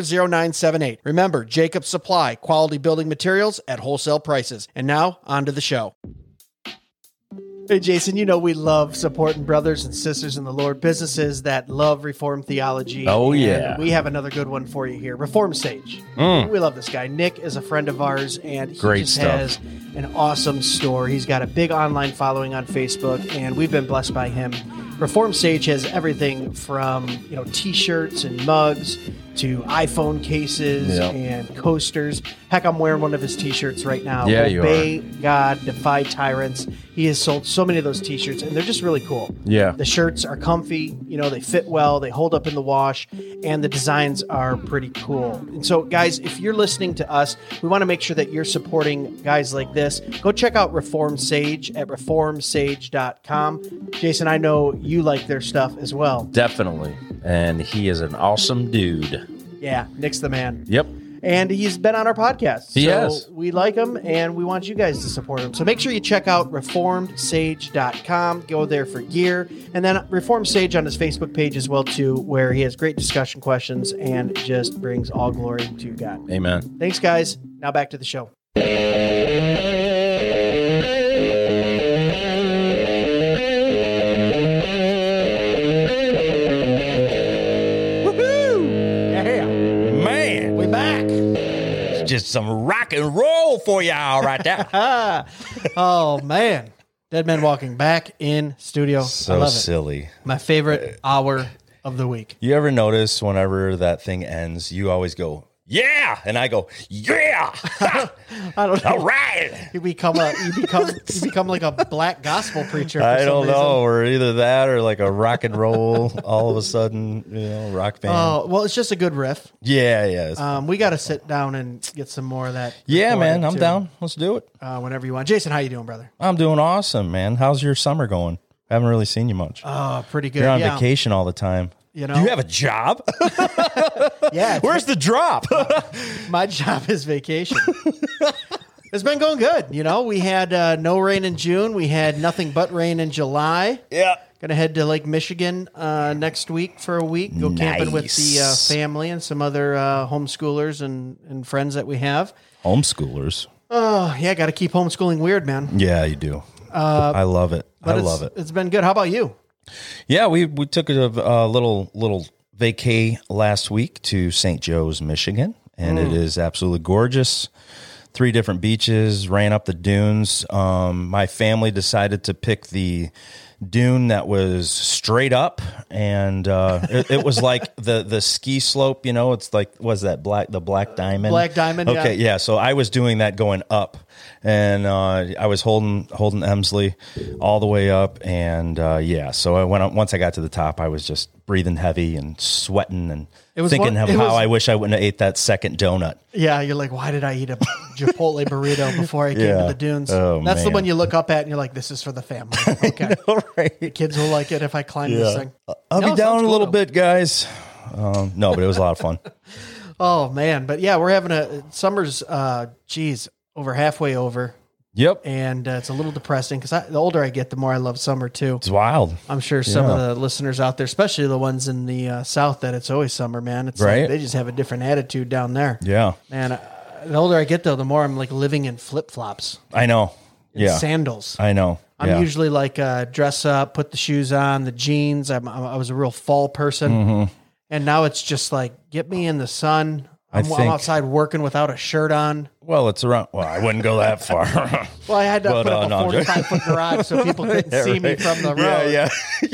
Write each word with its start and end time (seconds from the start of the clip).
0978. 0.00 1.00
Remember, 1.04 1.44
Jacob 1.44 1.84
Supply, 1.84 2.34
quality 2.34 2.78
building 2.78 3.08
materials 3.08 3.60
at 3.68 3.80
wholesale 3.80 4.20
prices. 4.20 4.68
And 4.74 4.86
now, 4.86 5.20
on 5.24 5.44
to 5.46 5.52
the 5.52 5.60
show. 5.60 5.94
Hey, 7.68 7.80
Jason, 7.80 8.16
you 8.16 8.24
know 8.24 8.38
we 8.38 8.54
love 8.54 8.94
supporting 8.94 9.42
brothers 9.42 9.84
and 9.84 9.92
sisters 9.92 10.36
in 10.36 10.44
the 10.44 10.52
Lord, 10.52 10.80
businesses 10.80 11.42
that 11.42 11.68
love 11.68 12.04
Reformed 12.04 12.46
theology. 12.46 13.08
Oh, 13.08 13.32
And 13.32 13.40
yeah. 13.40 13.76
We 13.76 13.90
have 13.90 14.06
another 14.06 14.30
good 14.30 14.46
one 14.46 14.66
for 14.66 14.86
you 14.86 14.96
here 15.00 15.16
Reform 15.16 15.52
Sage. 15.52 16.00
Mm. 16.16 16.48
We 16.48 16.60
love 16.60 16.76
this 16.76 16.88
guy. 16.88 17.08
Nick 17.08 17.40
is 17.40 17.56
a 17.56 17.62
friend 17.62 17.88
of 17.88 18.00
ours, 18.00 18.38
and 18.38 18.70
he 18.70 18.78
Great 18.78 19.00
just 19.00 19.14
stuff. 19.16 19.26
has 19.32 19.58
an 19.96 20.14
awesome 20.14 20.62
store. 20.62 21.08
He's 21.08 21.26
got 21.26 21.42
a 21.42 21.46
big 21.48 21.72
online 21.72 22.12
following 22.12 22.54
on 22.54 22.66
Facebook, 22.66 23.34
and 23.34 23.56
we've 23.56 23.72
been 23.72 23.88
blessed 23.88 24.14
by 24.14 24.28
him. 24.28 24.52
Reform 25.00 25.32
Sage 25.32 25.64
has 25.64 25.86
everything 25.86 26.52
from 26.52 27.08
you 27.08 27.34
know 27.34 27.44
T-shirts 27.50 28.22
and 28.22 28.46
mugs 28.46 28.96
to 29.36 29.58
iPhone 29.62 30.22
cases 30.22 30.98
Yep. 30.98 31.14
and 31.14 31.56
coasters. 31.56 32.22
Heck, 32.48 32.64
I'm 32.64 32.78
wearing 32.78 33.00
one 33.00 33.14
of 33.14 33.20
his 33.20 33.36
T-shirts 33.36 33.84
right 33.84 34.04
now. 34.04 34.26
Yeah, 34.26 34.46
you 34.46 34.60
Obey 34.60 34.98
God, 34.98 35.64
defy 35.64 36.02
tyrants. 36.04 36.66
He 36.94 37.06
has 37.06 37.20
sold 37.20 37.44
so 37.44 37.64
many 37.64 37.78
of 37.78 37.84
those 37.84 38.00
T-shirts, 38.00 38.42
and 38.42 38.52
they're 38.56 38.62
just 38.62 38.82
really 38.82 39.00
cool. 39.00 39.34
Yeah. 39.44 39.72
The 39.72 39.84
shirts 39.84 40.24
are 40.24 40.36
comfy, 40.36 40.96
you 41.06 41.18
know, 41.18 41.28
they 41.28 41.40
fit 41.40 41.66
well, 41.66 42.00
they 42.00 42.08
hold 42.10 42.32
up 42.34 42.46
in 42.46 42.54
the 42.54 42.62
wash, 42.62 43.06
and 43.44 43.62
the 43.62 43.68
designs 43.68 44.22
are 44.24 44.56
pretty 44.56 44.88
cool. 44.90 45.34
And 45.34 45.64
so, 45.66 45.82
guys, 45.82 46.18
if 46.20 46.40
you're 46.40 46.54
listening 46.54 46.94
to 46.94 47.10
us, 47.10 47.36
we 47.62 47.68
want 47.68 47.82
to 47.82 47.86
make 47.86 48.00
sure 48.00 48.16
that 48.16 48.32
you're 48.32 48.44
supporting 48.46 49.14
guys 49.22 49.52
like 49.52 49.72
this. 49.74 50.00
Go 50.22 50.32
check 50.32 50.56
out 50.56 50.72
Reform 50.72 51.18
Sage 51.18 51.70
at 51.72 51.88
reformsage.com. 51.88 53.88
Jason, 53.92 54.28
I 54.28 54.38
know 54.38 54.72
you 54.74 55.02
like 55.02 55.26
their 55.26 55.40
stuff 55.40 55.76
as 55.78 55.92
well. 55.92 56.24
Definitely. 56.24 56.96
And 57.26 57.60
he 57.60 57.88
is 57.88 58.00
an 58.00 58.14
awesome 58.14 58.70
dude. 58.70 59.26
Yeah, 59.60 59.88
Nick's 59.96 60.20
the 60.20 60.28
man. 60.28 60.64
Yep. 60.68 60.86
And 61.22 61.50
he's 61.50 61.76
been 61.76 61.96
on 61.96 62.06
our 62.06 62.14
podcast. 62.14 62.72
He 62.72 62.84
so 62.84 62.90
has. 63.00 63.28
we 63.30 63.50
like 63.50 63.74
him 63.74 63.96
and 64.04 64.36
we 64.36 64.44
want 64.44 64.68
you 64.68 64.76
guys 64.76 65.00
to 65.02 65.08
support 65.08 65.40
him. 65.40 65.52
So 65.54 65.64
make 65.64 65.80
sure 65.80 65.90
you 65.90 65.98
check 65.98 66.28
out 66.28 66.52
reformedsage.com. 66.52 68.42
Go 68.42 68.64
there 68.64 68.86
for 68.86 69.00
gear. 69.00 69.48
And 69.74 69.84
then 69.84 70.06
Reform 70.08 70.44
Sage 70.44 70.76
on 70.76 70.84
his 70.84 70.96
Facebook 70.96 71.34
page 71.34 71.56
as 71.56 71.68
well 71.68 71.82
too, 71.82 72.20
where 72.20 72.52
he 72.52 72.60
has 72.60 72.76
great 72.76 72.96
discussion 72.96 73.40
questions 73.40 73.92
and 73.94 74.36
just 74.36 74.80
brings 74.80 75.10
all 75.10 75.32
glory 75.32 75.66
to 75.66 75.90
God. 75.90 76.30
Amen. 76.30 76.78
Thanks 76.78 77.00
guys. 77.00 77.38
Now 77.58 77.72
back 77.72 77.90
to 77.90 77.98
the 77.98 78.04
show. 78.04 78.30
Just 92.16 92.30
some 92.32 92.48
rock 92.64 92.94
and 92.94 93.14
roll 93.14 93.58
for 93.58 93.82
y'all 93.82 94.22
right 94.22 94.42
there. 94.42 94.66
Oh 95.76 96.20
man. 96.22 96.72
Dead 97.10 97.26
Man 97.26 97.42
Walking 97.42 97.76
back 97.76 98.12
in 98.18 98.54
studio. 98.58 99.00
I 99.00 99.04
so 99.04 99.46
silly. 99.46 100.08
My 100.24 100.38
favorite 100.38 100.98
uh, 101.04 101.06
hour 101.06 101.46
of 101.84 101.98
the 101.98 102.08
week. 102.08 102.36
You 102.40 102.54
ever 102.54 102.70
notice 102.70 103.22
whenever 103.22 103.76
that 103.76 104.02
thing 104.02 104.24
ends, 104.24 104.72
you 104.72 104.90
always 104.90 105.14
go, 105.14 105.46
yeah. 105.66 106.20
And 106.24 106.38
I 106.38 106.48
go, 106.48 106.68
yeah. 106.88 107.54
I 108.56 108.66
don't 108.66 108.82
know. 108.84 108.90
All 108.90 109.04
right. 109.04 109.52
You 109.72 109.80
become 109.80 110.16
a 110.16 110.32
you 110.44 110.62
become 110.62 110.88
you 110.88 111.20
become 111.20 111.48
like 111.48 111.62
a 111.62 111.72
black 111.72 112.22
gospel 112.22 112.64
preacher. 112.64 113.02
I 113.02 113.24
don't 113.24 113.46
reason. 113.46 113.60
know. 113.60 113.80
Or 113.80 114.04
either 114.04 114.34
that 114.34 114.68
or 114.68 114.80
like 114.80 115.00
a 115.00 115.10
rock 115.10 115.44
and 115.44 115.56
roll 115.56 116.12
all 116.24 116.50
of 116.50 116.56
a 116.56 116.62
sudden, 116.62 117.24
you 117.28 117.48
know, 117.48 117.70
rock 117.70 118.00
band. 118.00 118.14
Oh 118.16 118.46
well, 118.46 118.62
it's 118.62 118.74
just 118.74 118.92
a 118.92 118.96
good 118.96 119.14
riff. 119.14 119.52
yeah, 119.60 120.06
yeah. 120.06 120.34
Um, 120.38 120.66
we 120.66 120.76
got 120.76 120.90
to 120.90 120.98
sit 120.98 121.26
down 121.26 121.54
and 121.54 121.90
get 121.94 122.08
some 122.08 122.24
more 122.24 122.46
of 122.46 122.54
that. 122.54 122.74
yeah, 122.86 123.14
man. 123.16 123.44
I'm 123.44 123.54
too, 123.54 123.60
down. 123.60 123.88
Let's 124.00 124.14
do 124.14 124.36
it. 124.36 124.48
Uh, 124.60 124.80
whenever 124.80 125.06
you 125.06 125.14
want, 125.14 125.28
Jason. 125.28 125.52
How 125.52 125.58
you 125.58 125.68
doing, 125.68 125.86
brother? 125.86 126.10
I'm 126.20 126.36
doing 126.36 126.58
awesome, 126.58 127.10
man. 127.10 127.36
How's 127.36 127.62
your 127.62 127.74
summer 127.74 128.06
going? 128.06 128.38
Haven't 128.70 128.88
really 128.88 129.04
seen 129.04 129.28
you 129.28 129.34
much. 129.34 129.62
Oh, 129.64 130.04
pretty 130.10 130.30
good. 130.30 130.40
You're 130.40 130.50
on 130.50 130.60
yeah. 130.60 130.74
vacation 130.74 131.12
all 131.12 131.24
the 131.24 131.32
time. 131.32 131.70
You 131.96 132.06
know? 132.06 132.14
Do 132.14 132.20
you 132.20 132.28
have 132.28 132.38
a 132.38 132.44
job? 132.44 133.02
Yeah. 134.32 134.58
Where's 134.60 134.84
the 134.84 134.96
drop? 134.96 135.46
my 136.28 136.46
job 136.46 136.90
is 136.90 137.04
vacation. 137.04 137.56
it's 138.92 139.02
been 139.04 139.18
going 139.18 139.38
good. 139.38 139.66
You 139.70 139.82
know, 139.82 140.02
we 140.02 140.18
had 140.18 140.52
uh, 140.52 140.76
no 140.76 140.98
rain 140.98 141.24
in 141.24 141.36
June. 141.36 141.74
We 141.74 141.88
had 141.88 142.18
nothing 142.20 142.50
but 142.50 142.72
rain 142.72 143.00
in 143.00 143.10
July. 143.10 143.80
yeah. 143.90 144.16
Going 144.40 144.50
to 144.50 144.54
head 144.54 144.74
to 144.74 144.84
Lake 144.84 145.06
Michigan 145.06 145.66
uh, 145.74 146.12
next 146.14 146.50
week 146.50 146.78
for 146.80 146.98
a 146.98 147.04
week. 147.04 147.38
Go 147.40 147.54
camping 147.54 147.90
with 147.92 148.14
the 148.16 148.40
uh, 148.40 148.48
Nice. 148.48 148.68
family 148.70 149.08
and 149.08 149.22
some 149.22 149.40
other 149.40 149.74
uh, 149.74 150.06
homeschoolers 150.08 150.82
and, 150.82 151.16
and 151.30 151.46
friends 151.46 151.74
that 151.76 151.86
we 151.86 151.96
have. 151.98 152.34
Homeschoolers. 152.62 153.46
Oh, 153.70 154.14
yeah, 154.20 154.34
got 154.34 154.46
to 154.46 154.52
keep 154.52 154.72
homeschooling 154.72 155.18
weird, 155.20 155.46
man. 155.46 155.78
Yeah, 155.78 156.04
you 156.04 156.16
do. 156.16 156.42
I 156.70 157.22
love 157.22 157.54
it. 157.54 157.66
I 157.82 157.90
Uh, 157.90 157.92
it's- 157.92 158.04
love 158.04 158.22
it. 158.24 158.32
It's 158.36 158.50
been 158.50 158.68
good. 158.68 158.84
How 158.84 158.90
about 158.90 159.08
you? 159.08 159.34
Yeah, 160.06 160.26
we 160.28 160.44
we 160.46 160.66
took 160.66 160.90
a, 160.90 160.94
a 160.94 161.46
little 161.46 161.90
little 161.94 162.26
vacay 162.56 163.18
last 163.28 163.70
week 163.70 164.00
to 164.02 164.30
St. 164.30 164.60
Joe's, 164.60 165.02
Michigan, 165.02 165.54
and 165.76 165.98
it 165.98 166.12
is 166.12 166.38
absolutely 166.38 166.80
gorgeous. 166.80 167.48
Three 168.12 168.32
different 168.32 168.62
beaches, 168.62 169.28
ran 169.28 169.52
up 169.52 169.66
the 169.66 169.74
dunes. 169.74 170.46
Um, 170.48 171.08
my 171.08 171.26
family 171.26 171.70
decided 171.70 172.24
to 172.24 172.34
pick 172.34 172.68
the 172.68 173.10
dune 173.68 174.08
that 174.08 174.26
was 174.26 174.70
straight 174.70 175.34
up, 175.34 175.60
and 175.90 176.46
uh, 176.48 176.80
it, 176.88 177.10
it 177.10 177.24
was 177.24 177.42
like 177.42 177.76
the 177.76 178.02
the 178.02 178.22
ski 178.22 178.58
slope. 178.60 179.04
You 179.04 179.12
know, 179.12 179.32
it's 179.34 179.52
like 179.52 179.78
was 179.80 180.00
that 180.02 180.22
black 180.22 180.48
the 180.48 180.60
black 180.62 180.96
diamond? 180.96 181.32
Black 181.32 181.52
Diamond, 181.52 181.90
yeah. 181.90 182.00
Okay, 182.00 182.14
yeah. 182.14 182.36
So 182.38 182.56
I 182.56 182.72
was 182.72 182.88
doing 182.88 183.18
that 183.18 183.36
going 183.36 183.62
up, 183.68 183.98
and 184.46 184.86
uh, 184.86 185.26
I 185.40 185.46
was 185.48 185.60
holding 185.62 186.08
holding 186.12 186.40
Emsley 186.40 186.94
all 187.40 187.58
the 187.58 187.66
way 187.66 187.90
up, 187.90 188.18
and 188.22 188.78
uh, 188.78 188.98
yeah. 189.02 189.32
So 189.32 189.56
I 189.56 189.64
went 189.64 189.82
up, 189.82 189.92
once 189.92 190.14
I 190.14 190.18
got 190.18 190.34
to 190.34 190.40
the 190.40 190.48
top, 190.48 190.80
I 190.80 190.86
was 190.88 191.04
just 191.06 191.30
breathing 191.46 191.76
heavy 191.76 192.16
and 192.16 192.40
sweating 192.40 193.10
and 193.10 193.26
It 193.54 193.62
was 193.62 193.70
thinking 193.70 193.94
one- 193.94 194.02
of 194.02 194.08
how 194.10 194.24
was- 194.24 194.32
I 194.34 194.46
wish 194.46 194.68
I 194.68 194.74
wouldn't 194.74 194.94
have 194.98 195.02
ate 195.02 195.18
that 195.18 195.36
second 195.38 195.78
donut. 195.78 196.18
Yeah, 196.32 196.60
you're 196.60 196.74
like, 196.76 196.90
why 196.92 197.10
did 197.12 197.22
I 197.24 197.34
eat 197.34 197.50
a 197.50 197.56
Chipotle 197.96 198.44
burrito 198.48 198.96
before 199.00 199.26
I 199.28 199.34
came 199.34 199.42
Yeah. 199.46 199.62
to 199.62 199.68
the 199.68 199.74
dunes? 199.74 200.10
Oh, 200.12 200.42
That's 200.44 200.64
the 200.64 200.70
one 200.70 200.84
you 200.84 200.94
look 200.94 201.14
up 201.14 201.30
at 201.30 201.40
and 201.40 201.48
you're 201.48 201.56
like, 201.56 201.72
this 201.74 201.90
is 201.90 202.02
for 202.02 202.12
the 202.12 202.22
family. 202.22 202.56
Okay. 202.84 203.14
All 203.28 203.38
right. 203.56 203.94
Kids 203.94 204.16
will 204.16 204.28
like 204.28 204.50
it 204.52 204.62
if 204.62 204.74
I 204.74 204.82
climb 204.82 205.12
this 205.12 205.36
thing. 205.36 205.52
I'll 205.90 206.00
No, 206.00 206.10
be 206.10 206.16
down 206.16 206.44
a 206.44 206.48
little 206.48 206.66
though. 206.66 206.72
bit, 206.72 206.92
guys. 206.92 207.46
Um, 207.94 208.32
no, 208.36 208.54
but 208.54 208.62
it 208.64 208.66
was 208.66 208.76
a 208.78 208.80
lot 208.80 208.92
of 208.92 208.98
fun. 208.98 209.18
Oh 209.98 210.28
man, 210.30 210.66
but 210.66 210.80
yeah, 210.80 210.98
we're 210.98 211.08
having 211.10 211.30
a 211.30 211.64
summer's. 211.72 212.22
uh 212.22 212.66
Geez, 212.86 213.30
over 213.56 213.74
halfway 213.74 214.16
over, 214.16 214.54
Yep. 214.94 215.22
and 215.24 215.66
uh, 215.68 215.72
it's 215.72 215.88
a 215.88 215.92
little 215.92 216.12
depressing 216.12 216.60
because 216.60 216.70
the 216.90 216.98
older 216.98 217.22
I 217.22 217.30
get, 217.30 217.50
the 217.50 217.56
more 217.56 217.72
I 217.72 217.76
love 217.78 217.98
summer 217.98 218.28
too. 218.28 218.56
It's 218.56 218.70
wild. 218.70 219.14
I'm 219.28 219.40
sure 219.40 219.62
some 219.62 219.86
Yeah. 219.86 219.92
of 219.92 219.98
the 220.16 220.20
listeners 220.20 220.60
out 220.60 220.76
there, 220.76 220.84
especially 220.84 221.26
the 221.26 221.38
ones 221.38 221.68
in 221.68 221.86
the 221.86 222.08
uh, 222.08 222.22
south, 222.22 222.60
that 222.60 222.74
it's 222.74 222.90
always 222.90 223.12
summer, 223.12 223.40
man. 223.40 223.68
It's 223.68 223.80
Right. 223.80 224.00
like 224.02 224.08
they 224.08 224.18
just 224.18 224.34
have 224.34 224.48
a 224.48 224.52
different 224.52 224.82
attitude 224.84 225.28
down 225.28 225.52
there. 225.54 225.78
Yeah. 225.82 226.12
Man, 226.30 226.52
uh, 226.52 226.60
the 227.04 227.14
older 227.16 227.36
I 227.36 227.44
get 227.44 227.62
though, 227.62 227.76
the 227.76 227.84
more 227.84 228.04
I'm 228.04 228.16
like 228.16 228.32
living 228.32 228.64
in 228.64 228.76
flip 228.78 229.10
flops, 229.10 229.58
I 229.72 229.86
know. 229.86 230.12
Yeah. 230.54 230.78
sandals. 230.78 231.36
I 231.38 231.52
know. 231.52 231.78
I'm 231.98 232.08
yeah. 232.08 232.20
usually 232.20 232.48
like 232.48 232.78
uh, 232.78 233.04
dress 233.06 233.44
up, 233.44 233.74
put 233.74 233.90
the 233.90 233.96
shoes 233.96 234.32
on, 234.32 234.64
the 234.64 234.72
jeans. 234.72 235.30
I'm, 235.30 235.46
I'm, 235.48 235.62
I 235.64 235.76
was 235.76 235.90
a 235.90 235.94
real 235.94 236.10
fall 236.10 236.48
person, 236.48 236.92
Mm-hmm. 236.92 237.32
and 237.70 237.84
now 237.84 238.04
it's 238.04 238.22
just 238.22 238.52
like 238.52 238.72
get 238.90 239.08
me 239.10 239.26
in 239.26 239.38
the 239.38 239.46
sun. 239.46 240.08
I'm, 240.38 240.44
I'm 240.52 240.56
think- 240.58 240.70
outside 240.72 241.04
working 241.04 241.42
without 241.42 241.70
a 241.70 241.76
shirt 241.76 242.12
on. 242.12 242.48
well, 242.60 242.88
it's 242.88 243.04
around. 243.04 243.28
Well, 243.32 243.46
I 243.46 243.58
wouldn't 243.58 243.82
go 243.84 243.98
that 243.98 244.24
far. 244.24 244.46
Well, 245.08 245.18
I 245.18 245.22
had 245.24 245.44
to 245.44 245.50
But, 245.50 245.62
put 245.62 245.72
uh, 245.72 245.78
up 245.82 245.88
no, 245.90 246.02
45 246.10 246.46
foot 246.46 246.62
garage 246.66 247.06
so 247.06 247.22
people 247.22 247.44
couldn't 247.52 247.70
see 247.84 248.00
me 248.00 248.16
from 248.16 248.42
the 248.42 248.56
road. 248.56 248.90
yeah, 248.90 249.08
yeah. 249.40 249.48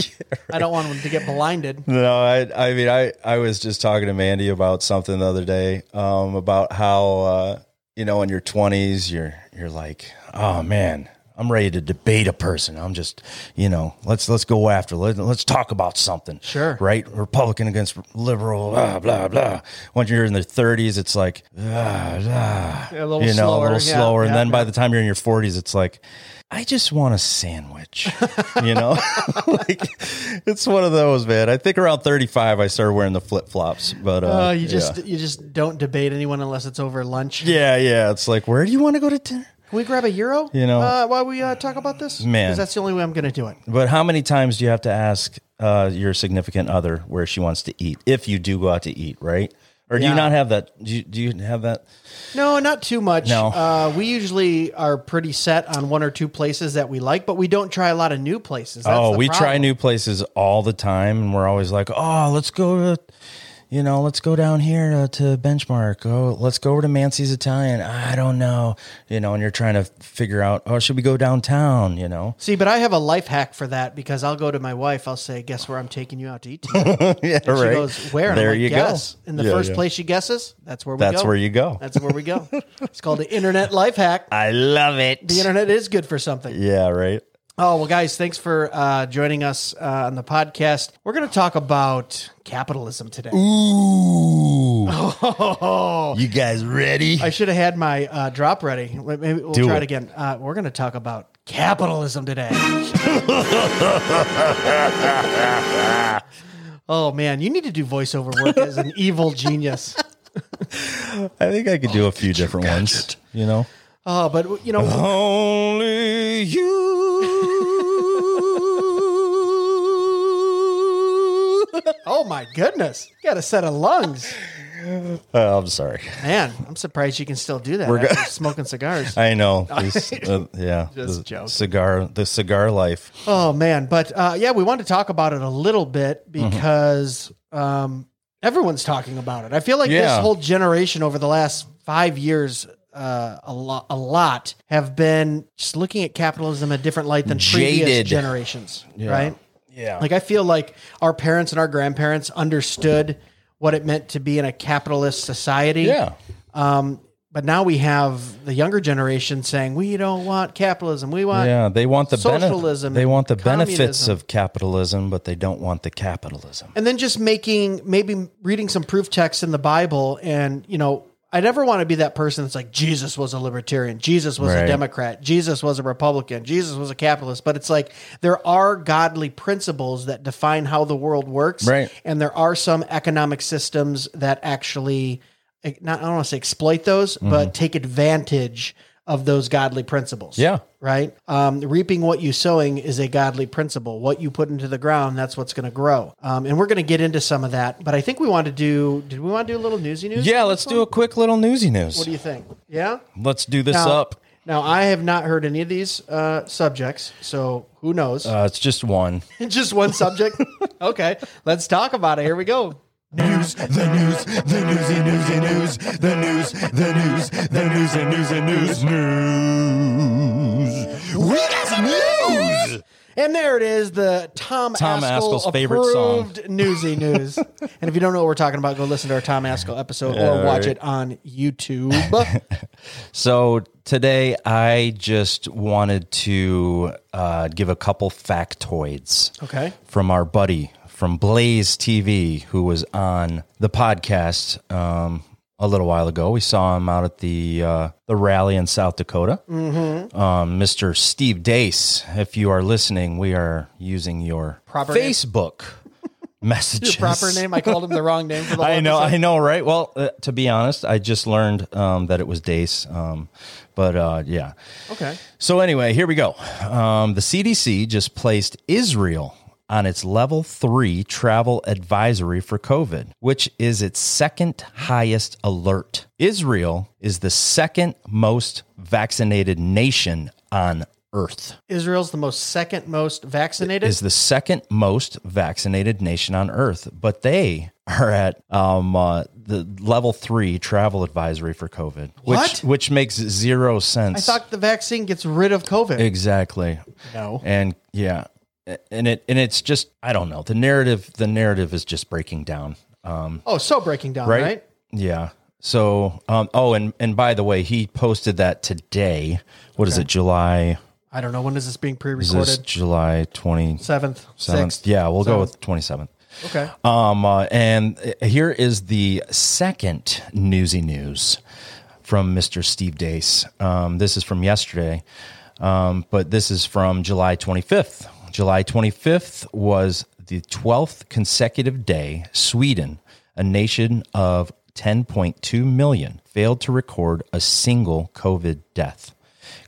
I 0.50 0.58
don't 0.58 0.72
want 0.72 0.88
them 0.88 0.98
to 1.00 1.08
get 1.10 1.26
blinded. 1.26 1.86
No, 1.86 2.22
I, 2.22 2.68
I 2.70 2.72
mean, 2.72 2.88
I, 2.88 3.12
I 3.22 3.36
was 3.36 3.60
just 3.60 3.82
talking 3.82 4.06
to 4.06 4.14
Mandy 4.14 4.48
about 4.48 4.82
something 4.82 5.18
the 5.18 5.26
other 5.26 5.44
day, 5.44 5.82
um, 5.92 6.36
about 6.36 6.72
how, 6.72 7.04
uh, 7.20 7.60
you 7.96 8.06
know, 8.06 8.22
in 8.22 8.30
your 8.30 8.40
twenties, 8.40 9.12
you're, 9.12 9.34
you're 9.54 9.68
like, 9.68 10.10
oh 10.32 10.62
man, 10.62 11.06
I'm 11.36 11.50
ready 11.50 11.70
to 11.72 11.80
debate 11.80 12.26
a 12.28 12.32
person. 12.32 12.76
I'm 12.76 12.94
just, 12.94 13.22
you 13.56 13.68
know, 13.68 13.94
let's, 14.04 14.28
let's 14.28 14.44
go 14.44 14.68
after, 14.68 14.96
let, 14.96 15.16
let's 15.16 15.44
talk 15.44 15.70
about 15.70 15.96
something. 15.96 16.38
Sure. 16.42 16.76
Right. 16.80 17.06
Republican 17.08 17.68
against 17.68 17.96
liberal, 18.14 18.70
blah, 18.70 18.98
blah, 18.98 19.28
blah. 19.28 19.60
Once 19.94 20.10
you're 20.10 20.24
in 20.24 20.32
the 20.34 20.42
thirties, 20.42 20.98
it's 20.98 21.14
like, 21.16 21.42
ah, 21.58 22.18
ah, 22.20 22.88
A 22.92 23.06
little 23.06 23.22
you 23.22 23.28
know, 23.28 23.32
slower, 23.34 23.68
a 23.68 23.72
little 23.72 23.88
yeah, 23.88 23.94
slower. 23.96 24.22
and 24.24 24.30
yeah, 24.30 24.36
then 24.36 24.50
by 24.50 24.64
the 24.64 24.72
time 24.72 24.92
you're 24.92 25.00
in 25.00 25.06
your 25.06 25.14
forties, 25.14 25.56
it's 25.56 25.74
like, 25.74 26.00
I 26.54 26.64
just 26.64 26.92
want 26.92 27.14
a 27.14 27.18
sandwich, 27.18 28.10
you 28.62 28.74
know? 28.74 28.90
like 29.46 29.80
it's 30.46 30.66
one 30.66 30.84
of 30.84 30.92
those, 30.92 31.26
man. 31.26 31.48
I 31.48 31.56
think 31.56 31.78
around 31.78 32.00
35 32.00 32.60
I 32.60 32.66
started 32.66 32.92
wearing 32.92 33.14
the 33.14 33.22
flip-flops, 33.22 33.94
but 33.94 34.22
uh, 34.22 34.48
Uh, 34.48 34.50
you 34.50 34.68
just 34.68 34.98
yeah. 34.98 35.04
you 35.04 35.16
just 35.16 35.54
don't 35.54 35.78
debate 35.78 36.12
anyone 36.12 36.42
unless 36.42 36.66
it's 36.66 36.78
over 36.78 37.04
lunch. 37.06 37.42
yeah, 37.42 37.76
yeah, 37.76 38.10
it's 38.10 38.28
like, 38.28 38.46
where 38.46 38.66
do 38.66 38.70
you 38.70 38.80
want 38.82 38.96
to 38.96 39.00
go 39.00 39.08
to 39.08 39.18
dinner? 39.18 39.46
Can 39.72 39.78
we 39.78 39.84
grab 39.84 40.04
a 40.04 40.10
gyro? 40.12 40.50
You 40.52 40.66
know- 40.66 40.82
uh, 40.82 41.06
while 41.06 41.24
we 41.24 41.40
uh, 41.40 41.54
talk 41.54 41.76
about 41.76 41.98
this, 41.98 42.22
Man. 42.22 42.48
because 42.50 42.58
that's 42.58 42.74
the 42.74 42.80
only 42.80 42.92
way 42.92 43.02
I'm 43.02 43.14
going 43.14 43.24
to 43.24 43.30
do 43.30 43.46
it. 43.46 43.56
But 43.66 43.88
how 43.88 44.04
many 44.04 44.20
times 44.20 44.58
do 44.58 44.64
you 44.66 44.70
have 44.70 44.82
to 44.82 44.90
ask 44.90 45.38
uh, 45.58 45.88
your 45.90 46.12
significant 46.12 46.68
other 46.68 46.98
where 47.06 47.24
she 47.24 47.40
wants 47.40 47.62
to 47.62 47.74
eat 47.82 47.98
if 48.04 48.28
you 48.28 48.38
do 48.38 48.58
go 48.60 48.68
out 48.68 48.82
to 48.82 48.90
eat, 48.90 49.16
right? 49.22 49.50
Or 49.88 49.96
do 49.98 50.04
Yeah. 50.04 50.10
you 50.10 50.16
not 50.16 50.32
have 50.32 50.50
that? 50.50 50.72
Do 50.84 50.94
you, 50.94 51.02
do 51.02 51.22
you 51.22 51.42
have 51.42 51.62
that? 51.62 51.86
No, 52.34 52.58
not 52.58 52.82
too 52.82 53.00
much. 53.00 53.30
No. 53.30 53.46
Uh, 53.46 53.94
we 53.96 54.04
usually 54.04 54.74
are 54.74 54.98
pretty 54.98 55.32
set 55.32 55.74
on 55.74 55.88
one 55.88 56.02
or 56.02 56.10
two 56.10 56.28
places 56.28 56.74
that 56.74 56.90
we 56.90 57.00
like, 57.00 57.24
but 57.24 57.36
we 57.38 57.48
don't 57.48 57.72
try 57.72 57.88
a 57.88 57.94
lot 57.94 58.12
of 58.12 58.20
new 58.20 58.38
places. 58.40 58.84
That's 58.84 58.94
oh, 58.94 59.16
we 59.16 59.30
try 59.30 59.56
new 59.56 59.74
places 59.74 60.20
all 60.34 60.62
the 60.62 60.72
time, 60.74 61.16
and 61.18 61.34
we're 61.34 61.48
always 61.48 61.72
like, 61.72 61.88
oh, 61.94 62.30
let's 62.30 62.50
go 62.50 62.94
to, 62.94 63.02
you 63.72 63.82
know, 63.82 64.02
let's 64.02 64.20
go 64.20 64.36
down 64.36 64.60
here 64.60 64.92
uh, 64.92 65.08
to 65.08 65.38
Benchmark. 65.38 66.04
Oh, 66.04 66.36
let's 66.38 66.58
go 66.58 66.72
over 66.72 66.82
to 66.82 66.88
Mancy's 66.88 67.32
Italian. 67.32 67.80
I 67.80 68.14
don't 68.14 68.38
know, 68.38 68.76
you 69.08 69.18
know, 69.18 69.32
and 69.32 69.40
you're 69.40 69.50
trying 69.50 69.72
to 69.74 69.84
figure 69.84 70.42
out, 70.42 70.64
oh, 70.66 70.78
should 70.78 70.94
we 70.94 71.00
go 71.00 71.16
downtown? 71.16 71.96
You 71.96 72.06
know, 72.10 72.34
See, 72.36 72.54
but 72.54 72.68
I 72.68 72.78
have 72.78 72.92
a 72.92 72.98
life 72.98 73.26
hack 73.28 73.54
for 73.54 73.66
that 73.68 73.96
because 73.96 74.24
I'll 74.24 74.36
go 74.36 74.50
to 74.50 74.58
my 74.60 74.74
wife. 74.74 75.08
I'll 75.08 75.16
say, 75.16 75.42
"Guess 75.42 75.70
where 75.70 75.78
I'm 75.78 75.88
taking 75.88 76.20
you 76.20 76.28
out 76.28 76.42
to 76.42 76.50
eat?" 76.50 76.62
Tonight? 76.62 77.20
yeah, 77.22 77.36
And 77.36 77.44
she 77.44 77.50
goes, 77.50 78.10
"Where?" 78.12 78.28
And 78.28 78.38
There 78.38 78.50
like, 78.50 78.60
you 78.60 78.68
Guess. 78.68 79.14
go. 79.14 79.20
And 79.30 79.38
the 79.38 79.44
Yeah, 79.44 79.52
first 79.52 79.70
yeah. 79.70 79.74
place 79.74 79.92
she 79.92 80.04
guesses, 80.04 80.54
that's 80.66 80.84
where 80.84 80.94
we 80.96 81.00
That's 81.00 81.22
go. 81.22 81.28
where 81.28 81.36
you 81.36 81.48
go. 81.48 81.78
That's 81.80 81.98
where 81.98 82.12
we 82.12 82.22
go. 82.22 82.46
it's 82.82 83.00
called 83.00 83.20
the 83.20 83.34
internet 83.34 83.72
life 83.72 83.96
hack. 83.96 84.28
I 84.30 84.50
love 84.50 84.98
it. 84.98 85.26
The 85.26 85.38
internet 85.38 85.70
is 85.70 85.88
good 85.88 86.04
for 86.04 86.18
something. 86.18 86.54
Yeah, 86.54 86.88
right. 86.88 87.22
Oh, 87.64 87.76
well, 87.76 87.86
guys, 87.86 88.16
thanks 88.16 88.38
for 88.38 88.68
uh, 88.72 89.06
joining 89.06 89.44
us 89.44 89.72
uh, 89.80 90.06
on 90.06 90.16
the 90.16 90.24
podcast. 90.24 90.90
We're 91.04 91.12
going 91.12 91.28
to 91.28 91.32
talk 91.32 91.54
about 91.54 92.28
capitalism 92.42 93.08
today. 93.08 93.30
Ooh. 93.32 94.88
You 96.18 96.26
guys 96.26 96.64
ready? 96.64 97.20
I 97.22 97.30
should 97.30 97.46
have 97.46 97.56
had 97.56 97.76
my 97.76 98.08
uh, 98.08 98.30
drop 98.30 98.64
ready. 98.64 98.88
Maybe 98.98 99.34
we'll 99.34 99.52
Do 99.52 99.66
try 99.66 99.76
it, 99.76 99.78
it. 99.78 99.82
again. 99.84 100.10
Uh, 100.16 100.38
we're 100.40 100.54
going 100.54 100.64
to 100.64 100.72
talk 100.72 100.96
about 100.96 101.28
capitalism 101.44 102.24
today. 102.24 102.48
oh, 106.88 107.12
man, 107.14 107.40
you 107.40 107.48
need 107.48 107.62
to 107.62 107.70
do 107.70 107.84
voiceover 107.84 108.34
work 108.44 108.58
as 108.58 108.76
an 108.76 108.92
evil 108.96 109.30
genius. 109.30 109.94
I 110.34 111.28
think 111.38 111.68
I 111.68 111.78
could 111.78 111.92
do 111.92 112.06
a 112.06 112.12
few 112.12 112.32
different 112.32 112.66
ones. 112.66 113.16
You 113.32 113.46
know, 113.46 113.66
Oh, 114.04 114.28
but, 114.28 114.66
you 114.66 114.72
know, 114.72 114.80
only 114.80 116.42
you. 116.42 116.81
Oh, 122.22 122.28
my 122.28 122.46
goodness. 122.54 123.08
You 123.22 123.28
got 123.28 123.36
a 123.36 123.42
set 123.42 123.64
of 123.64 123.74
lungs. 123.74 124.32
Oh, 125.32 125.58
I'm 125.58 125.66
sorry. 125.68 126.00
Man, 126.22 126.52
I'm 126.66 126.74
surprised 126.76 127.18
you 127.20 127.26
can 127.26 127.36
still 127.36 127.60
do 127.60 127.76
that 127.76 127.88
We're 127.88 127.98
after 128.00 128.14
go- 128.16 128.22
smoking 128.24 128.64
cigars. 128.64 129.16
I 129.16 129.34
know. 129.34 129.68
This, 129.82 130.12
uh, 130.12 130.46
yeah, 130.54 130.88
Just 130.94 131.18
the 131.18 131.24
joking. 131.24 131.48
cigar, 131.48 132.06
the 132.06 132.26
cigar 132.26 132.70
life. 132.70 133.12
Oh 133.26 133.52
man, 133.52 133.86
but 133.86 134.10
uh, 134.16 134.34
yeah, 134.36 134.50
we 134.52 134.64
wanted 134.64 134.82
to 134.84 134.88
talk 134.88 135.08
about 135.08 135.32
it 135.34 135.40
a 135.42 135.48
little 135.48 135.86
bit 135.86 136.30
Mm-hmm. 136.32 136.50
because 136.50 137.32
um, 137.52 138.08
everyone's 138.42 138.82
talking 138.84 139.18
about 139.18 139.44
it. 139.44 139.52
I 139.52 139.60
feel 139.60 139.78
like 139.78 139.90
this 139.90 140.18
whole 140.18 140.34
generation 140.36 141.02
over 141.04 141.18
the 141.18 141.28
last 141.28 141.66
five 141.84 142.18
years, 142.18 142.66
uh, 142.92 143.38
a 143.44 143.52
lot, 143.54 143.86
a 143.90 143.96
lot 143.96 144.54
have 144.66 144.96
been 144.96 145.44
just 145.56 145.76
looking 145.76 146.02
at 146.04 146.14
capitalism 146.14 146.72
in 146.72 146.80
a 146.80 146.82
different 146.82 147.08
light 147.08 147.26
than 147.26 147.38
previous 147.38 147.86
Jaded. 147.88 148.06
generations, 148.06 148.84
right? 148.98 149.36
Yeah, 149.74 149.98
Like 149.98 150.12
I 150.12 150.18
feel 150.20 150.44
like 150.44 150.74
our 151.00 151.14
parents 151.14 151.52
and 151.52 151.58
our 151.58 151.68
grandparents 151.68 152.30
understood 152.30 153.16
what 153.58 153.74
it 153.74 153.84
meant 153.84 154.08
to 154.10 154.20
be 154.20 154.38
in 154.38 154.44
a 154.44 154.52
capitalist 154.52 155.24
society. 155.24 155.82
yeah, 155.82 156.12
Um, 156.52 157.00
but 157.30 157.46
now 157.46 157.62
we 157.62 157.78
have 157.78 158.44
the 158.44 158.52
younger 158.52 158.78
generation 158.80 159.42
saying 159.42 159.74
we 159.74 159.96
don't 159.96 160.26
want 160.26 160.54
capitalism. 160.54 161.10
We 161.10 161.24
want 161.24 161.48
yeah. 161.48 161.70
They 161.70 161.86
want 161.86 162.10
the 162.10 162.18
socialism 162.18 162.92
They 162.92 163.06
want 163.06 163.28
the 163.28 163.36
benefits 163.36 164.06
of 164.08 164.26
capitalism, 164.26 165.08
but 165.08 165.24
they 165.24 165.34
don't 165.34 165.60
want 165.60 165.82
the 165.82 165.90
capitalism. 165.90 166.72
and 166.76 166.86
then 166.86 166.98
just 166.98 167.18
making 167.18 167.80
maybe 167.84 168.28
reading 168.42 168.68
some 168.68 168.82
proof 168.84 169.08
texts 169.08 169.42
in 169.42 169.50
the 169.50 169.58
Bible 169.58 170.18
and 170.22 170.64
you 170.68 170.76
know 170.76 171.06
I 171.32 171.40
never 171.40 171.64
want 171.64 171.80
to 171.80 171.86
be 171.86 171.94
that 171.96 172.14
person 172.14 172.44
that's 172.44 172.54
like 172.54 172.70
Jesus 172.70 173.16
was 173.16 173.32
a 173.32 173.38
libertarian, 173.38 173.98
Jesus 173.98 174.38
was 174.38 174.52
a 174.54 174.66
Democrat, 174.66 175.22
Jesus 175.22 175.62
was 175.62 175.78
a 175.78 175.82
Republican, 175.82 176.44
Jesus 176.44 176.76
was 176.76 176.90
a 176.90 176.94
capitalist. 176.94 177.42
But 177.42 177.56
it's 177.56 177.70
like 177.70 177.92
there 178.20 178.46
are 178.46 178.76
godly 178.76 179.30
principles 179.30 180.06
that 180.06 180.22
define 180.22 180.66
how 180.66 180.84
the 180.84 180.96
world 180.96 181.26
works, 181.26 181.66
Right. 181.66 181.90
And 182.04 182.20
there 182.20 182.36
are 182.36 182.54
some 182.54 182.84
economic 182.88 183.40
systems 183.40 184.08
that 184.14 184.40
actually, 184.42 185.22
eh, 185.64 185.74
not 185.80 186.00
I 186.00 186.02
don't 186.02 186.14
want 186.14 186.26
to 186.26 186.28
say 186.28 186.36
exploit 186.36 186.84
those, 186.84 187.16
but 187.16 187.54
take 187.54 187.74
advantage 187.74 188.76
of 189.06 189.24
those 189.24 189.48
godly 189.48 189.82
principles. 189.82 190.38
Yeah. 190.38 190.60
Right. 190.80 191.14
Um, 191.26 191.60
reaping 191.60 192.00
what 192.00 192.20
you 192.20 192.32
sowing 192.32 192.78
is 192.78 192.98
a 192.98 193.08
godly 193.08 193.46
principle. 193.46 194.00
What 194.00 194.20
you 194.20 194.30
put 194.30 194.48
into 194.48 194.68
the 194.68 194.78
ground, 194.78 195.18
that's 195.18 195.36
what's 195.36 195.52
going 195.52 195.64
to 195.64 195.70
grow. 195.70 196.14
Um, 196.22 196.46
and 196.46 196.56
we're 196.58 196.66
going 196.66 196.76
to 196.76 196.82
get 196.82 197.00
into 197.00 197.20
some 197.20 197.44
of 197.44 197.50
that. 197.52 197.82
But 197.82 197.94
I 197.94 198.00
think 198.00 198.20
we 198.20 198.28
want 198.28 198.46
to 198.46 198.52
do. 198.52 199.02
Did 199.08 199.20
we 199.20 199.30
want 199.30 199.48
to 199.48 199.54
do 199.54 199.58
a 199.58 199.62
little 199.62 199.78
newsy 199.78 200.08
news? 200.08 200.26
Yeah, 200.26 200.44
let's 200.44 200.64
this 200.64 200.70
do 200.72 200.78
one? 200.78 200.84
a 200.84 200.90
quick 200.90 201.16
little 201.16 201.36
newsy 201.36 201.70
news. 201.70 201.98
What 201.98 202.04
do 202.04 202.12
you 202.12 202.18
think? 202.18 202.46
Yeah. 202.68 202.98
let's 203.16 203.44
do 203.44 203.62
this 203.62 203.74
Now, 203.74 203.90
up. 203.92 204.20
now 204.46 204.62
I 204.62 204.84
have 204.84 205.02
not 205.02 205.24
heard 205.24 205.44
any 205.44 205.60
of 205.60 205.68
these 205.68 206.06
uh, 206.08 206.46
subjects, 206.46 207.12
so 207.20 207.66
who 207.80 207.94
knows? 207.94 208.24
Uh, 208.26 208.44
it's 208.46 208.58
just 208.58 208.84
one. 208.84 209.22
Just 209.48 209.72
one 209.72 209.92
subject. 209.92 210.36
okay, 210.80 211.16
let's 211.44 211.66
talk 211.66 211.92
about 211.92 212.18
it. 212.20 212.22
Here 212.22 212.36
we 212.36 212.44
go. 212.44 212.74
News, 213.14 213.54
the 213.54 213.66
news, 213.66 214.24
the 214.24 214.64
newsy, 214.64 215.02
newsy 215.02 215.40
news, 215.40 215.76
the 215.76 216.16
news, 216.16 216.52
the 216.52 216.94
news, 216.94 217.28
the 217.30 217.68
news, 217.68 217.94
and 217.94 218.10
news, 218.10 218.30
and 218.30 218.46
news, 218.46 218.82
news. 219.92 221.14
We 221.14 221.36
got 221.36 221.68
some 221.68 221.84
news. 221.84 222.82
And 223.14 223.34
there 223.34 223.58
it 223.58 223.62
is, 223.62 223.92
the 223.92 224.30
Tom, 224.34 224.72
Tom 224.72 225.02
Ascol 225.02 225.34
Ascol's 225.34 225.46
favorite 225.52 225.84
song. 225.92 226.20
approved 226.20 226.48
newsy 226.48 226.96
news. 227.00 227.36
and 227.36 227.46
if 227.82 227.92
you 227.94 228.00
don't 228.00 228.14
know 228.14 228.20
what 228.20 228.28
we're 228.28 228.34
talking 228.34 228.56
about, 228.58 228.78
go 228.78 228.84
listen 228.84 229.08
to 229.08 229.14
our 229.14 229.20
Tom 229.20 229.44
Ascol 229.44 229.78
episode 229.78 230.16
or 230.16 230.46
watch 230.46 230.66
it 230.66 230.82
on 230.82 231.16
YouTube. 231.26 231.92
So 233.12 233.62
today 233.84 234.34
I 234.44 234.92
just 234.96 235.46
wanted 235.46 236.10
to 236.10 236.94
uh, 237.12 237.46
give 237.46 237.68
a 237.68 237.76
couple 237.76 238.10
factoids 238.10 239.40
okay. 239.44 239.72
from 239.84 240.10
our 240.10 240.24
buddy 240.24 240.72
from 241.02 241.16
Blaze 241.16 241.76
TV 241.76 242.44
who 242.44 242.62
was 242.62 242.84
on 242.94 243.42
the 243.58 243.68
podcast 243.68 244.60
um, 244.72 245.24
a 245.58 245.66
little 245.66 245.88
while 245.88 246.06
ago. 246.06 246.30
We 246.30 246.38
saw 246.38 246.76
him 246.76 246.88
out 246.88 247.02
at 247.02 247.18
the 247.18 247.64
uh, 247.64 247.88
the 248.06 248.14
rally 248.14 248.54
in 248.54 248.68
South 248.68 248.94
Dakota. 248.94 249.42
Mm-hmm. 249.50 250.16
Um, 250.16 250.60
Mr. 250.60 250.96
Steve 250.96 251.38
Deace, 251.38 252.04
if 252.16 252.36
you 252.36 252.50
are 252.50 252.62
listening, 252.62 253.18
we 253.18 253.34
are 253.34 253.68
using 253.80 254.20
your 254.20 254.62
Proper 254.64 254.94
name? 254.94 255.02
Facebook 255.02 255.64
messages. 256.40 256.94
Your 256.94 257.00
proper 257.00 257.32
name. 257.32 257.52
I 257.52 257.60
called 257.62 257.82
him 257.82 257.90
the 257.90 258.00
wrong 258.00 258.28
name 258.28 258.44
for 258.44 258.58
the 258.58 258.62
I 258.62 258.78
know, 258.78 259.00
episode. 259.00 259.14
I 259.16 259.18
know, 259.18 259.38
right? 259.38 259.66
Well, 259.66 259.92
uh, 259.96 260.10
to 260.20 260.30
be 260.30 260.48
honest, 260.48 260.84
I 260.84 261.00
just 261.00 261.26
learned 261.26 261.66
um, 261.74 262.06
that 262.06 262.20
it 262.20 262.28
was 262.28 262.40
Deace. 262.40 262.86
Um, 262.88 263.28
but 263.74 263.96
uh, 263.96 264.22
yeah. 264.24 264.52
Okay. 264.92 265.18
So 265.38 265.58
anyway, 265.58 265.94
here 265.94 266.06
we 266.06 266.14
go. 266.14 266.34
Um, 266.60 267.14
the 267.14 267.20
CDC 267.22 267.88
just 267.88 268.14
placed 268.14 268.56
Israel 268.68 269.36
on 269.72 269.86
its 269.86 270.04
level 270.04 270.42
three 270.42 271.02
travel 271.02 271.64
advisory 271.66 272.40
for 272.40 272.58
COVID, 272.58 273.06
which 273.20 273.50
is 273.58 273.80
its 273.80 273.98
second 273.98 274.60
highest 274.74 275.38
alert. 275.42 276.06
Israel 276.18 276.90
is 277.00 277.20
the 277.20 277.30
second 277.30 277.94
most 278.06 278.62
vaccinated 278.76 279.58
nation 279.58 280.30
on 280.52 280.84
earth. 281.14 281.54
Israel's 281.70 282.10
the 282.10 282.18
most 282.18 282.40
second 282.40 282.86
most 282.86 283.24
vaccinated. 283.24 283.88
Is 283.88 284.00
the 284.00 284.10
second 284.10 284.60
most 284.70 285.18
vaccinated 285.24 286.02
nation 286.02 286.34
on 286.34 286.50
earth, 286.50 286.88
but 286.92 287.22
they 287.22 287.70
are 287.86 288.10
at 288.10 288.42
um, 288.50 288.94
uh, 288.94 289.24
the 289.34 289.66
level 289.80 290.12
three 290.12 290.58
travel 290.58 291.02
advisory 291.02 291.54
for 291.54 291.68
COVID, 291.70 292.10
which 292.24 292.36
What? 292.38 292.60
which 292.62 292.90
makes 292.90 293.14
zero 293.16 293.78
sense. 293.78 294.28
I 294.28 294.32
thought 294.32 294.50
the 294.50 294.58
vaccine 294.58 295.06
gets 295.06 295.24
rid 295.24 295.52
of 295.52 295.64
COVID. 295.64 295.98
Exactly. 295.98 296.78
No. 297.14 297.40
And 297.42 297.74
yeah, 297.92 298.26
and 298.66 299.08
it 299.08 299.24
and 299.28 299.38
it's 299.38 299.62
just 299.62 299.90
I 300.02 300.12
don't 300.12 300.28
know. 300.28 300.42
The 300.42 300.54
narrative 300.54 301.12
the 301.14 301.26
narrative 301.26 301.74
is 301.74 301.84
just 301.84 302.08
breaking 302.10 302.44
down. 302.44 302.76
Um, 303.04 303.42
oh, 303.46 303.58
so 303.58 303.80
breaking 303.80 304.12
down, 304.12 304.28
right? 304.28 304.42
right? 304.42 304.64
Yeah. 304.92 305.30
So 305.60 306.20
um, 306.28 306.48
oh, 306.54 306.74
and 306.74 306.92
and 306.98 307.16
by 307.16 307.34
the 307.34 307.44
way, 307.44 307.62
he 307.62 307.86
posted 307.86 308.36
that 308.38 308.62
today. 308.62 309.40
What 309.76 309.88
is 309.88 309.98
it? 309.98 310.06
July? 310.06 310.78
I 311.14 311.20
don't 311.20 311.32
know 311.32 311.42
when 311.42 311.56
is 311.56 311.66
this 311.66 311.76
being 311.76 311.94
Is 311.94 311.98
pre-recorded. 311.98 312.40
this 312.40 312.58
July 312.58 313.26
twenty 313.32 313.76
Seventh, 313.78 314.26
seventh? 314.36 314.86
Yeah, 314.86 315.08
we'll 315.08 315.24
go 315.24 315.40
with 315.40 315.60
twenty 315.60 315.82
seventh. 315.82 316.10
Okay. 316.46 316.70
Um, 316.82 317.26
uh, 317.26 317.46
and 317.50 317.98
here 318.22 318.50
is 318.50 318.86
the 318.86 319.22
second 319.30 320.22
newsy 320.32 320.80
news 320.80 321.38
from 322.02 322.34
Mr. 322.34 322.64
Steve 322.64 322.94
Deace. 322.94 323.44
Um, 323.60 323.98
this 323.98 324.16
is 324.16 324.24
from 324.24 324.42
yesterday, 324.42 325.04
um, 325.60 326.06
but 326.10 326.30
this 326.30 326.50
is 326.50 326.64
from 326.64 327.02
July 327.02 327.36
25th. 327.36 328.08
July 328.32 328.64
25th 328.64 329.46
was 329.52 330.06
the 330.26 330.40
12th 330.40 331.08
consecutive 331.10 331.84
day 331.84 332.24
Sweden, 332.32 332.98
a 333.36 333.42
nation 333.42 334.02
of 334.14 334.50
10.2 334.74 335.64
million, 335.64 336.20
failed 336.24 336.60
to 336.62 336.72
record 336.72 337.22
a 337.32 337.40
single 337.40 338.10
COVID 338.14 338.62
death. 338.72 339.14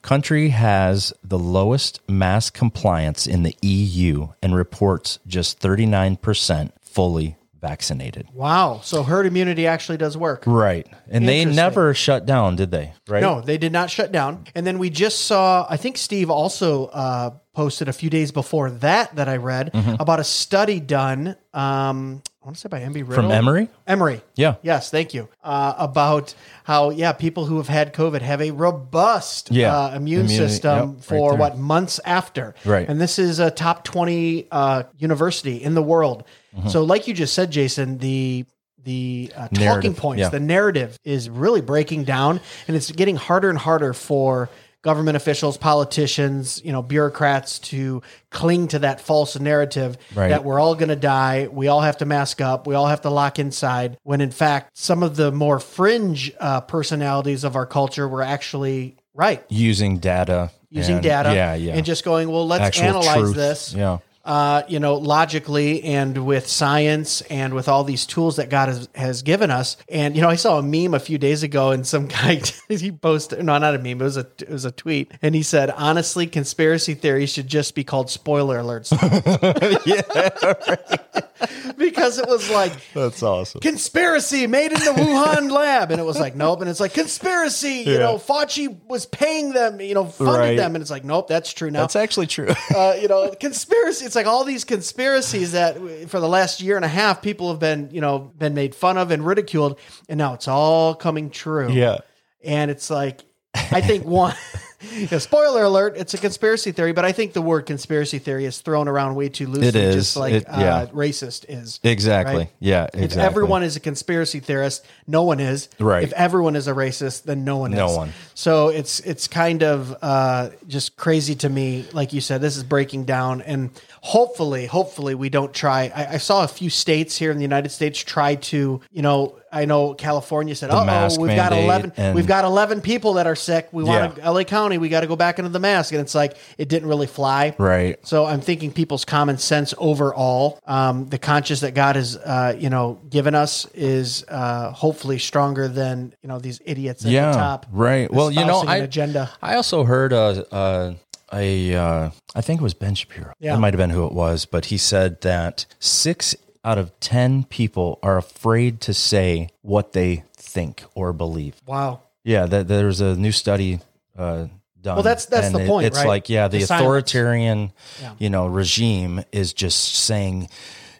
Country 0.00 0.48
has 0.48 1.12
the 1.22 1.38
lowest 1.38 2.00
mass 2.08 2.48
compliance 2.48 3.26
in 3.26 3.42
the 3.42 3.54
EU 3.60 4.28
and 4.42 4.54
reports 4.54 5.18
just 5.26 5.60
39% 5.60 6.72
fully 6.80 7.36
vaccinated. 7.68 8.28
Wow. 8.32 8.80
So 8.82 9.02
herd 9.02 9.24
immunity 9.26 9.66
actually 9.66 9.96
does 9.98 10.16
work. 10.16 10.44
Right. 10.46 10.86
And 11.08 11.26
they 11.26 11.44
never 11.46 11.94
shut 11.94 12.26
down, 12.26 12.56
did 12.56 12.70
they? 12.70 12.92
Right? 13.08 13.22
No, 13.22 13.40
they 13.40 13.56
did 13.58 13.72
not 13.72 13.88
shut 13.90 14.12
down. 14.12 14.44
And 14.54 14.66
then 14.66 14.78
we 14.78 14.90
just 14.90 15.22
saw, 15.26 15.66
I 15.68 15.76
think 15.78 15.96
Steve 15.96 16.30
also 16.30 16.86
uh, 16.86 17.30
posted 17.54 17.88
a 17.88 17.92
few 17.92 18.10
days 18.10 18.32
before 18.32 18.70
that 18.70 19.16
that 19.16 19.28
I 19.28 19.36
read 19.38 19.72
Mm-hmm. 19.72 19.96
about 20.00 20.20
a 20.20 20.24
study 20.24 20.78
done. 20.80 21.36
Um, 21.54 22.22
I 22.42 22.46
want 22.46 22.56
to 22.56 22.60
say 22.60 22.68
by 22.68 22.80
Embry 22.80 22.96
Riddle. 23.08 23.14
From 23.14 23.30
Emory? 23.30 23.68
Emory. 23.86 24.20
Yeah. 24.34 24.56
Yes, 24.62 24.90
thank 24.90 25.14
you. 25.14 25.28
Uh, 25.42 25.72
about 25.78 26.34
how, 26.64 26.90
yeah, 26.90 27.12
people 27.12 27.46
who 27.46 27.56
have 27.56 27.68
had 27.68 27.94
COVID 27.94 28.20
have 28.20 28.42
a 28.42 28.50
robust 28.50 29.50
Yeah. 29.50 29.74
uh, 29.74 29.96
immune 29.96 30.26
Immunity, 30.26 30.48
system 30.50 30.94
yep, 30.96 31.04
for 31.04 31.30
there. 31.30 31.38
what 31.40 31.56
months 31.58 32.00
after. 32.04 32.54
Right. 32.66 32.86
And 32.86 33.00
this 33.00 33.18
is 33.18 33.38
a 33.38 33.50
top 33.50 33.84
20 33.84 34.48
uh, 34.50 34.82
university 34.98 35.56
in 35.62 35.74
the 35.74 35.82
world. 35.82 36.24
So, 36.68 36.82
like 36.84 37.08
you 37.08 37.14
just 37.14 37.34
said, 37.34 37.50
Jason, 37.50 37.98
the 37.98 38.44
the 38.84 39.32
uh, 39.34 39.48
talking 39.48 39.58
Narrative, 39.64 39.96
points, 39.96 40.20
yeah. 40.20 40.28
the 40.28 40.40
narrative 40.40 40.98
is 41.04 41.30
really 41.30 41.62
breaking 41.62 42.04
down, 42.04 42.40
and 42.68 42.76
it's 42.76 42.90
getting 42.92 43.16
harder 43.16 43.48
and 43.50 43.58
harder 43.58 43.92
for 43.94 44.50
government 44.82 45.16
officials, 45.16 45.56
politicians, 45.56 46.60
you 46.62 46.70
know, 46.70 46.82
bureaucrats 46.82 47.58
to 47.58 48.02
cling 48.30 48.68
to 48.68 48.80
that 48.80 49.00
false 49.00 49.40
narrative 49.40 49.96
Right. 50.14 50.28
that 50.28 50.44
we're 50.44 50.60
all 50.60 50.74
going 50.74 50.90
to 50.90 50.96
die, 50.96 51.48
we 51.50 51.68
all 51.68 51.80
have 51.80 51.96
to 51.98 52.04
mask 52.04 52.42
up, 52.42 52.66
we 52.66 52.74
all 52.74 52.86
have 52.88 53.00
to 53.00 53.10
lock 53.10 53.38
inside. 53.38 53.96
When 54.02 54.20
in 54.20 54.30
fact, 54.30 54.76
some 54.76 55.02
of 55.02 55.16
the 55.16 55.32
more 55.32 55.58
fringe 55.58 56.32
uh, 56.38 56.60
personalities 56.60 57.44
of 57.44 57.56
our 57.56 57.64
culture 57.64 58.06
were 58.06 58.20
actually 58.22 58.96
right, 59.14 59.42
Using 59.48 59.96
data. 59.98 60.50
using 60.68 60.96
and- 60.96 61.02
data, 61.02 61.34
Yeah, 61.34 61.54
yeah. 61.54 61.72
and 61.76 61.86
just 61.86 62.04
going, 62.04 62.28
well, 62.30 62.46
let's 62.46 62.64
Actual 62.64 62.84
analyze 62.84 63.16
truth. 63.18 63.34
this 63.36 63.72
Yeah. 63.74 63.98
Uh, 64.24 64.62
you 64.68 64.80
know, 64.80 64.94
logically 64.96 65.82
and 65.84 66.26
with 66.26 66.46
science 66.46 67.20
and 67.22 67.52
with 67.54 67.68
all 67.68 67.84
these 67.84 68.06
tools 68.06 68.36
that 68.36 68.48
God 68.48 68.68
has, 68.68 68.88
has 68.94 69.22
given 69.22 69.50
us. 69.50 69.76
And 69.88 70.16
you 70.16 70.22
know, 70.22 70.28
I 70.30 70.36
saw 70.36 70.58
a 70.58 70.62
meme 70.62 70.94
a 70.94 70.98
few 70.98 71.18
days 71.18 71.42
ago, 71.42 71.70
and 71.72 71.86
some 71.86 72.06
guy 72.08 72.40
he 72.68 72.90
posted 72.92 73.44
no, 73.44 73.58
not 73.58 73.74
a 73.74 73.78
meme, 73.78 74.00
it 74.00 74.04
was 74.04 74.16
a 74.16 74.26
it 74.40 74.48
was 74.50 74.64
a 74.64 74.72
tweet, 74.72 75.12
and 75.22 75.34
he 75.34 75.42
said, 75.42 75.70
honestly, 75.70 76.26
conspiracy 76.26 76.94
theories 76.94 77.30
should 77.30 77.46
just 77.48 77.74
be 77.74 77.84
called 77.84 78.10
spoiler 78.10 78.58
alerts. 78.58 78.90
because 81.76 82.18
it 82.18 82.26
was 82.28 82.50
like 82.50 82.72
That's 82.94 83.22
awesome. 83.22 83.60
conspiracy 83.60 84.46
made 84.46 84.72
in 84.72 84.78
the 84.80 84.92
Wuhan 84.92 85.50
lab, 85.50 85.90
and 85.90 86.00
it 86.00 86.04
was 86.04 86.18
like 86.18 86.34
nope, 86.34 86.60
and 86.60 86.70
it's 86.70 86.80
like 86.80 86.94
conspiracy. 86.94 87.84
You 87.86 87.98
know, 87.98 88.16
Fauci 88.16 88.76
was 88.88 89.06
paying 89.06 89.52
them, 89.52 89.80
you 89.80 89.94
know, 89.94 90.06
funded 90.06 90.34
Right. 90.38 90.56
them, 90.56 90.74
and 90.74 90.82
it's 90.82 90.90
like 90.90 91.04
nope, 91.04 91.28
that's 91.28 91.52
true 91.52 91.70
now 91.70 91.80
That's 91.80 91.96
actually 91.96 92.26
true. 92.26 92.48
uh, 92.74 92.96
you 93.00 93.08
know, 93.08 93.34
conspiracy. 93.38 94.04
It's 94.14 94.16
like 94.16 94.32
all 94.32 94.44
these 94.44 94.62
conspiracies 94.62 95.50
that 95.52 95.76
for 96.08 96.20
the 96.20 96.28
last 96.28 96.60
year 96.60 96.76
and 96.76 96.84
a 96.84 96.88
half, 96.88 97.20
people 97.20 97.50
have 97.50 97.58
been, 97.58 97.88
you 97.90 98.00
know, 98.00 98.20
been 98.20 98.54
made 98.54 98.72
fun 98.72 98.96
of 98.96 99.10
and 99.10 99.26
ridiculed, 99.26 99.76
and 100.08 100.18
now 100.18 100.34
it's 100.34 100.46
all 100.46 100.94
coming 100.94 101.30
true. 101.30 101.72
yeah. 101.72 101.98
and 102.44 102.70
it's 102.70 102.90
like, 102.90 103.24
I 103.54 103.80
think 103.80 104.04
one. 104.04 104.36
yeah, 105.10 105.18
spoiler 105.18 105.62
alert! 105.64 105.94
It's 105.96 106.14
a 106.14 106.18
conspiracy 106.18 106.72
theory, 106.72 106.92
but 106.92 107.04
I 107.04 107.12
think 107.12 107.32
the 107.32 107.42
word 107.42 107.66
conspiracy 107.66 108.18
theory 108.18 108.44
is 108.44 108.60
thrown 108.60 108.88
around 108.88 109.14
way 109.14 109.28
too 109.28 109.46
loosely, 109.46 109.68
It 109.68 109.76
is. 109.76 109.94
just 109.94 110.16
like 110.16 110.32
It- 110.34 110.44
yeah. 110.48 110.76
uh, 110.76 110.86
racist 110.86 111.44
is. 111.48 111.80
Exactly. 111.82 112.36
Right? 112.36 112.50
Yeah. 112.60 112.84
Exactly. 112.84 113.04
If 113.04 113.16
everyone 113.18 113.62
is 113.62 113.76
a 113.76 113.80
conspiracy 113.80 114.40
theorist, 114.40 114.84
no 115.06 115.22
one 115.22 115.40
is. 115.40 115.68
Right. 115.78 116.02
If 116.02 116.12
everyone 116.12 116.56
is 116.56 116.68
a 116.68 116.72
racist, 116.72 117.24
then 117.24 117.44
no 117.44 117.58
one 117.58 117.70
No 117.70 117.90
is. 117.90 117.96
one. 117.96 118.12
So 118.34 118.68
it's 118.68 119.00
it's 119.00 119.28
kind 119.28 119.62
of 119.62 119.96
uh, 120.02 120.50
just 120.68 120.96
crazy 120.96 121.34
to 121.36 121.48
me. 121.48 121.86
Like 121.92 122.12
you 122.12 122.20
said, 122.20 122.40
this 122.40 122.56
is 122.56 122.64
breaking 122.64 123.04
down, 123.04 123.42
and 123.42 123.70
hopefully, 124.02 124.66
hopefully, 124.66 125.14
we 125.14 125.28
don't 125.28 125.52
try. 125.52 125.90
I, 125.94 126.14
I 126.14 126.16
saw 126.18 126.44
a 126.44 126.48
few 126.48 126.70
states 126.70 127.16
here 127.16 127.30
in 127.30 127.36
the 127.36 127.42
United 127.42 127.70
States 127.70 127.98
try 127.98 128.34
to, 128.36 128.80
you 128.92 129.02
know, 129.02 129.36
I 129.54 129.64
know 129.66 129.94
California 129.94 130.54
said, 130.54 130.70
"Oh, 130.72 131.08
we've 131.18 131.36
got 131.36 131.52
eleven, 131.52 131.92
and- 131.96 132.14
we've 132.14 132.26
got 132.26 132.44
eleven 132.44 132.80
people 132.80 133.14
that 133.14 133.26
are 133.26 133.36
sick. 133.36 133.68
We 133.72 133.84
want 133.84 134.18
Yeah. 134.18 134.30
LA 134.30 134.44
County. 134.44 134.78
We 134.78 134.88
got 134.88 135.00
to 135.00 135.06
go 135.06 135.16
back 135.16 135.38
into 135.38 135.50
the 135.50 135.60
mask." 135.60 135.92
And 135.92 136.00
it's 136.00 136.14
like 136.14 136.36
it 136.58 136.68
didn't 136.68 136.88
really 136.88 137.06
fly, 137.06 137.54
Right. 137.58 137.98
So 138.02 138.26
I'm 138.26 138.40
thinking 138.40 138.72
people's 138.72 139.04
common 139.04 139.38
sense 139.38 139.72
overall, 139.78 140.58
um, 140.66 141.06
the 141.08 141.18
conscience 141.18 141.60
that 141.60 141.74
God 141.74 141.96
has, 141.96 142.16
uh, 142.16 142.54
you 142.58 142.68
know, 142.68 142.98
given 143.08 143.34
us 143.34 143.66
is 143.74 144.24
uh, 144.28 144.70
hopefully 144.72 145.18
stronger 145.18 145.68
than 145.68 146.12
you 146.22 146.28
know 146.28 146.38
these 146.38 146.60
idiots 146.64 147.04
at 147.04 147.10
yeah, 147.12 147.30
the 147.30 147.38
top. 147.38 147.66
right. 147.70 148.12
Well, 148.12 148.30
you 148.30 148.44
know, 148.44 148.64
I 148.66 148.78
agenda. 148.78 149.30
I 149.40 149.54
also 149.54 149.84
heard 149.84 150.12
a 150.12 150.44
a, 150.52 150.94
a 151.32 151.74
uh, 151.76 152.10
I 152.34 152.40
think 152.40 152.60
it 152.60 152.64
was 152.64 152.74
Ben 152.74 152.94
Shapiro. 152.94 153.32
Yeah. 153.38 153.54
It 153.54 153.58
might 153.58 153.72
have 153.74 153.78
been 153.78 153.90
who 153.90 154.06
it 154.06 154.12
was, 154.12 154.44
but 154.46 154.66
he 154.66 154.78
said 154.78 155.20
that 155.20 155.66
six 155.78 156.34
out 156.64 156.78
of 156.78 156.98
ten 157.00 157.44
people 157.44 157.98
are 158.02 158.16
afraid 158.16 158.80
to 158.82 158.94
say 158.94 159.48
what 159.62 159.92
they 159.92 160.24
think 160.36 160.84
or 160.94 161.12
believe. 161.12 161.60
Wow. 161.66 162.00
Yeah, 162.24 162.46
that 162.46 162.68
there's 162.68 163.00
a 163.00 163.14
new 163.16 163.32
study 163.32 163.80
uh, 164.16 164.46
done. 164.80 164.96
Well, 164.96 165.02
that's- 165.02 165.26
that's 165.26 165.46
and 165.48 165.54
the 165.54 165.60
it- 165.64 165.66
point, 165.68 165.86
It's 165.86 165.98
right? 165.98 166.08
like 166.08 166.28
yeah, 166.30 166.48
the, 166.48 166.58
The 166.58 166.64
authoritarian, 166.64 167.72
Yeah. 168.00 168.12
you 168.18 168.30
know, 168.30 168.46
regime 168.46 169.22
is 169.32 169.52
just 169.52 169.94
saying. 169.94 170.48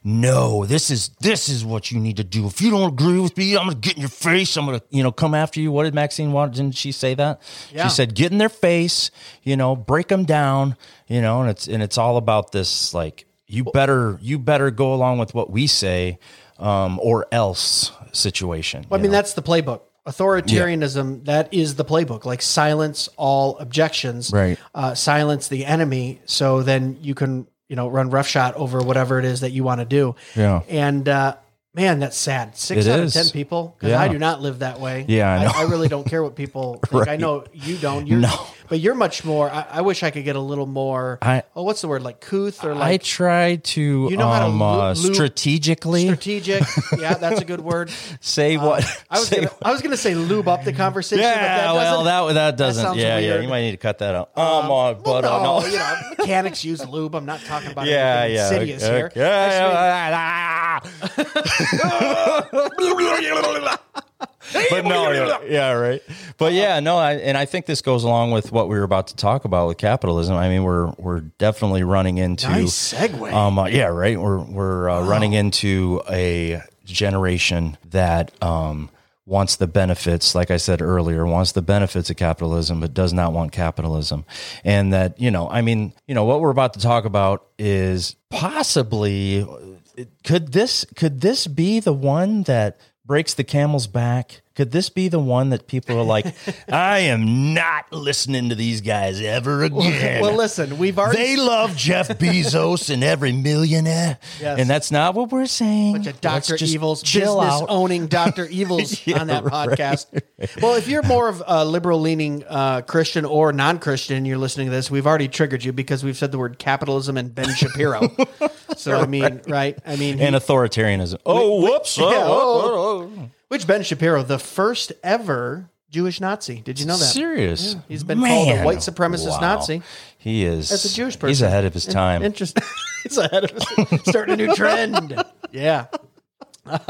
No, 0.07 0.67
this 0.67 0.91
is 0.91 1.09
this 1.21 1.49
is 1.49 1.65
what 1.65 1.91
you 1.91 1.99
need 1.99 2.19
to 2.19 2.25
do. 2.25 2.47
If 2.47 2.61
you 2.61 2.71
don't 2.71 2.93
agree 2.93 3.19
with 3.19 3.35
me, 3.39 3.57
I'm 3.57 3.65
gonna 3.65 3.77
get 3.77 3.95
in 3.95 4.01
your 4.01 4.11
face. 4.11 4.55
I'm 4.59 4.67
gonna, 4.67 4.83
you 4.91 5.03
know, 5.03 5.11
come 5.11 5.35
after 5.35 5.61
you. 5.61 5.73
What 5.73 5.85
did 5.85 5.95
Maxine 5.95 6.31
want? 6.33 6.53
Didn't 6.53 6.75
she 6.77 6.93
say 6.93 7.15
that? 7.15 7.41
Yeah. 7.73 7.85
She 7.85 7.89
said, 7.95 8.15
"Get 8.15 8.31
in 8.31 8.37
their 8.37 8.51
face, 8.51 9.11
you 9.45 9.57
know, 9.57 9.75
break 9.75 10.09
them 10.09 10.25
down, 10.27 10.77
you 11.09 11.23
know." 11.23 11.41
And 11.41 11.49
it's 11.49 11.67
and 11.69 11.83
it's 11.83 11.97
all 11.97 12.19
about 12.19 12.53
this, 12.53 12.93
like 12.93 13.25
you 13.55 13.65
better 13.65 14.19
you 14.21 14.39
better 14.39 14.71
go 14.71 14.93
along 14.95 15.19
with 15.19 15.35
what 15.35 15.51
we 15.51 15.67
say, 15.67 16.19
um, 16.59 16.99
or 17.03 17.27
else 17.33 17.93
situation. 18.13 18.85
Well, 18.89 18.99
I 18.99 19.03
mean, 19.03 19.11
know? 19.11 19.19
that's 19.19 19.35
the 19.35 19.43
playbook. 19.43 19.81
Authoritarianism, 20.07 21.25
that 21.25 21.53
is 21.53 21.77
the 21.77 21.85
playbook. 21.85 22.25
Like 22.25 22.43
silence 22.43 23.09
all 23.17 23.57
objections, 23.59 24.31
Right. 24.33 24.59
Uh, 24.75 24.95
silence 24.95 25.49
the 25.49 25.65
enemy, 25.65 26.21
so 26.27 26.63
then 26.63 26.99
you 27.01 27.15
can, 27.15 27.47
you 27.69 27.77
know, 27.77 27.89
run 27.89 28.11
roughshod 28.11 28.55
over 28.55 28.81
whatever 28.81 29.19
it 29.19 29.25
is 29.25 29.41
that 29.41 29.53
you 29.53 29.65
want 29.65 29.81
to 29.81 29.85
do. 29.87 30.15
Yeah. 30.37 30.61
And 30.69 31.09
uh, 31.09 31.37
man, 31.75 32.01
that's 32.01 32.17
sad. 32.19 32.57
Six 32.57 32.85
It 32.87 32.91
out 32.93 33.01
is. 33.01 33.17
of 33.17 33.23
ten 33.23 33.31
people, 33.33 33.75
because 33.79 33.93
Yeah. 33.93 34.01
I 34.03 34.09
do 34.09 34.19
not 34.19 34.43
live 34.43 34.59
that 34.61 34.81
way. 34.81 35.05
Yeah, 35.09 35.33
I 35.33 35.45
know. 35.45 35.53
I, 35.55 35.63
really 35.63 35.89
don't 35.89 36.07
care 36.07 36.23
what 36.23 36.37
people 36.37 36.81
think. 36.87 37.09
I 37.09 37.17
know 37.17 37.45
you 37.53 37.77
don't. 37.79 38.07
You're, 38.07 38.19
No. 38.21 38.47
But 38.69 38.81
you're 38.81 38.95
much 38.95 39.25
more. 39.25 39.51
I, 39.51 39.67
I 39.71 39.81
wish 39.83 40.03
I 40.03 40.11
could 40.11 40.25
get 40.25 40.37
a 40.37 40.41
little 40.41 40.67
more. 40.67 41.19
I- 41.23 41.43
oh, 41.55 41.63
what's 41.65 41.81
the 41.81 41.89
word? 41.89 42.03
Like 42.03 42.21
couth 42.21 42.65
or 42.65 42.75
like. 42.75 42.83
I 42.83 42.97
try 42.99 43.57
to, 43.57 43.81
You 44.11 44.17
know 44.17 44.29
how 44.31 44.41
to 44.41 44.45
um, 44.47 44.61
lo- 44.61 44.81
uh, 44.81 44.87
lo- 44.89 44.95
strategically 44.95 46.05
strategic. 46.07 46.63
yeah, 46.99 47.15
that's 47.15 47.41
a 47.41 47.45
good 47.45 47.61
word. 47.71 47.91
say 48.21 48.57
what. 48.57 48.85
I 49.11 49.19
was 49.19 49.29
say 49.29 49.37
gonna, 49.37 49.51
I 49.63 49.73
was 49.73 49.83
gonna 49.83 49.97
say 49.97 50.15
lube 50.15 50.49
up 50.49 50.65
the 50.65 50.73
conversation. 50.73 51.23
but 51.25 51.29
Yeah, 51.37 51.73
that 51.73 51.75
well, 51.75 52.05
that 52.05 52.35
that 52.35 52.57
doesn't. 52.57 52.85
sounds 52.85 52.99
yeah, 52.99 53.19
yeah. 53.19 53.41
You 53.41 53.49
might 53.49 53.63
need 53.63 53.73
to 53.73 53.77
cut 53.77 53.99
that 53.99 54.15
out. 54.15 54.31
Oh 54.37 54.63
my, 54.63 54.69
Well, 54.69 54.95
but 54.95 55.25
uh, 55.25 55.43
no, 55.43 55.61
no. 55.61 55.67
you 55.67 55.79
know, 55.79 55.95
mechanics 56.19 56.65
use 56.65 56.87
lube. 56.89 57.15
I'm 57.15 57.27
not 57.27 57.41
talking 57.45 57.71
about 57.71 57.87
Yeah, 57.87 58.25
yeah. 58.27 58.49
insidious 58.51 58.83
okay, 58.83 58.97
here. 58.97 59.13
yeah, 59.15 60.81
yeah. 61.15 61.25
but 64.53 64.85
no, 64.85 65.11
yeah, 65.11 65.39
yeah, 65.47 65.73
right. 65.73 66.03
But 66.39 66.53
yeah, 66.53 66.81
no, 66.81 66.97
I, 66.97 67.15
and 67.15 67.37
I 67.37 67.45
think 67.45 67.67
this 67.67 67.83
goes 67.83 68.05
along 68.05 68.33
with 68.33 68.53
what 68.53 68.69
we 68.69 68.77
were 68.77 68.85
about 68.85 69.09
to 69.09 69.17
talk 69.17 69.45
about 69.45 69.69
with 69.69 69.79
capitalism. 69.79 70.37
I 70.37 70.49
mean, 70.49 70.63
we're 70.63 70.91
we're 70.99 71.21
definitely 71.21 71.83
running 71.83 72.19
into 72.19 72.49
Nice 72.49 72.95
segue. 72.95 73.33
Um, 73.33 73.59
uh, 73.59 73.67
yeah, 73.67 73.87
right. 73.87 74.21
We're 74.21 74.41
we're 74.41 74.89
uh, 74.91 75.07
running 75.07 75.33
into 75.33 76.03
a 76.11 76.63
generation 76.85 77.79
that 77.91 78.31
um 78.43 78.91
wants 79.27 79.57
the 79.57 79.67
benefits, 79.67 80.35
like 80.35 80.51
I 80.51 80.59
said 80.59 80.83
earlier, 80.83 81.25
wants 81.25 81.53
the 81.53 81.63
benefits 81.63 82.11
of 82.11 82.17
capitalism, 82.17 82.81
but 82.81 82.93
does 82.93 83.13
not 83.13 83.33
want 83.33 83.53
capitalism. 83.53 84.25
And 84.65 84.93
that, 84.93 85.19
you 85.19 85.31
know, 85.31 85.49
I 85.49 85.63
mean, 85.63 85.95
you 86.07 86.15
know, 86.15 86.25
what 86.25 86.41
we're 86.41 86.51
about 86.51 86.75
to 86.75 86.81
talk 86.81 87.07
about 87.07 87.47
is 87.59 88.17
possibly 88.29 89.47
could 90.25 90.53
this 90.53 90.85
could 90.97 91.21
this 91.21 91.47
be 91.47 91.81
the 91.81 91.93
one 91.93 92.43
that 92.45 92.79
breaks 93.05 93.35
the 93.35 93.45
camel's 93.45 93.87
back? 93.87 94.43
Could 94.57 94.71
this 94.71 94.89
be 94.89 95.09
the 95.09 95.19
one 95.19 95.51
that 95.51 95.67
people 95.67 95.99
are 95.99 96.05
like, 96.05 96.27
I 96.69 97.01
am 97.01 97.55
not 97.55 97.93
listening 97.93 98.51
to 98.51 98.55
these 98.55 98.81
guys 98.83 99.21
ever 99.21 99.65
again? 99.65 100.23
well, 100.23 100.37
listen, 100.37 100.79
we've 100.79 100.97
already 100.97 101.19
They 101.19 101.37
love 101.37 101.77
Jeff 101.77 102.07
Bezos 102.21 102.89
and 102.89 103.03
every 103.03 103.33
millionaire. 103.33 104.19
Yes. 104.41 104.61
And 104.61 104.71
that's 104.71 104.93
not 104.93 105.15
what 105.17 105.33
we're 105.33 105.47
saying. 105.47 105.95
bunch 105.95 106.07
of 106.07 106.21
Doctor 106.21 106.57
Evils, 106.61 107.03
chill 107.03 107.41
business 107.41 107.63
out. 107.63 107.67
owning 107.69 108.07
Doctor 108.07 108.47
Evils 108.47 109.05
Yeah, 109.05 109.21
on 109.21 109.27
that 109.27 109.43
right. 109.43 109.71
podcast. 109.71 110.07
Well, 110.63 110.75
if 110.77 110.87
you're 110.87 111.03
more 111.03 111.29
of 111.29 111.43
a 111.47 111.65
liberal 111.65 112.01
leaning 112.01 112.45
uh, 112.49 112.83
Christian 112.83 113.25
or 113.25 113.53
non 113.53 113.81
Christian, 113.81 114.25
you're 114.25 114.39
listening 114.39 114.69
to 114.69 114.71
this. 114.71 114.89
We've 114.89 115.07
already 115.07 115.27
triggered 115.27 115.65
you 115.65 115.73
because 115.73 116.05
we've 116.05 116.17
said 116.17 116.31
the 116.31 116.39
word 116.39 116.61
capitalism 116.61 117.17
and 117.17 117.35
Ben 117.35 117.53
Shapiro. 117.55 118.09
so 118.77 119.01
I 119.01 119.07
mean, 119.07 119.41
right? 119.49 119.77
I 119.85 119.97
mean, 119.97 120.19
he- 120.19 120.25
and 120.25 120.37
authoritarianism. 120.37 121.19
Oh, 121.27 121.61
whoops. 121.61 121.99
yeah, 121.99 122.05
Oh, 122.05 122.13
oh, 122.13 122.63
oh, 122.65 123.13
oh. 123.19 123.31
Which 123.49 123.67
Ben 123.67 123.83
Shapiro, 123.83 124.23
the 124.23 124.39
first 124.39 124.93
ever 125.03 125.71
Jewish 125.91 126.21
Nazi? 126.21 126.61
Did 126.61 126.81
you 126.81 126.87
know 126.87 126.97
that? 126.97 127.05
Serious. 127.05 127.77
He's 127.89 128.03
been 128.05 128.21
called 128.21 128.49
a 128.49 128.63
white 128.63 128.79
supremacist 128.79 129.29
Wow. 129.29 129.41
Nazi. 129.41 129.83
He 130.19 130.45
is. 130.45 130.73
As 130.73 130.85
a 130.85 130.95
Jewish 130.95 131.15
person. 131.19 131.29
He's 131.29 131.43
ahead 131.43 131.65
of 131.65 131.75
his 131.75 131.87
time. 131.87 132.23
Interesting. 132.23 132.63
He's 133.05 133.19
ahead 133.19 133.45
of 133.45 133.53
us. 133.57 134.03
Starting 134.07 134.35
a 134.35 134.37
new 134.47 134.55
trend. 134.55 135.23
Yeah. 135.53 135.87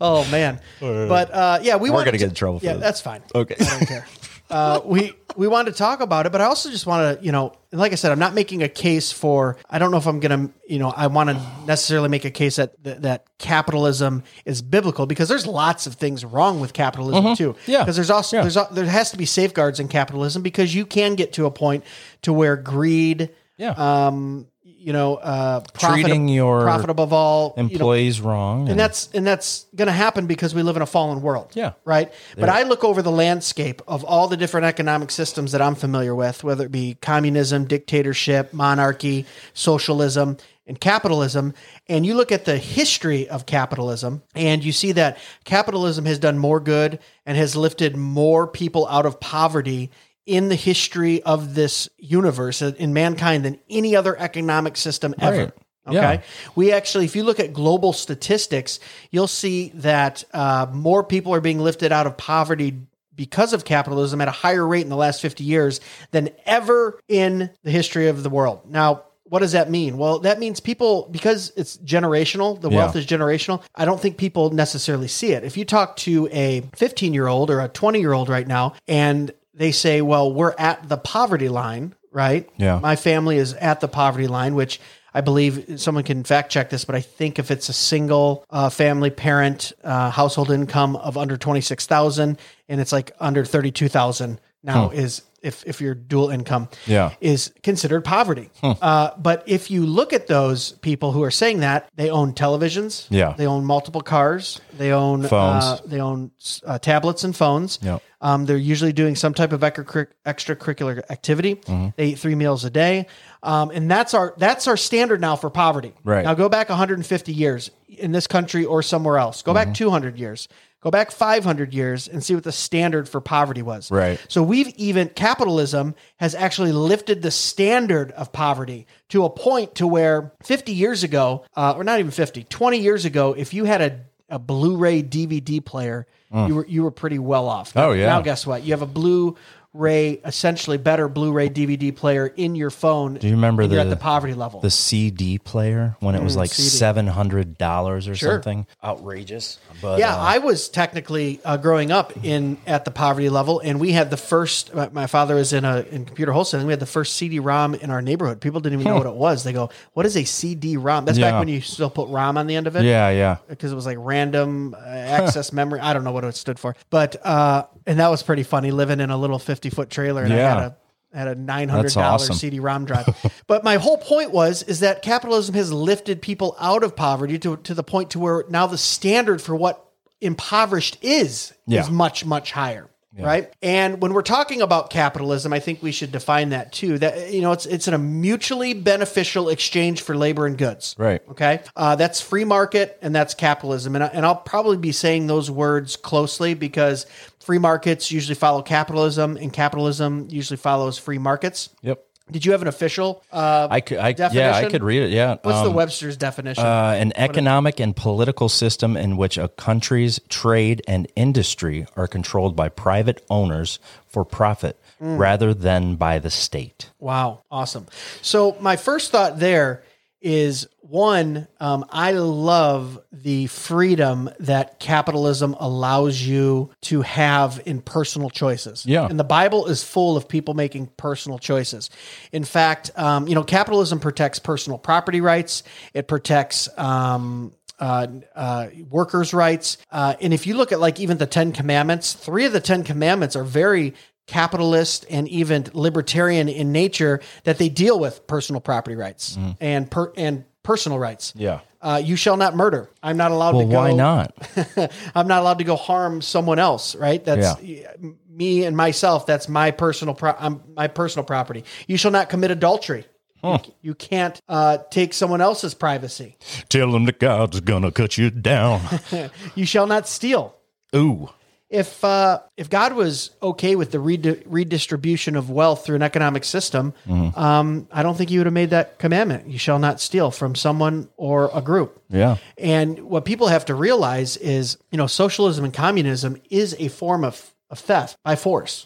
oh 0.00 0.28
man. 0.30 0.60
But 0.80 1.30
uh, 1.34 1.58
yeah, 1.62 1.76
we 1.76 1.90
We're 1.90 2.04
gonna 2.04 2.18
get 2.18 2.28
in 2.28 2.34
trouble 2.34 2.60
for 2.60 2.66
Yeah, 2.66 2.74
this. 2.74 2.82
that's 2.82 3.00
fine. 3.00 3.22
Okay. 3.34 3.56
I 3.60 3.64
don't 3.64 3.86
care. 3.86 4.06
Uh, 4.52 4.80
we 4.84 5.14
we 5.34 5.48
wanted 5.48 5.70
to 5.72 5.78
talk 5.78 6.00
about 6.00 6.26
it, 6.26 6.32
but 6.32 6.42
I 6.42 6.44
also 6.44 6.70
just 6.70 6.86
want 6.86 7.18
to, 7.18 7.24
you 7.24 7.32
know, 7.32 7.54
like 7.72 7.92
I 7.92 7.94
said, 7.94 8.12
I'm 8.12 8.18
not 8.18 8.34
making 8.34 8.62
a 8.62 8.68
case 8.68 9.10
for. 9.10 9.56
I 9.70 9.78
don't 9.78 9.90
know 9.90 9.96
if 9.96 10.06
I'm 10.06 10.20
gonna, 10.20 10.50
you 10.68 10.78
know, 10.78 10.90
I 10.94 11.06
want 11.06 11.30
to 11.30 11.40
necessarily 11.66 12.10
make 12.10 12.26
a 12.26 12.30
case 12.30 12.56
that, 12.56 12.82
that 12.84 13.00
that 13.02 13.24
capitalism 13.38 14.24
is 14.44 14.60
biblical 14.60 15.06
because 15.06 15.28
there's 15.30 15.46
lots 15.46 15.86
of 15.86 15.94
things 15.94 16.22
wrong 16.22 16.60
with 16.60 16.74
capitalism 16.74 17.34
too. 17.34 17.54
Mm-hmm. 17.54 17.70
Yeah. 17.70 17.78
because 17.78 17.96
there's 17.96 18.10
also 18.10 18.36
Yeah. 18.36 18.42
there's 18.42 18.58
there 18.72 18.84
has 18.84 19.10
to 19.12 19.16
be 19.16 19.24
safeguards 19.24 19.80
in 19.80 19.88
capitalism 19.88 20.42
because 20.42 20.74
you 20.74 20.84
can 20.84 21.14
get 21.14 21.32
to 21.34 21.46
a 21.46 21.50
point 21.50 21.82
to 22.22 22.32
where 22.34 22.56
greed, 22.56 23.30
Yeah. 23.56 23.70
um, 23.70 24.48
you 24.82 24.92
know, 24.92 25.14
uh, 25.16 25.60
profit, 25.72 26.02
Treating 26.02 26.28
your 26.28 26.62
profit 26.62 26.90
above 26.90 27.12
all, 27.12 27.54
you 27.56 27.62
know, 27.62 27.68
Employees 27.70 28.20
wrong. 28.20 28.68
and 28.68 28.78
that's 28.78 29.08
and 29.14 29.26
that's 29.26 29.66
going 29.76 29.86
to 29.86 29.92
happen 29.92 30.26
because 30.26 30.54
we 30.54 30.62
live 30.62 30.76
in 30.76 30.82
a 30.82 30.86
fallen 30.86 31.22
world. 31.22 31.52
Yeah. 31.54 31.72
Right. 31.84 32.12
But 32.36 32.48
I 32.48 32.64
look 32.64 32.82
over 32.82 33.00
the 33.02 33.10
landscape 33.12 33.80
of 33.86 34.04
all 34.04 34.26
the 34.28 34.36
different 34.36 34.66
economic 34.66 35.10
systems 35.10 35.52
that 35.52 35.62
I'm 35.62 35.74
familiar 35.76 36.14
with, 36.14 36.42
whether 36.42 36.66
it 36.66 36.72
be 36.72 36.96
communism, 37.00 37.64
dictatorship, 37.66 38.52
monarchy, 38.52 39.24
socialism, 39.54 40.36
and 40.66 40.80
capitalism, 40.80 41.54
and 41.88 42.06
you 42.06 42.14
look 42.14 42.30
at 42.32 42.44
the 42.44 42.56
history 42.56 43.28
of 43.28 43.46
capitalism, 43.46 44.22
and 44.34 44.64
you 44.64 44.72
see 44.72 44.92
that 44.92 45.18
capitalism 45.44 46.04
has 46.06 46.18
done 46.18 46.38
more 46.38 46.60
good 46.60 46.98
and 47.26 47.36
has 47.36 47.56
lifted 47.56 47.96
more 47.96 48.46
people 48.46 48.86
out 48.88 49.06
of 49.06 49.18
poverty 49.20 49.90
in 50.26 50.48
the 50.48 50.54
history 50.54 51.22
of 51.22 51.54
this 51.54 51.88
universe 51.98 52.62
uh, 52.62 52.72
in 52.78 52.92
mankind 52.92 53.44
than 53.44 53.58
any 53.68 53.96
other 53.96 54.16
economic 54.18 54.76
system 54.76 55.14
ever. 55.18 55.36
Right. 55.44 55.52
Okay. 55.88 55.96
Yeah. 55.96 56.20
We 56.54 56.70
actually, 56.72 57.06
if 57.06 57.16
you 57.16 57.24
look 57.24 57.40
at 57.40 57.52
global 57.52 57.92
statistics, 57.92 58.78
you'll 59.10 59.26
see 59.26 59.70
that 59.74 60.22
uh, 60.32 60.66
more 60.72 61.02
people 61.02 61.34
are 61.34 61.40
being 61.40 61.58
lifted 61.58 61.90
out 61.90 62.06
of 62.06 62.16
poverty 62.16 62.78
because 63.16 63.52
of 63.52 63.64
capitalism 63.64 64.20
at 64.20 64.28
a 64.28 64.32
higher 64.32 64.66
rate 64.66 64.82
in 64.82 64.88
the 64.90 64.96
last 64.96 65.20
50 65.20 65.42
years 65.42 65.80
than 66.12 66.30
ever 66.46 67.00
in 67.08 67.50
the 67.64 67.70
history 67.72 68.06
of 68.06 68.22
the 68.22 68.30
world. 68.30 68.60
Now, 68.70 69.02
what 69.24 69.40
does 69.40 69.52
that 69.52 69.70
mean? 69.70 69.98
Well, 69.98 70.20
that 70.20 70.38
means 70.38 70.60
people, 70.60 71.08
because 71.10 71.52
it's 71.56 71.78
generational, 71.78 72.60
the 72.60 72.68
wealth 72.68 72.94
Yeah. 72.94 73.00
is 73.00 73.06
generational, 73.06 73.62
I 73.74 73.84
don't 73.84 74.00
think 74.00 74.18
people 74.18 74.50
necessarily 74.50 75.08
see 75.08 75.32
it. 75.32 75.42
If 75.42 75.56
you 75.56 75.64
talk 75.64 75.96
to 75.98 76.28
a 76.30 76.62
15 76.76 77.12
year 77.12 77.26
old 77.26 77.50
or 77.50 77.60
a 77.60 77.68
20 77.68 77.98
year 77.98 78.12
old 78.12 78.28
right 78.28 78.46
now, 78.46 78.74
and 78.86 79.32
they 79.54 79.72
say, 79.72 80.02
well, 80.02 80.32
we're 80.32 80.54
at 80.58 80.88
the 80.88 80.96
poverty 80.96 81.48
line, 81.48 81.94
right? 82.10 82.48
Yeah. 82.56 82.78
My 82.80 82.96
family 82.96 83.36
is 83.36 83.54
at 83.54 83.80
the 83.80 83.88
poverty 83.88 84.26
line, 84.26 84.54
which 84.54 84.80
I 85.14 85.20
believe 85.20 85.80
someone 85.80 86.04
can 86.04 86.24
fact 86.24 86.50
check 86.50 86.70
this, 86.70 86.84
but 86.84 86.94
I 86.94 87.00
think 87.00 87.38
if 87.38 87.50
it's 87.50 87.68
a 87.68 87.72
single 87.74 88.46
uh, 88.50 88.70
family 88.70 89.10
parent 89.10 89.72
uh, 89.84 90.10
household 90.10 90.50
income 90.50 90.96
of 90.96 91.18
under 91.18 91.36
26,000 91.36 92.38
and 92.68 92.80
it's 92.80 92.92
like 92.92 93.12
under 93.20 93.44
32,000, 93.44 94.40
now 94.62 94.88
hmm. 94.88 94.96
is 94.96 95.22
if 95.42 95.64
if 95.66 95.80
you're 95.80 95.94
dual 95.94 96.30
income 96.30 96.68
yeah. 96.86 97.14
is 97.20 97.52
considered 97.62 98.04
poverty. 98.04 98.50
Hmm. 98.60 98.72
Uh, 98.80 99.10
but 99.18 99.42
if 99.46 99.70
you 99.70 99.84
look 99.84 100.12
at 100.12 100.28
those 100.28 100.72
people 100.72 101.12
who 101.12 101.22
are 101.22 101.30
saying 101.30 101.60
that, 101.60 101.90
they 101.96 102.10
own 102.10 102.32
televisions, 102.32 103.06
yeah, 103.10 103.34
they 103.36 103.46
own 103.46 103.64
multiple 103.64 104.00
cars, 104.00 104.60
they 104.78 104.92
own 104.92 105.24
uh, 105.24 105.28
phones, 105.28 105.64
uh, 105.64 105.80
they 105.84 106.00
own 106.00 106.30
uh, 106.64 106.78
tablets 106.78 107.24
and 107.24 107.36
phones. 107.36 107.78
Yeah, 107.82 107.98
Um, 108.20 108.46
they're 108.46 108.56
usually 108.56 108.92
doing 108.92 109.16
some 109.16 109.34
type 109.34 109.52
of 109.52 109.60
extracurricular 109.60 111.02
activity. 111.10 111.56
Mm-hmm. 111.56 111.88
They 111.96 112.06
eat 112.06 112.18
three 112.18 112.36
meals 112.36 112.64
a 112.64 112.70
day, 112.70 113.06
um, 113.42 113.70
and 113.70 113.90
that's 113.90 114.14
our 114.14 114.34
that's 114.38 114.68
our 114.68 114.76
standard 114.76 115.20
now 115.20 115.36
for 115.36 115.50
poverty. 115.50 115.92
Right 116.04 116.24
now, 116.24 116.34
go 116.34 116.48
back 116.48 116.68
150 116.68 117.32
years 117.32 117.70
in 117.88 118.12
this 118.12 118.26
country 118.26 118.64
or 118.64 118.82
somewhere 118.82 119.18
else. 119.18 119.42
Go 119.42 119.52
mm-hmm. 119.52 119.70
back 119.70 119.74
200 119.74 120.18
years. 120.18 120.48
Go 120.82 120.90
back 120.90 121.12
500 121.12 121.72
years 121.72 122.08
and 122.08 122.24
see 122.24 122.34
what 122.34 122.42
the 122.42 122.50
standard 122.50 123.08
for 123.08 123.20
poverty 123.20 123.62
was. 123.62 123.88
Right. 123.88 124.20
So 124.28 124.42
we've 124.42 124.68
even 124.76 125.08
capitalism 125.10 125.94
has 126.16 126.34
actually 126.34 126.72
lifted 126.72 127.22
the 127.22 127.30
standard 127.30 128.10
of 128.12 128.32
poverty 128.32 128.88
to 129.10 129.24
a 129.24 129.30
point 129.30 129.76
to 129.76 129.86
where 129.86 130.32
50 130.42 130.72
years 130.72 131.04
ago, 131.04 131.44
uh, 131.56 131.74
or 131.76 131.84
not 131.84 132.00
even 132.00 132.10
50, 132.10 132.44
20 132.44 132.78
years 132.78 133.04
ago, 133.04 133.32
if 133.32 133.54
you 133.54 133.64
had 133.64 133.80
a, 133.80 134.00
a 134.28 134.38
Blu-ray 134.40 135.04
DVD 135.04 135.64
player, 135.64 136.06
you 136.34 136.54
were 136.54 136.66
you 136.66 136.82
were 136.82 136.90
pretty 136.90 137.18
well 137.18 137.46
off. 137.46 137.72
Oh, 137.76 137.92
yeah. 137.92 138.06
Now 138.06 138.22
guess 138.22 138.46
what? 138.46 138.62
You 138.64 138.72
have 138.72 138.80
a 138.80 138.86
Blu-ray, 139.74 140.20
essentially 140.24 140.76
better 140.76 141.08
Blu-ray 141.08 141.48
DVD 141.48 141.94
player 141.94 142.26
in 142.26 142.54
your 142.54 142.70
phone. 142.70 143.14
Do 143.14 143.26
you 143.26 143.34
remember 143.34 143.62
and 143.62 143.72
you're 143.72 143.80
at 143.80 143.88
the 143.90 143.96
poverty 143.96 144.34
level? 144.34 144.60
The 144.60 144.70
CD 144.70 145.38
player 145.38 145.96
when 146.00 146.14
it 146.14 146.22
was 146.22 146.36
like 146.36 146.50
CD. 146.50 146.68
seven 146.68 147.06
hundred 147.06 147.56
dollars 147.56 148.06
or 148.06 148.14
Sure. 148.14 148.34
something. 148.34 148.66
Outrageous. 148.84 149.58
But 149.80 149.98
yeah, 149.98 150.14
uh, 150.14 150.18
I 150.20 150.38
was 150.38 150.68
technically 150.68 151.40
uh, 151.44 151.56
growing 151.56 151.90
up 151.90 152.12
in 152.24 152.58
at 152.66 152.84
the 152.84 152.90
poverty 152.90 153.28
level, 153.30 153.60
and 153.60 153.80
we 153.80 153.92
had 153.92 154.10
the 154.10 154.16
first. 154.16 154.74
My, 154.74 154.88
my 154.90 155.06
father 155.06 155.36
was 155.36 155.52
in 155.52 155.64
a 155.64 155.80
in 155.90 156.04
computer 156.04 156.32
wholesaling. 156.32 156.64
We 156.66 156.72
had 156.72 156.80
the 156.80 156.86
first 156.86 157.16
CD-ROM 157.16 157.74
in 157.76 157.90
our 157.90 158.02
neighborhood. 158.02 158.40
People 158.40 158.60
didn't 158.60 158.80
even 158.80 158.92
know 158.92 158.98
what 158.98 159.06
it 159.06 159.14
was. 159.14 159.42
They 159.44 159.52
go, 159.52 159.70
"What 159.94 160.04
is 160.06 160.16
a 160.16 160.24
CD-ROM?" 160.24 161.04
That's 161.06 161.18
back 161.18 161.38
when 161.38 161.48
you 161.48 161.60
still 161.62 161.90
put 161.90 162.08
ROM 162.10 162.36
on 162.36 162.46
the 162.46 162.56
end 162.56 162.66
of 162.66 162.76
it. 162.76 162.84
yeah, 162.84 163.08
yeah. 163.10 163.38
because 163.48 163.72
it 163.72 163.74
was 163.74 163.86
like 163.86 163.96
random 164.00 164.74
uh, 164.74 164.78
access 164.86 165.52
memory. 165.52 165.80
I 165.80 165.92
don't 165.94 166.04
know 166.04 166.12
what 166.12 166.24
it 166.24 166.36
stood 166.36 166.58
for, 166.58 166.76
but 166.90 167.16
uh, 167.24 167.64
and 167.86 167.98
that 167.98 168.08
was 168.08 168.22
pretty 168.22 168.42
funny 168.42 168.70
living 168.70 169.00
in 169.00 169.10
a 169.10 169.16
little 169.16 169.38
fifty 169.38 169.61
foot 169.70 169.90
trailer 169.90 170.22
and 170.24 170.32
I 170.32 170.36
had 170.36 170.58
a 170.58 170.76
had 171.14 171.28
a 171.28 171.34
nine 171.34 171.68
hundred 171.68 171.82
That's 171.84 171.94
dollar 171.94 172.14
awesome. 172.14 172.36
CD-ROM 172.36 172.86
drive. 172.86 173.06
but 173.46 173.62
my 173.64 173.76
whole 173.76 173.98
point 173.98 174.30
was 174.30 174.62
is 174.62 174.80
that 174.80 175.02
capitalism 175.02 175.54
has 175.54 175.70
lifted 175.72 176.22
people 176.22 176.56
out 176.58 176.82
of 176.82 176.96
poverty 176.96 177.38
to 177.40 177.56
to 177.58 177.74
the 177.74 177.82
point 177.82 178.10
to 178.12 178.18
where 178.18 178.44
now 178.48 178.66
the 178.66 178.78
standard 178.78 179.42
for 179.42 179.54
what 179.54 179.84
impoverished 180.22 180.96
is 181.02 181.52
Yeah. 181.66 181.80
is 181.82 181.90
much 181.90 182.24
much 182.24 182.52
higher. 182.52 182.88
Right. 183.18 183.52
And 183.62 184.00
when 184.00 184.14
we're 184.14 184.22
talking 184.22 184.62
about 184.62 184.90
capitalism, 184.90 185.52
I 185.52 185.60
think 185.60 185.82
we 185.82 185.92
should 185.92 186.12
define 186.12 186.50
that 186.50 186.72
too. 186.72 186.98
That 186.98 187.32
you 187.32 187.42
know, 187.42 187.52
it's 187.52 187.66
it's 187.66 187.88
a 187.88 187.98
mutually 187.98 188.72
beneficial 188.72 189.50
exchange 189.50 190.00
for 190.00 190.16
labor 190.16 190.46
and 190.46 190.56
goods. 190.56 190.94
Right. 190.98 191.20
Okay. 191.30 191.60
Uh, 191.76 191.96
that's 191.96 192.20
free 192.20 192.44
market 192.44 192.98
and 193.02 193.14
that's 193.14 193.34
capitalism. 193.34 193.94
And, 193.96 194.04
I, 194.04 194.06
and 194.08 194.24
I'll 194.24 194.36
probably 194.36 194.78
be 194.78 194.92
saying 194.92 195.26
those 195.26 195.50
words 195.50 195.96
closely 195.96 196.54
because 196.54 197.06
free 197.40 197.58
markets 197.58 198.10
usually 198.10 198.34
follow 198.34 198.62
capitalism 198.62 199.36
and 199.36 199.52
capitalism 199.52 200.28
usually 200.30 200.56
follows 200.56 200.96
free 200.96 201.18
markets. 201.18 201.68
Yep. 201.82 202.06
Did 202.32 202.44
you 202.44 202.52
have 202.52 202.62
an 202.62 202.68
official? 202.68 203.22
Uh, 203.32 203.68
I 203.70 203.80
could 203.80 203.98
I 203.98 204.14
yeah, 204.32 204.54
I 204.56 204.68
could 204.68 204.82
read 204.82 205.02
it. 205.02 205.10
Yeah. 205.10 205.36
what's 205.42 205.60
the 205.62 205.68
Um, 205.68 205.74
Webster's 205.74 206.16
definition? 206.16 206.64
uh, 206.64 206.94
an 206.98 207.12
economic 207.16 207.78
and 207.80 207.94
political 207.94 208.48
system 208.48 208.96
in 208.96 209.16
which 209.16 209.38
a 209.38 209.48
country's 209.48 210.18
trade 210.28 210.82
and 210.88 211.06
industry 211.14 211.86
are 211.96 212.06
controlled 212.08 212.56
by 212.56 212.68
private 212.68 213.24
owners 213.30 213.78
for 214.08 214.24
profit 214.24 214.76
Mm. 215.02 215.18
rather 215.18 215.52
than 215.52 215.96
by 215.96 216.20
the 216.20 216.30
state. 216.30 216.90
Wow, 217.00 217.42
awesome. 217.50 217.86
So 218.20 218.56
my 218.60 218.76
first 218.76 219.10
thought 219.10 219.40
there 219.40 219.82
is 220.20 220.68
one, 220.92 221.48
um, 221.58 221.86
I 221.88 222.12
love 222.12 223.00
the 223.10 223.46
freedom 223.46 224.28
that 224.40 224.78
capitalism 224.78 225.56
allows 225.58 226.20
you 226.20 226.70
to 226.82 227.00
have 227.00 227.62
in 227.64 227.80
personal 227.80 228.28
choices. 228.28 228.84
Yeah. 228.84 229.06
and 229.06 229.18
the 229.18 229.24
Bible 229.24 229.66
is 229.66 229.82
full 229.82 230.18
of 230.18 230.28
people 230.28 230.52
making 230.52 230.88
personal 230.98 231.38
choices. 231.38 231.88
In 232.30 232.44
fact, 232.44 232.90
um, 232.94 233.26
you 233.26 233.34
know, 233.34 233.42
capitalism 233.42 234.00
protects 234.00 234.38
personal 234.38 234.78
property 234.78 235.22
rights. 235.22 235.62
It 235.94 236.08
protects. 236.08 236.68
Um, 236.78 237.54
uh, 237.78 238.06
uh, 238.36 238.68
workers' 238.90 239.34
rights. 239.34 239.76
Uh, 239.90 240.14
and 240.20 240.32
if 240.32 240.46
you 240.46 240.54
look 240.54 240.70
at 240.70 240.78
like 240.78 241.00
even 241.00 241.18
the 241.18 241.26
Ten 241.26 241.50
Commandments, 241.50 242.12
three 242.12 242.44
of 242.44 242.52
the 242.52 242.60
Ten 242.60 242.84
Commandments 242.84 243.34
are 243.34 243.42
very 243.42 243.94
capitalist 244.28 245.04
and 245.10 245.26
even 245.26 245.66
libertarian 245.72 246.48
in 246.48 246.70
nature 246.70 247.20
that 247.42 247.58
they 247.58 247.68
deal 247.68 247.98
with 247.98 248.24
personal 248.28 248.60
property 248.60 248.94
rights 248.94 249.36
and 249.60 249.90
per- 249.90 250.12
and 250.16 250.44
personal 250.62 250.98
rights. 250.98 251.32
Yeah. 251.36 251.60
Uh, 251.80 252.00
you 252.02 252.14
shall 252.14 252.36
not 252.36 252.54
murder. 252.54 252.88
I'm 253.02 253.16
not 253.16 253.32
allowed 253.32 253.56
Well, 253.56 253.66
to 253.66 253.72
go. 253.72 253.78
why 253.78 253.92
not? 253.92 254.34
I'm 255.16 255.26
not 255.26 255.40
allowed 255.40 255.58
to 255.58 255.64
go 255.64 255.74
harm 255.76 256.22
someone 256.22 256.58
else. 256.60 256.94
Right? 256.94 257.24
That's 257.24 257.60
me 258.30 258.64
and 258.64 258.76
myself. 258.76 259.26
That's 259.26 259.48
my 259.48 259.72
personal. 259.72 260.14
Pro- 260.14 260.36
I'm 260.38 260.62
my 260.76 260.86
personal 260.88 261.24
property. 261.24 261.64
You 261.88 261.96
shall 261.96 262.12
not 262.12 262.28
commit 262.28 262.50
adultery. 262.50 263.04
You, 263.44 263.58
you 263.80 263.94
can't 263.96 264.40
uh, 264.48 264.78
take 264.92 265.12
someone 265.12 265.40
else's 265.40 265.74
privacy. 265.74 266.36
Tell 266.68 266.92
them 266.92 267.06
that 267.06 267.18
God's 267.18 267.58
gonna 267.60 267.90
cut 267.90 268.16
you 268.16 268.30
down. 268.30 268.80
You 269.56 269.66
shall 269.66 269.88
not 269.88 270.06
steal. 270.06 270.54
Ooh. 270.94 271.28
If 271.72 272.04
uh, 272.04 272.40
if 272.56 272.68
God 272.68 272.92
was 272.92 273.30
okay 273.42 273.74
with 273.76 273.90
the 273.90 273.98
redi- 273.98 274.42
redistribution 274.46 275.34
of 275.34 275.50
wealth 275.50 275.84
through 275.84 275.96
an 275.96 276.02
economic 276.02 276.44
system, 276.44 276.92
um, 277.34 277.88
I 277.90 278.02
don't 278.02 278.16
think 278.16 278.30
He 278.30 278.36
would 278.38 278.46
have 278.46 278.52
made 278.52 278.70
that 278.70 278.98
commandment: 278.98 279.48
"You 279.48 279.58
shall 279.58 279.78
not 279.78 280.00
steal 280.00 280.30
from 280.30 280.54
someone 280.54 281.08
or 281.16 281.50
a 281.54 281.62
group." 281.62 282.02
Yeah. 282.10 282.36
And 282.58 283.00
what 283.00 283.24
people 283.24 283.48
have 283.48 283.64
to 283.64 283.74
realize 283.74 284.36
is, 284.36 284.76
you 284.90 284.98
know, 284.98 285.06
socialism 285.06 285.64
and 285.64 285.72
communism 285.72 286.40
is 286.50 286.76
a 286.78 286.88
form 286.88 287.24
of, 287.24 287.52
of 287.70 287.78
theft 287.78 288.16
by 288.22 288.36
force. 288.36 288.84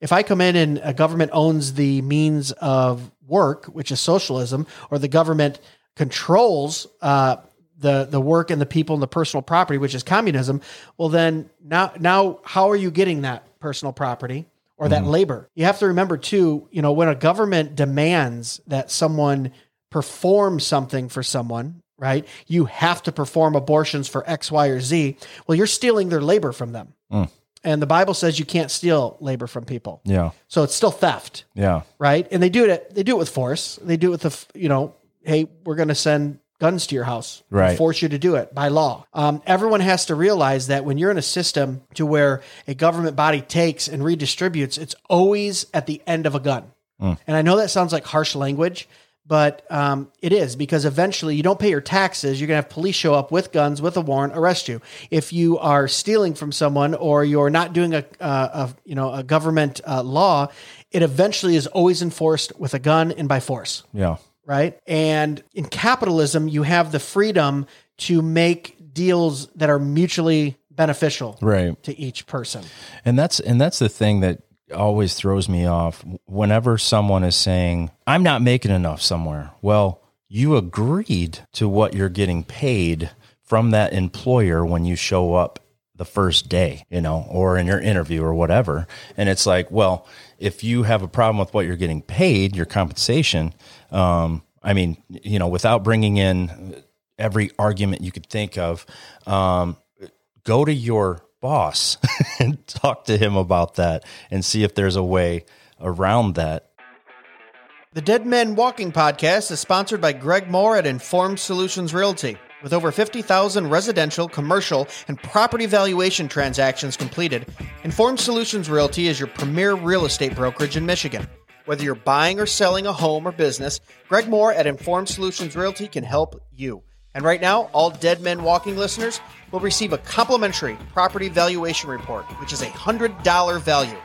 If 0.00 0.12
I 0.12 0.22
come 0.22 0.40
in 0.40 0.56
and 0.56 0.80
a 0.82 0.92
government 0.92 1.30
owns 1.32 1.74
the 1.74 2.02
means 2.02 2.52
of 2.52 3.10
work, 3.26 3.66
which 3.66 3.92
is 3.92 4.00
socialism, 4.00 4.66
or 4.90 4.98
the 4.98 5.08
government 5.08 5.60
controls 5.96 6.86
uh, 7.00 7.36
the 7.78 8.06
the 8.08 8.20
work 8.20 8.50
and 8.50 8.60
the 8.60 8.66
people 8.66 8.94
and 8.94 9.02
the 9.02 9.08
personal 9.08 9.42
property, 9.42 9.78
which 9.78 9.94
is 9.94 10.02
communism, 10.02 10.60
well, 10.96 11.08
then 11.08 11.50
now 11.62 11.92
now 11.98 12.40
how 12.44 12.70
are 12.70 12.76
you 12.76 12.90
getting 12.90 13.22
that 13.22 13.58
personal 13.60 13.92
property? 13.92 14.46
Or 14.76 14.88
that 14.88 15.02
mm-hmm. 15.02 15.10
labor. 15.10 15.48
You 15.54 15.66
have 15.66 15.78
to 15.78 15.86
remember 15.86 16.16
too, 16.16 16.66
you 16.72 16.82
know, 16.82 16.90
when 16.90 17.08
a 17.08 17.14
government 17.14 17.76
demands 17.76 18.60
that 18.66 18.90
someone 18.90 19.52
perform 19.88 20.58
something 20.58 21.08
for 21.08 21.22
someone, 21.22 21.80
right? 21.96 22.26
You 22.48 22.64
have 22.64 23.00
to 23.04 23.12
perform 23.12 23.54
abortions 23.54 24.08
for 24.08 24.28
X, 24.28 24.50
Y, 24.50 24.66
or 24.66 24.80
Z. 24.80 25.16
Well, 25.46 25.56
you're 25.56 25.68
stealing 25.68 26.08
their 26.08 26.20
labor 26.20 26.50
from 26.50 26.72
them. 26.72 26.94
Mm. 27.12 27.30
And 27.62 27.80
the 27.80 27.86
Bible 27.86 28.12
says 28.12 28.38
you 28.38 28.44
can't 28.44 28.70
steal 28.70 29.16
labor 29.20 29.46
from 29.46 29.64
people. 29.64 30.00
Yeah. 30.04 30.32
So 30.48 30.64
it's 30.64 30.74
still 30.74 30.90
theft, 30.90 31.44
Yeah. 31.54 31.82
right? 31.98 32.26
And 32.30 32.42
they 32.42 32.50
do 32.50 32.64
it 32.68 32.94
they 32.94 33.04
do 33.04 33.14
it 33.14 33.18
with 33.18 33.30
force. 33.30 33.78
They 33.82 33.96
do 33.96 34.08
it 34.08 34.10
with 34.10 34.22
the 34.22 34.58
you 34.58 34.68
know, 34.68 34.94
hey, 35.22 35.48
we're 35.64 35.76
going 35.76 35.88
to 35.88 35.94
send 35.94 36.40
guns 36.60 36.86
to 36.86 36.94
your 36.94 37.04
house, 37.04 37.42
Right. 37.50 37.76
Force 37.76 38.00
you 38.02 38.08
to 38.08 38.18
do 38.18 38.36
it 38.36 38.54
by 38.54 38.68
law. 38.68 39.06
Um, 39.12 39.42
everyone 39.46 39.80
has 39.80 40.06
to 40.06 40.14
realize 40.14 40.68
that 40.68 40.84
when 40.84 40.98
you're 40.98 41.10
in 41.10 41.18
a 41.18 41.22
system 41.22 41.82
to 41.94 42.06
where 42.06 42.42
a 42.66 42.74
government 42.74 43.16
body 43.16 43.40
takes 43.40 43.88
and 43.88 44.02
redistributes, 44.02 44.78
it's 44.78 44.94
always 45.08 45.66
at 45.74 45.86
the 45.86 46.00
end 46.06 46.26
of 46.26 46.34
a 46.34 46.40
gun. 46.40 46.70
And 47.00 47.36
I 47.36 47.42
know 47.42 47.58
that 47.58 47.68
sounds 47.68 47.92
like 47.92 48.04
harsh 48.06 48.34
language, 48.34 48.88
but 49.26 49.66
um, 49.70 50.10
it 50.22 50.32
is 50.32 50.56
because 50.56 50.86
eventually 50.86 51.36
you 51.36 51.42
don't 51.42 51.58
pay 51.58 51.68
your 51.68 51.82
taxes. 51.82 52.40
You're 52.40 52.46
going 52.46 52.56
to 52.60 52.62
have 52.62 52.70
police 52.70 52.94
show 52.96 53.12
up 53.12 53.30
with 53.30 53.52
guns, 53.52 53.82
with 53.82 53.98
a 53.98 54.00
warrant, 54.00 54.34
arrest 54.34 54.68
you. 54.68 54.80
If 55.10 55.30
you 55.30 55.58
are 55.58 55.86
stealing 55.86 56.32
from 56.32 56.50
someone 56.50 56.94
or 56.94 57.22
you're 57.22 57.50
not 57.50 57.74
doing 57.74 57.92
a, 57.94 58.04
uh, 58.20 58.68
a 58.68 58.74
you 58.86 58.94
know 58.94 59.12
a 59.12 59.22
government 59.22 59.82
uh, 59.86 60.02
law, 60.02 60.48
it 60.92 61.02
eventually 61.02 61.56
is 61.56 61.66
always 61.66 62.00
enforced 62.00 62.58
with 62.58 62.72
a 62.72 62.78
gun 62.78 63.12
and 63.12 63.28
by 63.28 63.40
force 63.40 63.82
Yeah. 63.92 64.16
Right? 64.46 64.78
And 64.86 65.42
in 65.54 65.64
capitalism, 65.66 66.48
you 66.48 66.62
have 66.62 66.92
the 66.92 67.00
freedom 67.00 67.66
to 67.98 68.22
make 68.22 68.76
deals 68.92 69.46
that 69.56 69.70
are 69.70 69.78
mutually 69.78 70.56
beneficial 70.70 71.38
Right. 71.40 71.80
to 71.84 71.98
each 71.98 72.26
person. 72.26 72.64
And 73.04 73.18
that's 73.18 73.38
and 73.40 73.60
that's 73.60 73.78
the 73.78 73.88
thing 73.88 74.20
that 74.20 74.42
always 74.74 75.14
throws 75.14 75.48
me 75.48 75.66
off 75.66 76.04
whenever 76.26 76.78
someone 76.78 77.22
is 77.22 77.36
saying, 77.36 77.90
"I'm 78.06 78.22
not 78.22 78.42
making 78.42 78.72
enough 78.72 79.00
somewhere." 79.00 79.50
Well, 79.62 80.00
you 80.28 80.56
agreed 80.56 81.40
to 81.52 81.68
what 81.68 81.94
you're 81.94 82.08
getting 82.08 82.42
paid 82.42 83.10
from 83.42 83.70
that 83.70 83.92
employer 83.92 84.64
when 84.64 84.84
you 84.84 84.96
show 84.96 85.34
up 85.34 85.60
the 85.96 86.04
first 86.04 86.48
day, 86.48 86.84
you 86.90 87.00
know, 87.00 87.24
or 87.30 87.56
in 87.56 87.68
your 87.68 87.78
interview 87.78 88.20
or 88.20 88.34
whatever. 88.34 88.84
And 89.16 89.28
it's 89.28 89.46
like, 89.46 89.70
well, 89.70 90.08
if 90.40 90.64
you 90.64 90.82
have 90.82 91.02
a 91.02 91.08
problem 91.08 91.38
with 91.38 91.54
what 91.54 91.66
you're 91.66 91.76
getting 91.76 92.02
paid, 92.02 92.56
your 92.56 92.66
compensation, 92.66 93.54
um, 93.94 94.42
I 94.62 94.74
mean, 94.74 94.96
you 95.08 95.38
know, 95.38 95.48
without 95.48 95.84
bringing 95.84 96.16
in 96.16 96.82
every 97.18 97.50
argument 97.58 98.02
you 98.02 98.10
could 98.10 98.26
think 98.26 98.58
of, 98.58 98.84
um, 99.26 99.76
go 100.42 100.64
to 100.64 100.72
your 100.72 101.24
boss 101.40 101.98
and 102.40 102.66
talk 102.66 103.04
to 103.04 103.16
him 103.16 103.36
about 103.36 103.74
that 103.74 104.04
and 104.30 104.44
see 104.44 104.64
if 104.64 104.74
there's 104.74 104.96
a 104.96 105.04
way 105.04 105.44
around 105.80 106.34
that. 106.34 106.70
The 107.92 108.02
Dead 108.02 108.26
Men 108.26 108.56
Walking 108.56 108.90
podcast 108.90 109.52
is 109.52 109.60
sponsored 109.60 110.00
by 110.00 110.12
Greg 110.12 110.50
Moore 110.50 110.76
at 110.76 110.86
Informed 110.86 111.38
Solutions 111.38 111.94
Realty. 111.94 112.36
With 112.60 112.72
over 112.72 112.90
50,000 112.90 113.68
residential, 113.68 114.26
commercial, 114.26 114.88
and 115.06 115.22
property 115.22 115.66
valuation 115.66 116.26
transactions 116.26 116.96
completed, 116.96 117.46
Informed 117.84 118.18
Solutions 118.18 118.68
Realty 118.68 119.06
is 119.06 119.20
your 119.20 119.28
premier 119.28 119.74
real 119.74 120.06
estate 120.06 120.34
brokerage 120.34 120.76
in 120.76 120.86
Michigan. 120.86 121.28
Whether 121.66 121.84
you're 121.84 121.94
buying 121.94 122.40
or 122.40 122.46
selling 122.46 122.86
a 122.86 122.92
home 122.92 123.26
or 123.26 123.32
business, 123.32 123.80
Greg 124.08 124.28
Moore 124.28 124.52
at 124.52 124.66
Informed 124.66 125.08
Solutions 125.08 125.56
Realty 125.56 125.88
can 125.88 126.04
help 126.04 126.38
you. 126.54 126.82
And 127.14 127.24
right 127.24 127.40
now, 127.40 127.70
all 127.72 127.88
Dead 127.90 128.20
Men 128.20 128.42
Walking 128.42 128.76
listeners 128.76 129.18
will 129.50 129.60
receive 129.60 129.94
a 129.94 129.98
complimentary 129.98 130.76
property 130.92 131.30
valuation 131.30 131.88
report, 131.88 132.26
which 132.40 132.52
is 132.52 132.60
a 132.60 132.66
$100 132.66 133.62
value. 133.62 133.96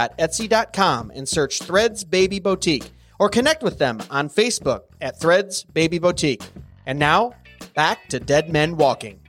and 1.14 1.28
search 1.28 1.60
Threads 1.60 2.04
Baby 2.04 2.40
Boutique 2.40 2.92
or 3.20 3.30
connect 3.30 3.64
with 3.64 3.78
them 3.78 4.00
on 4.10 4.30
Facebook 4.30 4.82
at 5.02 5.20
Threads 5.20 5.64
Baby 5.64 6.00
Boutique. 6.00 6.44
And 6.86 7.00
now, 7.00 7.34
back 7.76 8.08
to 8.10 8.20
Dead 8.20 8.52
Men 8.52 8.78
Walking. 8.78 9.20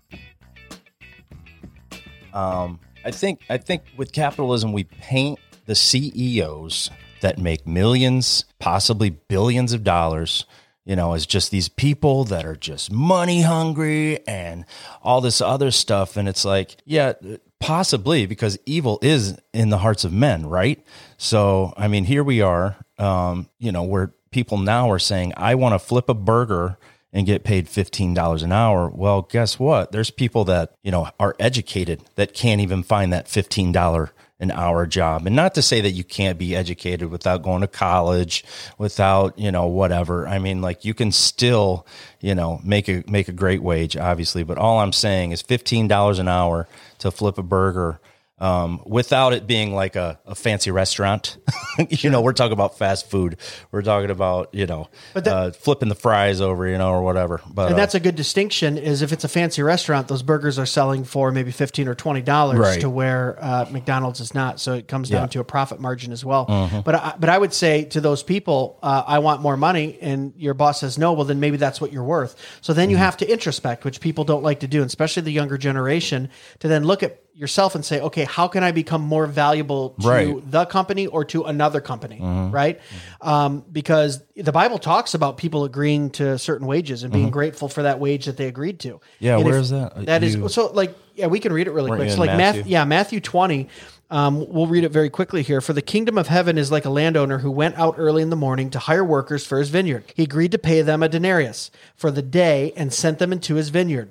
Um, 2.32 2.80
I 3.04 3.10
think 3.12 3.40
I 3.48 3.56
think 3.56 3.82
with 3.96 4.12
capitalism 4.12 4.72
we 4.72 4.84
paint 4.84 5.38
the 5.64 5.74
CEOs 5.74 6.90
that 7.22 7.38
make 7.38 7.66
millions, 7.66 8.44
possibly 8.58 9.10
billions 9.10 9.72
of 9.72 9.82
dollars, 9.82 10.44
you 10.84 10.96
know, 10.96 11.14
as 11.14 11.24
just 11.24 11.50
these 11.50 11.68
people 11.68 12.24
that 12.24 12.44
are 12.44 12.56
just 12.56 12.92
money 12.92 13.42
hungry 13.42 14.24
and 14.26 14.64
all 15.02 15.20
this 15.20 15.40
other 15.40 15.70
stuff 15.70 16.16
and 16.16 16.28
it's 16.28 16.44
like, 16.44 16.76
yeah, 16.84 17.14
possibly 17.58 18.26
because 18.26 18.58
evil 18.66 18.98
is 19.02 19.38
in 19.54 19.70
the 19.70 19.78
hearts 19.78 20.04
of 20.04 20.12
men, 20.12 20.46
right? 20.46 20.84
So, 21.16 21.72
I 21.76 21.88
mean, 21.88 22.04
here 22.04 22.22
we 22.22 22.40
are 22.42 22.76
um, 22.98 23.48
you 23.58 23.72
know, 23.72 23.82
where 23.82 24.12
people 24.30 24.58
now 24.58 24.90
are 24.90 24.98
saying, 24.98 25.32
I 25.36 25.54
want 25.54 25.74
to 25.74 25.78
flip 25.78 26.08
a 26.08 26.14
burger 26.14 26.78
and 27.12 27.26
get 27.26 27.44
paid 27.44 27.66
$15 27.66 28.42
an 28.42 28.52
hour. 28.52 28.90
Well, 28.90 29.22
guess 29.22 29.58
what? 29.58 29.92
There's 29.92 30.10
people 30.10 30.44
that, 30.44 30.74
you 30.82 30.90
know, 30.90 31.08
are 31.18 31.34
educated 31.38 32.02
that 32.16 32.34
can't 32.34 32.60
even 32.60 32.82
find 32.82 33.12
that 33.12 33.26
$15 33.26 34.10
an 34.38 34.50
hour 34.50 34.86
job. 34.86 35.26
And 35.26 35.34
not 35.34 35.54
to 35.54 35.62
say 35.62 35.80
that 35.80 35.92
you 35.92 36.04
can't 36.04 36.38
be 36.38 36.54
educated 36.54 37.10
without 37.10 37.42
going 37.42 37.62
to 37.62 37.66
college, 37.66 38.44
without, 38.76 39.38
you 39.38 39.50
know, 39.50 39.66
whatever. 39.66 40.28
I 40.28 40.38
mean, 40.38 40.60
like 40.60 40.84
you 40.84 40.92
can 40.92 41.10
still, 41.10 41.86
you 42.20 42.34
know, 42.34 42.60
make 42.62 42.88
a 42.88 43.02
make 43.06 43.28
a 43.28 43.32
great 43.32 43.62
wage, 43.62 43.96
obviously. 43.96 44.42
But 44.42 44.58
all 44.58 44.80
I'm 44.80 44.92
saying 44.92 45.32
is 45.32 45.42
$15 45.42 46.18
an 46.18 46.28
hour 46.28 46.68
to 46.98 47.10
flip 47.10 47.38
a 47.38 47.42
burger 47.42 47.98
um, 48.38 48.82
without 48.84 49.32
it 49.32 49.46
being 49.46 49.74
like 49.74 49.96
a, 49.96 50.18
a 50.26 50.34
fancy 50.34 50.70
restaurant. 50.70 51.38
you 51.88 52.10
know, 52.10 52.20
we're 52.20 52.34
talking 52.34 52.52
about 52.52 52.76
fast 52.76 53.08
food. 53.08 53.38
We're 53.70 53.82
talking 53.82 54.10
about 54.10 54.54
you 54.54 54.66
know, 54.66 54.88
But 55.14 55.24
that- 55.24 55.32
uh, 55.36 55.50
flipping 55.52 55.88
the 55.88 55.94
fries 55.94 56.40
over, 56.40 56.66
you 56.68 56.76
know, 56.76 56.90
or 56.90 57.02
whatever. 57.02 57.40
But 57.48 57.66
And 57.66 57.74
uh, 57.74 57.76
that's 57.78 57.94
a 57.94 58.00
good 58.00 58.14
distinction. 58.16 58.76
Is 58.78 59.00
if 59.02 59.12
it's 59.12 59.24
a 59.24 59.28
fancy 59.28 59.62
restaurant, 59.62 60.08
those 60.08 60.22
burgers 60.22 60.58
are 60.58 60.66
selling 60.66 61.04
for 61.04 61.32
maybe 61.32 61.50
fifteen 61.50 61.88
or 61.88 61.94
twenty 61.94 62.20
dollars, 62.22 62.58
Right. 62.58 62.80
to 62.82 62.90
where 62.90 63.38
uh, 63.40 63.66
McDonald's 63.70 64.20
is 64.20 64.34
not. 64.34 64.60
So 64.60 64.74
it 64.74 64.86
comes 64.88 65.08
down 65.08 65.16
Yeah. 65.16 65.22
Mm-hmm. 65.24 65.30
to 65.30 65.40
a 65.40 65.44
profit 65.44 65.80
margin 65.80 66.12
as 66.12 66.24
well. 66.24 66.46
But 66.84 66.94
I, 66.94 67.14
but 67.18 67.30
I 67.30 67.38
would 67.38 67.54
say 67.54 67.84
to 67.86 68.00
those 68.00 68.22
people, 68.22 68.78
uh, 68.82 69.02
I 69.06 69.18
want 69.20 69.40
more 69.40 69.56
money, 69.56 69.98
and 70.00 70.32
your 70.36 70.54
boss 70.54 70.80
says 70.80 70.98
no. 70.98 71.12
Well, 71.14 71.24
then 71.24 71.40
maybe 71.40 71.56
that's 71.56 71.80
what 71.80 71.92
you're 71.92 72.04
worth. 72.04 72.36
So 72.60 72.72
then 72.72 72.86
Mm-hmm. 72.86 72.90
you 72.92 72.96
have 72.98 73.16
to 73.18 73.26
introspect, 73.26 73.82
which 73.84 74.00
people 74.00 74.24
don't 74.24 74.42
like 74.42 74.60
to 74.60 74.68
do, 74.68 74.78
and 74.82 74.86
especially 74.86 75.22
the 75.22 75.32
younger 75.32 75.58
generation, 75.58 76.28
to 76.60 76.68
then 76.68 76.84
look 76.84 77.02
at 77.02 77.20
yourself 77.36 77.74
and 77.74 77.84
say, 77.84 78.00
okay, 78.00 78.24
how 78.24 78.48
can 78.48 78.64
I 78.64 78.72
become 78.72 79.02
more 79.02 79.26
valuable 79.26 79.90
to 80.00 80.08
Right. 80.08 80.28
Mm-hmm. 80.28 80.50
the 80.50 80.64
company 80.64 81.06
or 81.06 81.24
to 81.26 81.44
another 81.44 81.80
company, 81.82 82.18
right? 82.20 82.80
Um, 83.20 83.62
because 83.70 84.22
the 84.34 84.52
Bible 84.52 84.78
talks 84.78 85.12
about 85.12 85.36
people 85.36 85.64
agreeing 85.64 86.10
to 86.12 86.38
certain 86.38 86.66
wages 86.66 87.02
and 87.02 87.12
being 87.12 87.30
grateful 87.30 87.68
for 87.68 87.82
that 87.82 88.00
wage 88.00 88.24
that 88.24 88.36
they 88.38 88.46
agreed 88.48 88.80
to. 88.80 88.88
Mm-hmm. 88.94 89.24
Yeah, 89.24 89.36
And 89.36 89.44
where 89.44 89.56
if- 89.58 89.62
is 89.64 89.70
that? 89.70 90.06
That 90.06 90.22
is 90.22 90.34
You- 90.36 90.48
so 90.48 90.72
like 90.72 90.94
yeah, 91.14 91.26
we 91.28 91.40
can 91.40 91.52
read 91.52 91.66
it 91.66 91.72
really 91.72 91.90
quick. 91.90 92.10
So 92.10 92.18
like 92.20 92.36
Matthew, 92.36 92.60
Matthew? 92.60 92.72
yeah, 92.72 92.84
Matthew 92.84 93.20
twenty. 93.20 93.68
Um, 94.08 94.46
we'll 94.48 94.68
read 94.68 94.84
it 94.84 94.90
very 94.92 95.10
quickly 95.10 95.42
here. 95.42 95.60
For 95.60 95.72
the 95.72 95.82
kingdom 95.82 96.16
of 96.16 96.28
heaven 96.28 96.58
is 96.58 96.70
like 96.70 96.84
a 96.84 96.90
landowner 96.90 97.38
who 97.38 97.50
went 97.50 97.76
out 97.76 97.96
early 97.98 98.22
in 98.22 98.30
the 98.30 98.36
morning 98.36 98.70
to 98.70 98.78
hire 98.78 99.04
workers 99.04 99.44
for 99.44 99.58
his 99.58 99.68
vineyard. 99.68 100.04
He 100.14 100.22
agreed 100.22 100.52
to 100.52 100.58
pay 100.58 100.80
them 100.82 101.02
a 101.02 101.08
denarius 101.08 101.72
for 101.96 102.12
the 102.12 102.22
day 102.22 102.72
and 102.76 102.92
sent 102.92 103.18
them 103.18 103.32
into 103.32 103.56
his 103.56 103.70
vineyard. 103.70 104.10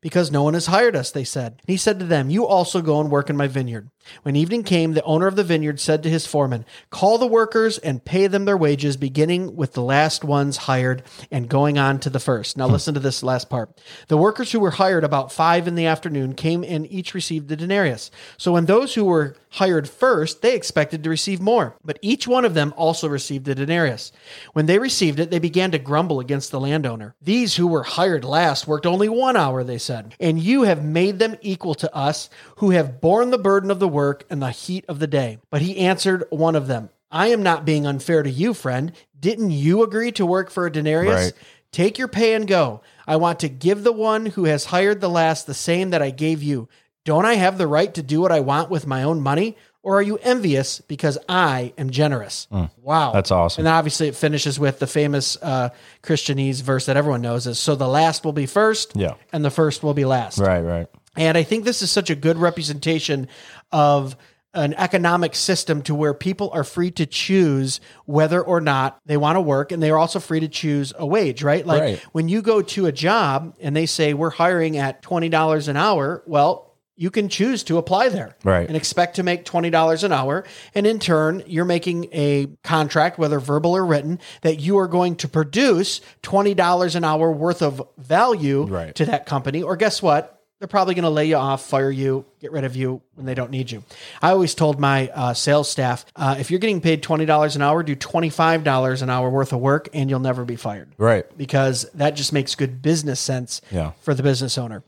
Because 0.00 0.30
no 0.30 0.44
one 0.44 0.54
has 0.54 0.66
hired 0.66 0.94
us, 0.94 1.10
they 1.10 1.24
said. 1.24 1.52
And 1.52 1.68
he 1.68 1.76
said 1.76 1.98
to 1.98 2.06
them, 2.06 2.30
You 2.30 2.46
also 2.46 2.80
go 2.80 3.00
and 3.00 3.10
work 3.10 3.28
in 3.28 3.36
my 3.36 3.48
vineyard. 3.48 3.90
When 4.22 4.36
evening 4.36 4.62
came, 4.62 4.92
the 4.92 5.02
owner 5.02 5.26
of 5.26 5.34
the 5.34 5.42
vineyard 5.42 5.80
said 5.80 6.02
to 6.02 6.10
his 6.10 6.24
foreman, 6.24 6.64
Call 6.90 7.18
the 7.18 7.26
workers 7.26 7.78
and 7.78 8.04
pay 8.04 8.28
them 8.28 8.44
their 8.44 8.56
wages, 8.56 8.96
beginning 8.96 9.56
with 9.56 9.72
the 9.72 9.82
last 9.82 10.22
ones 10.22 10.56
hired 10.56 11.02
and 11.32 11.48
going 11.48 11.78
on 11.78 11.98
to 12.00 12.10
the 12.10 12.20
first. 12.20 12.56
Now, 12.56 12.68
listen 12.68 12.94
to 12.94 13.00
this 13.00 13.24
last 13.24 13.50
part. 13.50 13.70
The 14.06 14.16
workers 14.16 14.52
who 14.52 14.60
were 14.60 14.70
hired 14.70 15.02
about 15.02 15.32
five 15.32 15.66
in 15.66 15.74
the 15.74 15.86
afternoon 15.86 16.34
came 16.34 16.62
and 16.62 16.90
each 16.90 17.12
received 17.12 17.50
a 17.50 17.56
denarius. 17.56 18.10
So 18.36 18.52
when 18.52 18.66
those 18.66 18.94
who 18.94 19.04
were 19.04 19.36
hired 19.50 19.88
first, 19.88 20.42
they 20.42 20.54
expected 20.54 21.02
to 21.04 21.10
receive 21.10 21.40
more. 21.40 21.76
But 21.84 21.98
each 22.02 22.28
one 22.28 22.44
of 22.44 22.54
them 22.54 22.74
also 22.76 23.08
received 23.08 23.48
a 23.48 23.54
denarius. 23.54 24.12
When 24.52 24.66
they 24.66 24.78
received 24.78 25.20
it, 25.20 25.30
they 25.30 25.38
began 25.38 25.70
to 25.72 25.78
grumble 25.78 26.20
against 26.20 26.50
the 26.50 26.60
landowner. 26.60 27.14
These 27.20 27.56
who 27.56 27.66
were 27.66 27.82
hired 27.82 28.24
last 28.24 28.66
worked 28.66 28.86
only 28.86 29.08
one 29.08 29.36
hour, 29.36 29.64
they 29.64 29.78
said, 29.78 30.14
and 30.20 30.38
you 30.38 30.62
have 30.62 30.84
made 30.84 31.18
them 31.18 31.36
equal 31.40 31.74
to 31.76 31.94
us 31.94 32.30
who 32.56 32.70
have 32.70 33.00
borne 33.00 33.30
the 33.30 33.38
burden 33.38 33.70
of 33.70 33.78
the 33.78 33.88
work 33.88 34.24
and 34.30 34.42
the 34.42 34.50
heat 34.50 34.84
of 34.88 34.98
the 34.98 35.06
day. 35.06 35.38
But 35.50 35.62
he 35.62 35.78
answered 35.78 36.24
one 36.30 36.56
of 36.56 36.66
them, 36.66 36.90
I 37.10 37.28
am 37.28 37.42
not 37.42 37.64
being 37.64 37.86
unfair 37.86 38.22
to 38.22 38.30
you, 38.30 38.52
friend. 38.52 38.92
Didn't 39.18 39.50
you 39.50 39.82
agree 39.82 40.12
to 40.12 40.26
work 40.26 40.50
for 40.50 40.66
a 40.66 40.72
denarius? 40.72 41.24
Right. 41.24 41.32
Take 41.72 41.98
your 41.98 42.08
pay 42.08 42.34
and 42.34 42.46
go. 42.46 42.82
I 43.06 43.16
want 43.16 43.40
to 43.40 43.48
give 43.48 43.82
the 43.82 43.92
one 43.92 44.26
who 44.26 44.44
has 44.44 44.66
hired 44.66 45.00
the 45.00 45.08
last 45.08 45.46
the 45.46 45.54
same 45.54 45.90
that 45.90 46.02
I 46.02 46.10
gave 46.10 46.42
you. 46.42 46.68
Don't 47.08 47.24
I 47.24 47.36
have 47.36 47.56
the 47.56 47.66
right 47.66 47.94
to 47.94 48.02
do 48.02 48.20
what 48.20 48.30
I 48.32 48.40
want 48.40 48.68
with 48.68 48.86
my 48.86 49.02
own 49.02 49.22
money? 49.22 49.56
Or 49.82 49.96
are 49.96 50.02
you 50.02 50.18
envious 50.18 50.82
because 50.82 51.16
I 51.26 51.72
am 51.78 51.88
generous? 51.88 52.46
Wow. 52.50 53.12
Hmm. 53.12 53.16
That's 53.16 53.30
awesome. 53.30 53.62
And 53.62 53.68
obviously, 53.74 54.08
it 54.08 54.14
finishes 54.14 54.60
with 54.60 54.78
the 54.78 54.86
famous 54.86 55.38
uh, 55.40 55.70
Christianese 56.02 56.60
verse 56.60 56.84
that 56.84 56.98
everyone 56.98 57.22
knows 57.22 57.46
is 57.46 57.58
So 57.58 57.74
the 57.76 57.88
last 57.88 58.26
will 58.26 58.34
be 58.34 58.44
first, 58.44 58.92
Yeah. 58.94 59.14
and 59.32 59.42
the 59.42 59.50
first 59.50 59.82
will 59.82 59.94
be 59.94 60.04
last. 60.04 60.36
right, 60.38 60.60
right. 60.60 60.86
And 61.16 61.38
I 61.38 61.44
think 61.44 61.64
this 61.64 61.80
is 61.80 61.90
such 61.90 62.10
a 62.10 62.14
good 62.14 62.36
representation 62.36 63.26
of 63.72 64.14
an 64.52 64.74
economic 64.74 65.34
system 65.34 65.80
to 65.84 65.94
where 65.94 66.12
people 66.12 66.50
are 66.52 66.64
free 66.64 66.90
to 66.90 67.06
choose 67.06 67.80
whether 68.04 68.42
or 68.42 68.60
not 68.60 68.98
they 69.06 69.16
want 69.16 69.36
to 69.36 69.40
work 69.40 69.72
and 69.72 69.82
they're 69.82 69.96
also 69.96 70.20
free 70.20 70.40
to 70.40 70.48
choose 70.48 70.92
a 70.98 71.06
wage, 71.06 71.42
right? 71.42 71.66
Like 71.66 71.80
Right. 71.80 71.98
when 72.12 72.28
you 72.28 72.42
go 72.42 72.60
to 72.60 72.84
a 72.84 72.92
job 72.92 73.54
and 73.62 73.74
they 73.74 73.86
say 73.86 74.12
we're 74.12 74.28
hiring 74.30 74.76
at 74.76 75.00
$20 75.02 75.68
an 75.68 75.76
hour, 75.78 76.22
well, 76.26 76.67
you 76.98 77.10
can 77.10 77.28
choose 77.28 77.62
to 77.62 77.78
apply 77.78 78.08
there 78.08 78.34
Right. 78.42 78.66
and 78.66 78.76
expect 78.76 79.16
to 79.16 79.22
make 79.22 79.44
$20 79.44 80.02
an 80.02 80.12
hour. 80.12 80.44
And 80.74 80.86
in 80.86 80.98
turn, 80.98 81.44
you're 81.46 81.64
making 81.64 82.08
a 82.12 82.48
contract, 82.64 83.18
whether 83.18 83.38
verbal 83.38 83.76
or 83.76 83.86
written, 83.86 84.18
that 84.42 84.58
you 84.60 84.76
are 84.78 84.88
going 84.88 85.14
to 85.16 85.28
produce 85.28 86.00
$20 86.22 86.94
an 86.96 87.04
hour 87.04 87.30
worth 87.30 87.62
of 87.62 87.80
value 87.96 88.64
Right. 88.64 88.94
to 88.96 89.06
that 89.06 89.26
company. 89.26 89.62
Or 89.62 89.76
guess 89.76 90.02
what? 90.02 90.34
They're 90.58 90.66
probably 90.66 90.94
going 90.94 91.04
to 91.04 91.08
lay 91.10 91.26
you 91.26 91.36
off, 91.36 91.64
fire 91.64 91.88
you, 91.88 92.24
get 92.40 92.50
rid 92.50 92.64
of 92.64 92.74
you 92.74 93.00
when 93.14 93.26
they 93.26 93.34
don't 93.34 93.52
need 93.52 93.70
you. 93.70 93.84
I 94.20 94.30
always 94.32 94.56
told 94.56 94.80
my 94.80 95.06
uh, 95.14 95.32
sales 95.34 95.70
staff 95.70 96.04
uh, 96.16 96.34
if 96.40 96.50
you're 96.50 96.58
getting 96.58 96.80
paid 96.80 97.00
$20 97.00 97.54
an 97.54 97.62
hour, 97.62 97.84
do 97.84 97.94
$25 97.94 99.02
an 99.02 99.08
hour 99.08 99.30
worth 99.30 99.52
of 99.52 99.60
work 99.60 99.88
and 99.94 100.10
you'll 100.10 100.18
never 100.18 100.44
be 100.44 100.56
fired 100.56 100.88
Right. 100.98 101.24
because 101.38 101.88
that 101.94 102.16
just 102.16 102.32
makes 102.32 102.56
good 102.56 102.82
business 102.82 103.20
sense 103.20 103.60
Yeah. 103.70 103.92
for 104.00 104.14
the 104.14 104.24
business 104.24 104.58
owner. 104.58 104.82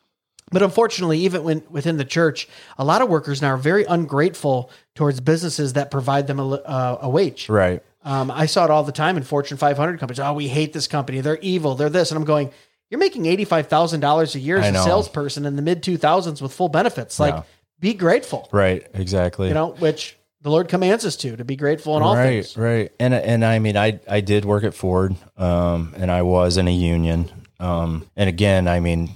But 0.50 0.62
unfortunately, 0.62 1.18
even 1.20 1.44
when 1.44 1.62
within 1.70 1.96
the 1.96 2.04
church, 2.04 2.48
a 2.76 2.84
lot 2.84 3.02
of 3.02 3.08
workers 3.08 3.40
now 3.40 3.48
are 3.54 3.56
very 3.56 3.84
ungrateful 3.84 4.70
towards 4.94 5.20
businesses 5.20 5.74
that 5.74 5.90
provide 5.90 6.26
them 6.26 6.40
a, 6.40 6.48
uh, 6.48 6.98
a 7.02 7.08
wage. 7.08 7.48
Right. 7.48 7.82
Um, 8.02 8.30
I 8.30 8.46
saw 8.46 8.64
it 8.64 8.70
all 8.70 8.82
the 8.82 8.92
time 8.92 9.16
in 9.16 9.22
Fortune 9.22 9.56
500 9.58 9.98
companies. 10.00 10.18
Oh, 10.20 10.32
we 10.32 10.48
hate 10.48 10.72
this 10.72 10.86
company. 10.88 11.20
They're 11.20 11.38
evil. 11.40 11.74
They're 11.74 11.90
this. 11.90 12.10
And 12.10 12.18
I'm 12.18 12.24
going, 12.24 12.50
you're 12.88 12.98
making 12.98 13.24
$85,000 13.24 14.34
a 14.34 14.38
year 14.40 14.56
as 14.58 14.74
a 14.74 14.82
salesperson 14.82 15.44
in 15.46 15.54
the 15.56 15.62
mid 15.62 15.82
2000s 15.82 16.40
with 16.42 16.52
full 16.52 16.68
benefits. 16.68 17.20
Like, 17.20 17.34
Yeah. 17.34 17.42
be 17.78 17.94
grateful, 17.94 18.48
Right. 18.52 18.86
Exactly. 18.94 19.48
you 19.48 19.54
know, 19.54 19.68
which 19.78 20.16
the 20.42 20.50
Lord 20.50 20.68
commands 20.68 21.04
us 21.04 21.16
to, 21.16 21.36
to 21.36 21.44
be 21.44 21.54
grateful 21.56 21.96
in 21.96 22.02
all 22.02 22.16
right, 22.16 22.42
things. 22.44 22.56
right. 22.56 22.90
And 22.98 23.12
and 23.14 23.44
I 23.44 23.58
mean, 23.58 23.76
I 23.76 24.00
I 24.08 24.20
did 24.20 24.44
work 24.46 24.64
at 24.64 24.72
Ford, 24.74 25.14
um, 25.36 25.94
and 25.96 26.10
I 26.10 26.22
was 26.22 26.56
in 26.56 26.66
a 26.66 26.72
union. 26.72 27.30
Um, 27.60 28.06
and 28.16 28.28
again, 28.28 28.66
I 28.66 28.80
mean, 28.80 29.10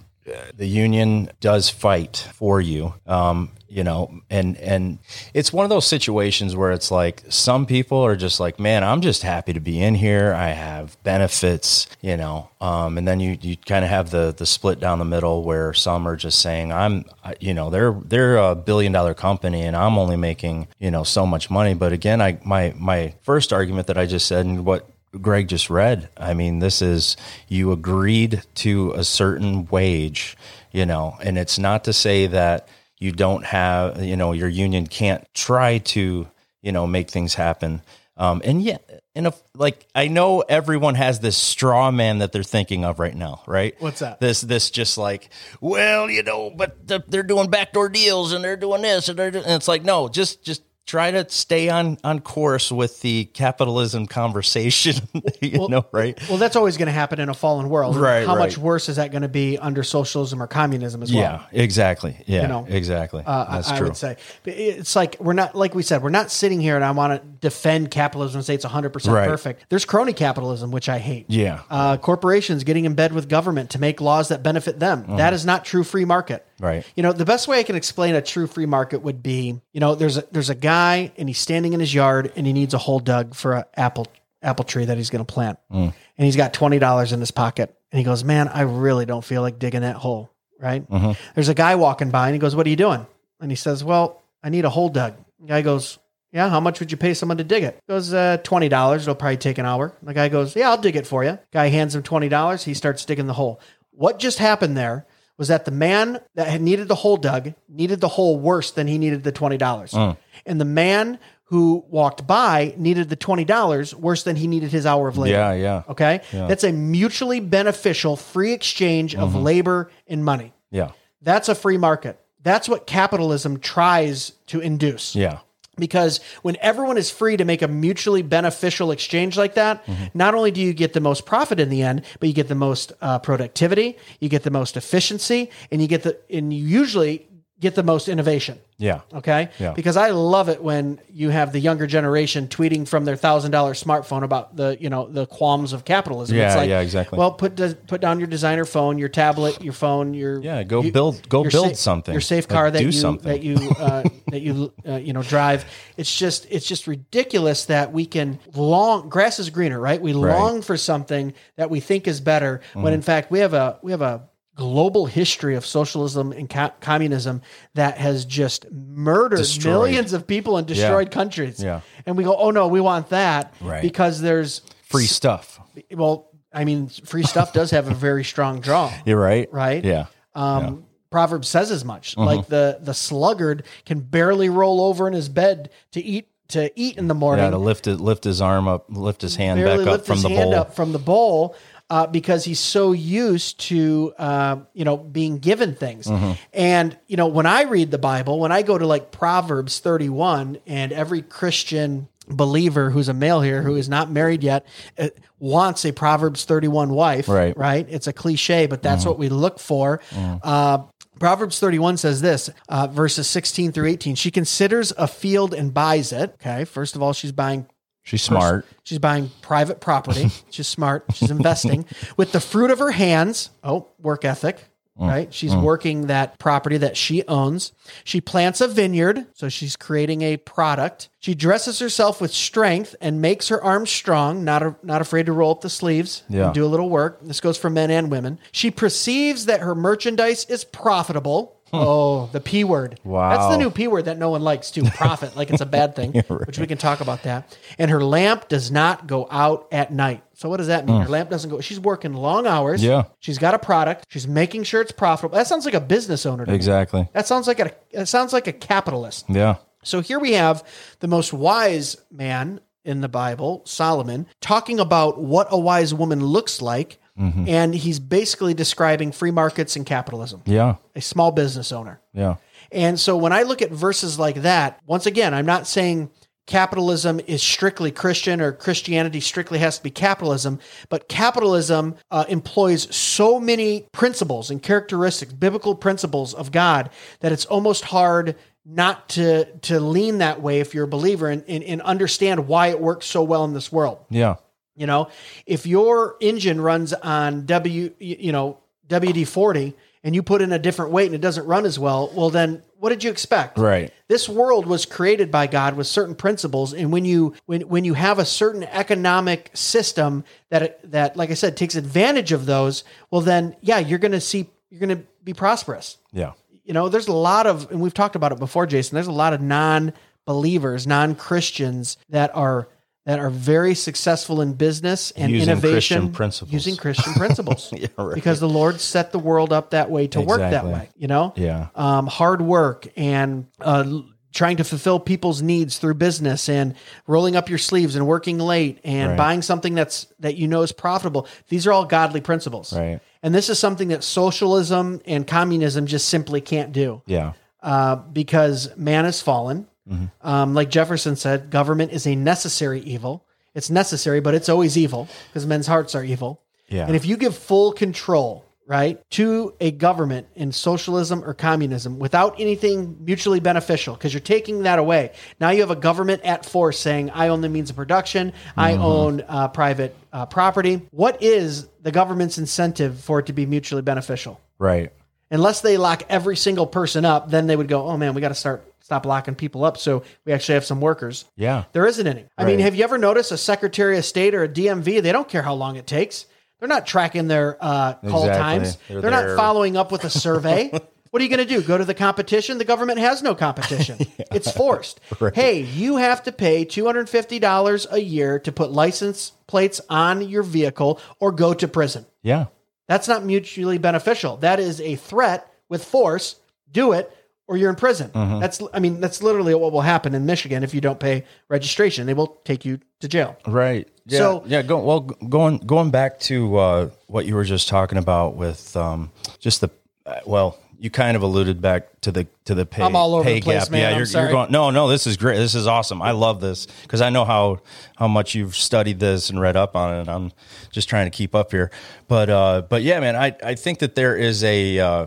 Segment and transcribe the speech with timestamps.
[0.54, 2.94] the union does fight for you.
[3.06, 5.00] Um, you know, and and
[5.34, 9.00] it's one of those situations where it's like some people are just like, man, I'm
[9.00, 10.32] just happy to be in here.
[10.32, 12.50] I have benefits, you know.
[12.60, 15.74] Um, and then you you kind of have the the split down the middle where
[15.74, 17.04] some are just saying, I'm,
[17.40, 21.26] you know, they're they're a billion dollar company and I'm only making you know so
[21.26, 21.74] much money.
[21.74, 24.88] But again, I my my first argument that I just said and what
[25.20, 26.08] Greg just read.
[26.16, 27.16] I mean, this is
[27.48, 30.36] you agreed to a certain wage,
[30.72, 34.86] you know, and it's not to say that you don't have, you know, your union
[34.86, 36.28] can't try to,
[36.62, 37.82] you know, make things happen.
[38.16, 42.44] Um, and yet, and a like, I know everyone has this straw man that they're
[42.44, 43.74] thinking of right now, right?
[43.80, 44.20] What's that?
[44.20, 48.56] This, this just like, well, you know, but th- they're doing backdoor deals and they're
[48.56, 51.96] doing this and they're, do-" and it's like, no, just, just try to stay on
[52.04, 54.96] on course with the capitalism conversation,
[55.40, 56.18] you know, right?
[56.28, 57.96] Well, that's always going to happen in a fallen world.
[57.96, 61.22] Right, How much worse is that going to be under socialism or communism as well?
[61.52, 62.16] Yeah, exactly.
[62.26, 63.22] Yeah, You know, exactly.
[63.26, 63.86] Uh, That's I, I true.
[63.88, 66.84] would say But it's like we're not like we said we're not sitting here and
[66.84, 69.28] I want to defend capitalism and say it's 100% Right.
[69.28, 69.66] perfect.
[69.70, 71.26] There's crony capitalism which I hate.
[71.28, 71.60] Yeah.
[71.70, 75.16] Uh, corporations getting in bed with government to make laws that benefit them.
[75.16, 76.46] That is not true free market.
[76.60, 76.84] Right.
[76.96, 79.80] You know, the best way I can explain a true free market would be, you
[79.80, 82.74] know, there's a there's a guy and he's standing in his yard and he needs
[82.74, 84.06] a hole dug for an apple
[84.42, 85.58] apple tree that he's going to plant.
[85.72, 85.92] Mm.
[86.16, 87.74] And he's got $20 in his pocket.
[87.90, 90.88] And he goes, "Man, I really don't feel like digging that hole." Right?
[90.88, 91.12] Mm-hmm.
[91.34, 93.06] There's a guy walking by and he goes, "What are you doing?"
[93.40, 95.98] And he says, "Well, I need a hole dug." The guy goes,
[96.32, 99.02] "Yeah, how much would you pay someone to dig it?" He goes, uh, "$20.
[99.02, 101.68] It'll probably take an hour." The guy goes, "Yeah, I'll dig it for you." Guy
[101.68, 102.64] hands him $20.
[102.64, 103.60] He starts digging the hole.
[103.90, 108.00] What just happened there was that the man that had needed the hole dug needed
[108.00, 109.58] the hole worse than he needed the $20.
[109.58, 110.16] Mm.
[110.46, 115.08] And the man who walked by needed the $20 worse than he needed his hour
[115.08, 115.36] of labor.
[115.36, 116.20] Yeah, yeah, Okay?
[116.32, 119.42] That's a mutually beneficial free exchange of mm-hmm.
[119.42, 120.52] labor and money.
[120.70, 122.18] yeah, That's a free market.
[122.42, 125.14] That's what capitalism tries to induce.
[125.14, 125.40] yeah.
[125.76, 129.84] Because when everyone is free to make a mutually beneficial exchange like that,
[130.14, 132.54] not only do you get the most profit in the end, but you get the
[132.54, 137.26] most uh, productivity, you get the most efficiency, and you get the and you usually
[137.64, 138.58] get the most innovation.
[138.78, 139.00] Yeah.
[139.12, 139.50] Okay.
[139.58, 139.72] Yeah.
[139.72, 143.72] Because I love it when you have the younger generation tweeting from their thousand dollar
[143.74, 146.36] smartphone about the you know the qualms of capitalism.
[146.36, 147.18] Yeah, yeah, exactly.
[147.18, 150.92] Well, put put down your designer phone, your tablet, your phone, your Yeah, go you-
[150.92, 152.12] build- go build something.
[152.12, 153.30] Your safe Like, car that do you something.
[153.32, 155.64] that you uh, that you uh, you know drive.
[155.96, 160.00] It's just it's just ridiculous that we can long grass is greener, right?
[160.00, 162.94] We long for something that we think is better when Mm-hmm.
[162.94, 164.22] in fact we have a we have a
[164.56, 167.42] global history of socialism and co- communism
[167.74, 169.72] that has just murdered Destroyed.
[169.74, 171.62] millions of people and destroyed countries.
[171.62, 171.80] Yeah.
[172.06, 173.82] And we go, "Oh no, we want that." Right.
[173.82, 175.58] Because there's Free stuff.
[175.90, 179.52] well, I mean, free stuff does have a very strong draw You're right.
[179.52, 179.84] right?
[179.84, 180.06] Yeah.
[180.34, 182.12] Um, Proverbs says as much.
[182.12, 182.20] Mm-hmm.
[182.24, 186.96] Like the the sluggard can barely roll over in his bed to eat to eat
[186.98, 187.44] in the morning.
[187.44, 190.20] Yeah, to lift it, lift his arm up, lift his hand barely back up from
[190.22, 190.54] the bowl.
[190.54, 191.56] up from the bowl.
[191.90, 196.06] Uh, because he's so used to, uh, you know, being given things.
[196.06, 196.32] Mm-hmm.
[196.54, 200.58] And, you know, when I read the Bible, when I go to like Proverbs 31
[200.66, 204.66] and every Christian believer who's a male here who is not married yet
[204.98, 205.08] uh,
[205.38, 207.56] wants a Proverbs 31 wife, Right.
[207.56, 207.86] Right?
[207.90, 210.00] It's a cliche, but that's what we look for.
[210.42, 210.84] Uh,
[211.20, 214.14] Proverbs 31 says this, uh, verses 16 through 18.
[214.14, 216.34] She considers a field and buys it.
[216.40, 216.64] Okay.
[216.64, 217.66] First of all, she's buying
[218.04, 218.66] She's smart.
[218.84, 220.30] She's buying private property.
[220.50, 221.06] She's smart.
[221.14, 221.86] She's investing
[222.16, 223.50] with the fruit of her hands.
[223.62, 224.62] Oh, work ethic.
[224.98, 225.08] Mm.
[225.08, 225.34] right?
[225.34, 225.62] She's mm.
[225.62, 227.72] working that property that she owns.
[228.04, 231.08] She plants a vineyard, so she's creating a product.
[231.18, 235.32] She dresses herself with strength and makes her arms strong, not a, not afraid to
[235.32, 236.46] roll up the sleeves Yeah.
[236.46, 237.18] and do a little work.
[237.22, 238.38] This goes for men and women.
[238.52, 241.56] She perceives that her merchandise is profitable.
[241.74, 243.00] Oh, the P word.
[243.04, 243.30] Wow.
[243.30, 245.96] That's the new P word that no one likes to Profit, like it's a bad
[245.96, 246.12] thing,
[246.46, 247.56] which we can talk about that.
[247.78, 250.22] And her lamp does not go out at night.
[250.34, 250.96] So what does that mean?
[250.96, 251.02] Hmm.
[251.02, 251.60] Her lamp doesn't go.
[251.60, 252.82] She's working long hours.
[252.82, 253.04] Yeah.
[253.20, 254.06] She's got a product.
[254.08, 255.36] She's making sure it's profitable.
[255.36, 256.44] That sounds like a business owner.
[256.44, 256.56] To me.
[256.56, 257.08] Exactly.
[257.12, 257.72] That sounds like a.
[257.92, 259.26] That sounds like a capitalist.
[259.28, 259.56] Yeah.
[259.82, 260.66] So here we have
[261.00, 266.60] the most wise man in the Bible, Solomon, talking about what a wise woman looks
[266.60, 266.98] like.
[267.18, 267.48] Mm-hmm.
[267.48, 270.76] And he's basically describing free markets and capitalism, Yeah.
[270.96, 272.00] a small business owner.
[272.12, 272.36] Yeah.
[272.72, 276.10] And so when I look at verses like that, once again, I'm not saying
[276.46, 280.58] capitalism is strictly Christian or Christianity strictly has to be capitalism,
[280.88, 286.90] but capitalism uh, employs so many principles and characteristics, biblical principles of God,
[287.20, 288.36] that it's almost hard
[288.66, 292.68] not to to lean that way if you're a believer and, and, and understand why
[292.68, 293.98] it works so well in this world.
[294.10, 294.36] Yeah.
[294.76, 295.08] You know,
[295.46, 298.58] if your engine runs on W, you know,
[298.88, 302.10] WD 40 and you put in a different weight and it doesn't run as well,
[302.14, 303.56] well, then what did you expect?
[303.56, 303.92] Right.
[304.08, 306.74] This world was created by God with certain principles.
[306.74, 311.34] And when you, when, when you have a certain economic system that, that, like I
[311.34, 315.04] said, takes advantage of those, well, then, yeah, you're going to see, you're going to
[315.22, 316.32] be prosperous Yeah.
[316.64, 318.94] you know, there's a lot of, and we've talked about it before, Jason.
[318.96, 322.68] There's a lot of non-believers, non-Christians that are
[323.06, 326.52] that are very successful in business and Using innovation, Christian principles.
[326.52, 328.14] using Christian principles, Yeah, right.
[328.14, 330.88] because the Lord set the world up that way to work that way.
[330.96, 331.66] You know, Yeah.
[331.74, 334.00] um, hard work and uh,
[334.32, 336.74] trying to fulfill people's needs through business and
[337.06, 339.18] rolling up your sleeves and working late and Right.
[339.18, 341.26] buying something that's that you know is profitable.
[341.50, 343.00] These are all godly principles, Right.
[343.22, 347.32] and this is something that socialism and communism just simply can't do Yeah.
[347.62, 349.66] uh, because man has fallen.
[349.90, 350.26] Mm-hmm.
[350.26, 353.24] Um, like Jefferson said, government is a necessary evil.
[353.54, 356.40] It's necessary, but it's always evil because men's hearts are evil.
[356.68, 356.86] Yeah.
[356.86, 362.40] And if you give full control, right, to a government in socialism or communism without
[362.40, 365.12] anything mutually beneficial, because you're taking that away.
[365.38, 368.72] Now you have a government at force saying, I own the means of production, I
[368.72, 368.82] Mm-hmm.
[368.82, 370.80] own uh, private uh, property.
[370.90, 374.40] What is the government's incentive for it to be mutually beneficial?
[374.58, 374.92] Right.
[375.30, 378.28] unless they lock every single person up, then they would go, oh man, we got
[378.28, 381.24] to start stop locking people up so we actually have some workers.
[381.36, 381.64] Yeah.
[381.72, 382.26] There isn't any.
[382.36, 385.02] I mean, have you ever noticed a Secretary of State or a DMV?
[385.02, 386.26] They don't care how long it takes.
[386.60, 388.42] They're not tracking their uh, call Exactly.
[388.42, 388.78] times.
[388.88, 390.68] They're, They're not following up with a survey.
[391.10, 391.62] what are you going to do?
[391.62, 392.58] Go to the competition?
[392.58, 393.98] The government has no competition.
[394.30, 395.00] It's forced.
[395.34, 401.00] Hey, you have to pay $250 a year to put license plates on your vehicle
[401.20, 402.04] or go to prison.
[402.22, 402.46] Yeah.
[402.88, 404.36] That's not mutually beneficial.
[404.38, 406.36] That is a threat with force.
[406.70, 407.10] Do it
[407.46, 408.10] or you're in prison.
[408.10, 408.40] Mm-hmm.
[408.40, 412.06] That's I mean that's literally what will happen in Michigan if you don't pay registration.
[412.06, 413.36] They will take you to jail.
[413.46, 413.88] Right.
[414.06, 414.18] Yeah.
[414.18, 414.62] So- yeah.
[414.62, 419.10] Go, well, going going back to uh, what you were just talking about with um,
[419.38, 419.70] just the
[420.06, 422.82] uh, well, you kind of alluded back to the to the pay.
[422.82, 423.70] I'm all over pay the place, gap.
[423.70, 423.80] man.
[423.80, 424.52] Yeah, you're, you're going.
[424.52, 425.36] No, no, this is great.
[425.38, 426.02] This is awesome.
[426.02, 427.60] I love this because I know how
[427.96, 430.08] how much you've studied this and read up on it.
[430.08, 430.32] I'm
[430.70, 431.70] just trying to keep up here.
[432.08, 435.06] But uh, but yeah, man, I I think that there is a uh,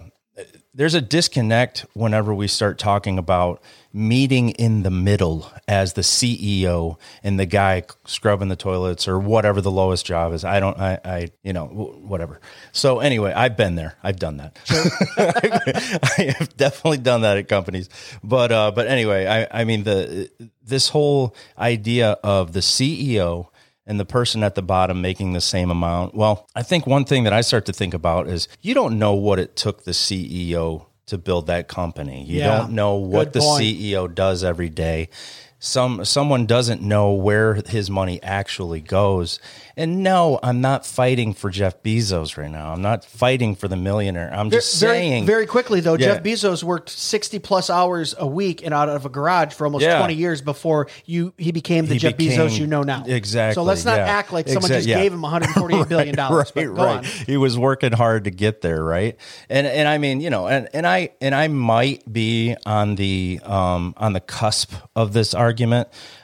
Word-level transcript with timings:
there's 0.78 0.94
a 0.94 1.02
disconnect 1.02 1.88
whenever 1.94 2.32
we 2.36 2.48
start 2.48 2.78
talking 2.78 3.18
about 3.18 3.60
meeting 3.92 4.52
in 4.52 4.84
the 4.84 4.92
middle 4.92 5.52
as 5.68 5.94
the 5.94 6.04
CEO 6.04 6.98
and 7.24 7.40
the 7.40 7.48
guy 7.48 7.82
scrubbing 8.06 8.48
the 8.50 8.56
toilets 8.56 9.08
or 9.08 9.18
whatever 9.18 9.60
the 9.60 9.72
lowest 9.72 10.06
job 10.06 10.34
is. 10.34 10.46
I 10.46 10.60
don't, 10.60 10.78
I, 10.78 11.00
I 11.04 11.32
you 11.42 11.52
know, 11.52 11.66
whatever. 11.66 12.40
So 12.74 13.00
anyway, 13.00 13.34
I've 13.34 13.58
been 13.58 13.74
there. 13.74 13.96
I've 14.04 14.20
done 14.20 14.38
that. 14.38 14.60
I 16.20 16.36
have 16.38 16.56
definitely 16.56 17.00
done 17.00 17.22
that 17.22 17.38
at 17.38 17.50
companies. 17.50 17.90
But, 18.24 18.52
uh, 18.52 18.70
but 18.70 18.86
anyway, 18.86 19.26
I, 19.26 19.62
I 19.62 19.64
mean, 19.64 19.84
the, 19.84 20.30
this 20.64 20.90
whole 20.90 21.36
idea 21.58 22.12
of 22.24 22.54
the 22.54 22.60
CEO 22.60 23.48
and 23.88 24.00
the 24.00 24.06
person 24.06 24.44
at 24.44 24.54
the 24.56 24.62
bottom 24.62 25.02
making 25.02 25.34
the 25.34 25.42
same 25.42 25.72
amount. 25.72 26.14
Well, 26.14 26.48
I 26.56 26.62
think 26.62 26.86
one 26.86 27.06
thing 27.06 27.24
that 27.24 27.34
I 27.34 27.42
start 27.42 27.66
to 27.68 27.74
think 27.74 27.94
about 27.94 28.28
is 28.28 28.48
you 28.62 28.74
don't 28.76 29.00
know 29.00 29.14
what 29.14 29.40
it 29.40 29.56
took 29.56 29.86
the 29.86 29.92
CEO 29.92 30.86
to 31.08 31.18
build 31.18 31.48
that 31.48 31.68
company. 31.70 32.24
You 32.26 32.40
Yeah. 32.40 32.58
don't 32.58 32.74
know 32.74 32.96
what 32.96 33.32
Good 33.32 33.34
the 33.34 33.40
point. 33.40 33.64
CEO 33.64 34.14
does 34.14 34.44
every 34.44 34.70
day. 34.70 35.08
Some 35.68 36.06
someone 36.06 36.46
doesn't 36.46 36.82
know 36.82 37.12
where 37.12 37.56
his 37.56 37.90
money 37.90 38.22
actually 38.24 38.80
goes. 38.82 39.40
And 39.76 40.02
no, 40.02 40.40
I'm 40.42 40.60
not 40.60 40.88
fighting 40.88 41.36
for 41.36 41.52
Jeff 41.52 41.84
Bezos 41.84 42.36
right 42.36 42.50
now. 42.50 42.74
I'm 42.74 42.82
not 42.82 43.06
fighting 43.06 43.56
for 43.56 43.68
the 43.68 43.76
millionaire. 43.76 44.34
I'm 44.34 44.50
just 44.50 44.80
very, 44.80 44.98
saying 44.98 45.26
very 45.28 45.46
quickly 45.46 45.82
though, 45.82 45.94
Yeah. 45.94 46.16
Jeff 46.16 46.24
Bezos 46.24 46.64
worked 46.64 46.90
60 46.90 47.38
plus 47.40 47.70
hours 47.70 48.16
a 48.18 48.26
week 48.26 48.64
and 48.66 48.74
out 48.74 48.90
of 48.90 49.06
a 49.06 49.10
garage 49.10 49.54
for 49.54 49.66
almost 49.68 49.84
Yeah. 49.84 50.00
20 50.00 50.16
years 50.16 50.42
before 50.42 50.88
you 51.06 51.32
he 51.38 51.52
became 51.52 51.86
the 51.86 51.94
He 51.94 52.00
Jeff 52.00 52.18
became- 52.18 52.40
Bezos 52.40 52.58
you 52.58 52.66
know 52.66 52.82
now. 52.82 53.04
Exactly, 53.06 53.54
So 53.54 53.62
let's 53.64 53.86
not 53.86 53.98
yeah. 53.98 54.06
act 54.08 54.34
like 54.34 54.48
someone 54.48 54.72
Exact- 54.72 54.86
just 54.88 54.98
gave 55.00 55.14
him 55.14 55.22
148 55.22 55.88
billion 55.90 56.16
dollars. 56.16 56.52
right, 56.56 56.66
right. 56.72 56.98
on. 56.98 57.04
He 57.04 57.38
was 57.38 57.56
working 57.58 57.92
hard 57.92 58.24
to 58.24 58.32
get 58.32 58.62
there, 58.62 58.84
right? 58.84 59.16
And 59.50 59.68
and 59.68 59.88
I 59.88 59.98
mean, 60.00 60.22
you 60.22 60.30
know, 60.32 60.48
and, 60.48 60.70
and 60.74 60.88
I 60.88 61.10
and 61.22 61.36
I 61.36 61.50
might 61.50 62.12
be 62.12 62.56
on 62.66 62.96
the 62.96 63.40
um 63.44 63.94
on 63.98 64.14
the 64.14 64.22
cusp 64.22 64.74
of 64.96 65.14
this 65.14 65.36
argument. 65.36 65.57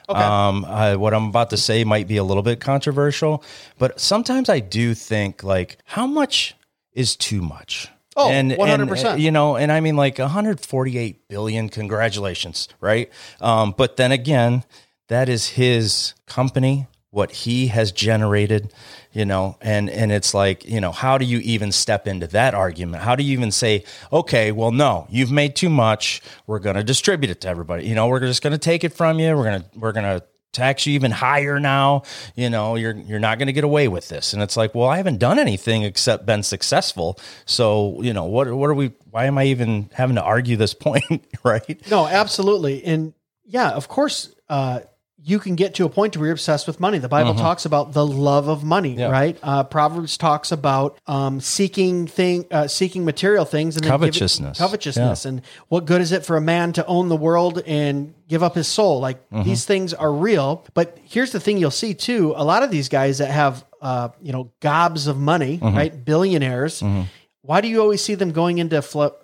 Um, 0.08 0.64
I, 0.64 0.96
what 0.96 1.14
I'm 1.14 1.26
about 1.26 1.50
to 1.50 1.56
say 1.56 1.84
might 1.84 2.06
be 2.06 2.16
a 2.16 2.24
little 2.24 2.42
bit 2.42 2.60
controversial, 2.60 3.42
but 3.78 3.98
sometimes 4.00 4.48
I 4.48 4.60
do 4.60 4.94
think 4.94 5.42
like 5.42 5.78
how 5.84 6.06
much 6.06 6.54
is 6.92 7.16
too 7.16 7.42
much. 7.42 7.88
Oh, 8.16 8.30
and, 8.30 8.52
100%. 8.52 9.04
and, 9.14 9.20
you 9.20 9.32
know, 9.32 9.56
and 9.56 9.72
I 9.72 9.80
mean, 9.80 9.96
like 9.96 10.18
148 10.18 11.26
billion. 11.28 11.68
Congratulations, 11.68 12.68
right? 12.80 13.10
Um, 13.40 13.74
but 13.76 13.96
then 13.96 14.12
again, 14.12 14.62
that 15.08 15.28
is 15.28 15.48
his 15.48 16.14
company 16.26 16.86
what 17.14 17.30
he 17.30 17.68
has 17.68 17.92
generated, 17.92 18.72
you 19.14 19.24
know, 19.24 19.56
and 19.60 19.88
and 19.88 20.10
it's 20.12 20.34
like, 20.34 20.64
you 20.64 20.80
know, 20.80 20.92
how 20.92 21.16
do 21.18 21.24
you 21.24 21.38
even 21.38 21.72
step 21.72 22.06
into 22.08 22.26
that 22.28 22.52
argument? 22.52 23.02
How 23.02 23.14
do 23.14 23.22
you 23.22 23.32
even 23.32 23.52
say, 23.52 23.84
okay, 24.12 24.50
well, 24.52 24.72
no, 24.72 25.06
you've 25.08 25.30
made 25.30 25.54
too 25.54 25.70
much. 25.70 26.20
We're 26.48 26.58
going 26.58 26.76
to 26.76 26.84
distribute 26.84 27.30
it 27.30 27.40
to 27.42 27.48
everybody. 27.48 27.86
You 27.86 27.94
know, 27.94 28.08
we're 28.08 28.20
just 28.20 28.42
going 28.42 28.52
to 28.52 28.58
take 28.58 28.82
it 28.82 28.92
from 28.92 29.20
you. 29.20 29.34
We're 29.36 29.44
going 29.44 29.62
to 29.62 29.66
we're 29.78 29.92
going 29.92 30.20
to 30.20 30.26
tax 30.52 30.86
you 30.86 30.94
even 30.94 31.12
higher 31.12 31.60
now. 31.60 32.02
You 32.34 32.50
know, 32.50 32.74
you're 32.74 32.96
you're 32.96 33.20
not 33.20 33.38
going 33.38 33.46
to 33.46 33.52
get 33.52 33.62
away 33.62 33.86
with 33.86 34.08
this. 34.08 34.32
And 34.32 34.42
it's 34.42 34.56
like, 34.56 34.74
well, 34.74 34.88
I 34.88 34.96
haven't 34.96 35.18
done 35.18 35.38
anything 35.38 35.84
except 35.84 36.26
been 36.26 36.42
successful. 36.42 37.18
So, 37.46 38.02
you 38.02 38.12
know, 38.12 38.24
what 38.24 38.52
what 38.52 38.68
are 38.68 38.74
we 38.74 38.92
why 39.10 39.26
am 39.26 39.38
I 39.38 39.44
even 39.44 39.90
having 39.92 40.16
to 40.16 40.22
argue 40.22 40.56
this 40.56 40.74
point, 40.74 41.24
right? 41.44 41.80
No, 41.88 42.08
absolutely. 42.08 42.84
And 42.84 43.14
yeah, 43.44 43.70
of 43.70 43.86
course, 43.86 44.34
uh, 44.48 44.80
you 45.26 45.38
can 45.38 45.54
get 45.54 45.74
to 45.76 45.86
a 45.86 45.88
point 45.88 46.16
where 46.18 46.26
you're 46.26 46.34
obsessed 46.34 46.66
with 46.66 46.78
money. 46.80 46.98
The 46.98 47.08
Bible 47.08 47.34
talks 47.34 47.64
about 47.64 47.92
the 47.94 48.04
love 48.06 48.46
of 48.48 48.62
money, 48.62 48.90
Mm-hmm. 48.90 49.00
Yeah. 49.00 49.10
right? 49.10 49.38
Uh, 49.42 49.64
Proverbs 49.64 50.18
talks 50.18 50.52
about 50.52 50.98
um, 51.06 51.40
seeking 51.40 52.06
thing, 52.06 52.44
uh, 52.50 52.66
seeking 52.66 53.06
material 53.06 53.46
things, 53.46 53.76
and 53.76 53.84
then 53.84 53.92
giving- 53.92 54.08
Covetousness. 54.12 54.58
covetousness, 54.58 55.24
and 55.24 55.40
what 55.68 55.86
good 55.86 56.02
is 56.02 56.12
it 56.12 56.26
for 56.26 56.36
a 56.36 56.42
man 56.42 56.74
to 56.74 56.84
own 56.86 57.08
the 57.08 57.16
world 57.16 57.62
and 57.66 58.12
give 58.28 58.42
up 58.42 58.54
his 58.54 58.68
soul? 58.68 59.00
Like 59.00 59.18
Mm-hmm. 59.30 59.44
these 59.48 59.64
things 59.64 59.94
are 59.94 60.12
real. 60.12 60.62
But 60.74 60.98
here's 61.04 61.32
the 61.32 61.40
thing: 61.40 61.56
you'll 61.56 61.70
see 61.70 61.94
too. 61.94 62.34
A 62.36 62.44
lot 62.44 62.62
of 62.62 62.70
these 62.70 62.90
guys 62.90 63.18
that 63.18 63.30
have, 63.30 63.64
uh, 63.80 64.10
you 64.20 64.32
know, 64.32 64.52
gobs 64.60 65.06
of 65.06 65.16
money, 65.16 65.56
Mm-hmm. 65.58 65.74
right? 65.76 66.04
Billionaires. 66.04 66.82
Why 67.40 67.60
do 67.62 67.68
you 67.68 67.80
always 67.80 68.02
see 68.02 68.14
them 68.14 68.32
going 68.32 68.58
into 68.58 68.78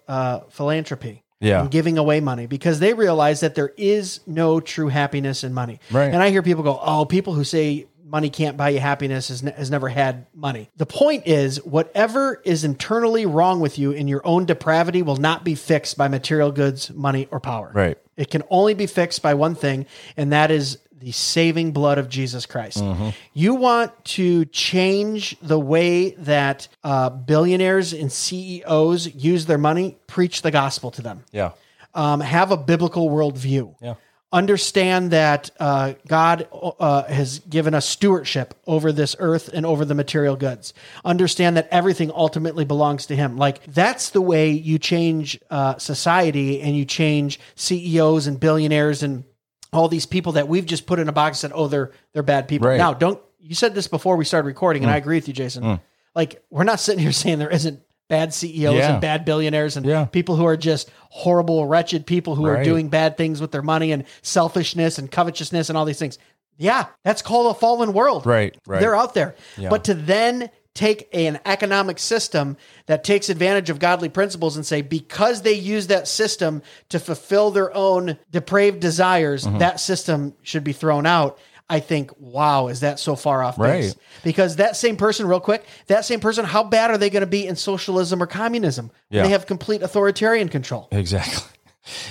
uh, 0.09 0.40
philanthropy? 0.51 1.22
Yeah. 1.41 1.62
and 1.62 1.70
giving 1.70 1.97
away 1.97 2.20
money 2.20 2.47
because 2.47 2.80
they 2.80 2.93
realize 2.93 3.41
that 3.41 3.55
there 3.55 3.72
is 3.76 4.20
no 4.26 4.61
true 4.61 4.88
happiness 4.88 5.43
in 5.43 5.55
money. 5.55 5.80
Right. 5.91 6.12
And 6.12 6.22
I 6.22 6.28
hear 6.30 6.43
people 6.43 6.62
go, 6.62 6.78
"Oh, 6.82 7.07
people 7.07 7.32
who 7.32 7.45
say 7.45 7.86
money 8.05 8.28
can't 8.28 8.57
buy 8.57 8.70
you 8.70 8.80
happiness 8.80 9.28
has, 9.28 9.43
ne- 9.43 9.53
has 9.53 9.70
never 9.70 9.88
had 9.88 10.26
money." 10.34 10.68
The 10.76 10.84
point 10.84 11.26
is, 11.26 11.64
whatever 11.64 12.43
is 12.45 12.62
internally 12.62 13.24
wrong 13.24 13.61
with 13.61 13.78
you 13.78 13.91
in 13.93 14.07
your 14.07 14.20
own 14.24 14.45
depravity 14.45 15.01
will 15.01 15.16
not 15.16 15.43
be 15.43 15.55
fixed 15.55 15.97
by 15.97 16.09
material 16.09 16.53
goods, 16.53 16.91
money, 16.91 17.26
or 17.30 17.41
power. 17.41 17.70
Right. 17.72 17.97
It 18.18 18.30
can 18.30 18.43
only 18.51 18.74
be 18.74 18.86
fixed 18.86 19.22
by 19.22 19.32
one 19.32 19.55
thing, 19.55 19.86
and 20.18 20.32
that 20.32 20.51
is 20.51 20.76
the 21.01 21.12
saving 21.12 21.72
blood 21.72 21.98
of 21.98 22.09
Jesus 22.09 22.46
Christ. 22.46 22.82
You 23.32 23.55
want 23.55 24.05
to 24.16 24.44
change 24.46 25.36
the 25.40 25.59
way 25.59 26.11
that 26.11 26.68
uh, 26.84 27.09
billionaires 27.11 27.92
and 27.92 28.12
CEOs 28.12 29.14
use 29.14 29.46
their 29.46 29.59
money, 29.59 29.96
preach 30.07 30.42
the 30.42 30.51
gospel 30.51 30.90
to 30.92 31.03
them 31.03 31.24
Yeah. 31.32 31.53
um, 31.94 32.20
have 32.20 32.51
a 32.53 32.57
biblical 32.57 33.09
worldview. 33.11 33.74
Yeah. 33.80 33.94
Understand 34.32 35.11
that 35.11 35.51
uh, 35.59 35.94
God 36.07 36.46
uh, 36.53 37.03
has 37.05 37.40
given 37.40 37.74
us 37.74 37.84
stewardship 37.88 38.55
over 38.64 38.92
this 38.92 39.16
earth 39.18 39.51
and 39.53 39.66
over 39.66 39.84
the 39.84 39.94
material 39.96 40.36
goods. 40.36 40.72
Understand 41.05 41.57
that 41.57 41.66
everything 41.72 42.12
ultimately 42.14 42.64
belongs 42.64 43.07
to 43.07 43.16
Him. 43.16 43.36
Like 43.36 43.64
that's 43.66 44.11
the 44.11 44.20
way 44.20 44.51
you 44.53 44.78
change 44.78 45.40
uh, 45.51 45.78
society 45.78 46.61
and 46.61 46.76
you 46.76 46.84
change 46.84 47.40
CEOs 47.57 48.28
and 48.28 48.38
billionaires 48.38 49.03
and 49.03 49.24
all 49.72 49.88
these 49.88 50.06
people 50.06 50.32
that 50.32 50.48
we've 50.48 50.66
just 50.66 50.86
put 50.86 50.98
in 50.98 51.08
a 51.08 51.12
box 51.12 51.42
and 51.42 51.50
said, 51.50 51.58
oh, 51.58 51.68
they're 51.68 51.92
they're 52.12 52.22
bad 52.22 52.48
people. 52.48 52.68
Right. 52.68 52.78
Now, 52.78 52.94
don't 52.94 53.20
you 53.38 53.54
said 53.54 53.74
this 53.74 53.88
before 53.88 54.16
we 54.16 54.24
started 54.24 54.46
recording, 54.46 54.82
and 54.82 54.90
mm. 54.90 54.94
I 54.94 54.98
agree 54.98 55.16
with 55.16 55.28
you, 55.28 55.34
Jason. 55.34 55.62
Mm. 55.62 55.80
Like 56.14 56.42
we're 56.50 56.64
not 56.64 56.80
sitting 56.80 57.00
here 57.00 57.12
saying 57.12 57.38
there 57.38 57.50
isn't 57.50 57.80
bad 58.08 58.34
CEOs 58.34 58.74
Yeah. 58.74 58.92
and 58.92 59.00
bad 59.00 59.24
billionaires 59.24 59.76
and 59.76 59.86
Yeah. 59.86 60.04
people 60.04 60.34
who 60.34 60.44
are 60.44 60.56
just 60.56 60.90
horrible, 61.10 61.66
wretched 61.66 62.06
people 62.06 62.34
who 62.34 62.44
are 62.44 62.64
doing 62.64 62.88
bad 62.88 63.16
things 63.16 63.40
with 63.40 63.52
their 63.52 63.62
money 63.62 63.92
and 63.92 64.04
selfishness 64.22 64.98
and 64.98 65.10
covetousness 65.10 65.68
and 65.68 65.78
all 65.78 65.84
these 65.84 65.98
things. 65.98 66.18
Yeah, 66.56 66.86
that's 67.04 67.22
called 67.22 67.56
a 67.56 67.58
fallen 67.58 67.94
world. 67.94 68.26
Right, 68.26 68.54
right. 68.66 68.80
They're 68.80 68.96
out 68.96 69.14
there. 69.14 69.34
But 69.56 69.84
to 69.84 69.94
then 69.94 70.50
take 70.74 71.08
an 71.12 71.40
economic 71.44 71.98
system 71.98 72.56
that 72.86 73.02
takes 73.04 73.28
advantage 73.28 73.70
of 73.70 73.78
godly 73.78 74.08
principles 74.08 74.56
and 74.56 74.64
say, 74.64 74.82
because 74.82 75.42
they 75.42 75.52
use 75.52 75.88
that 75.88 76.06
system 76.08 76.62
to 76.88 76.98
fulfill 76.98 77.50
their 77.50 77.74
own 77.76 78.16
depraved 78.30 78.80
desires, 78.80 79.44
Mm-hmm. 79.44 79.58
that 79.58 79.80
system 79.80 80.34
should 80.42 80.62
be 80.64 80.72
thrown 80.72 81.06
out. 81.06 81.38
I 81.68 81.78
think, 81.78 82.10
wow, 82.18 82.66
is 82.66 82.80
that 82.80 82.98
so 82.98 83.14
far 83.14 83.44
off 83.44 83.56
base? 83.56 83.94
Right. 83.94 83.94
Because 84.24 84.56
that 84.56 84.76
same 84.76 84.96
person, 84.96 85.26
real 85.28 85.38
quick, 85.38 85.64
that 85.86 86.04
same 86.04 86.18
person, 86.18 86.44
how 86.44 86.64
bad 86.64 86.90
are 86.90 86.98
they 86.98 87.10
going 87.10 87.20
to 87.20 87.28
be 87.28 87.46
in 87.46 87.54
socialism 87.54 88.20
or 88.20 88.26
communism? 88.26 88.90
when 88.90 88.92
Yeah. 89.08 89.22
They 89.22 89.28
have 89.28 89.46
complete 89.46 89.80
authoritarian 89.82 90.48
control. 90.48 90.88
Exactly. 90.92 91.42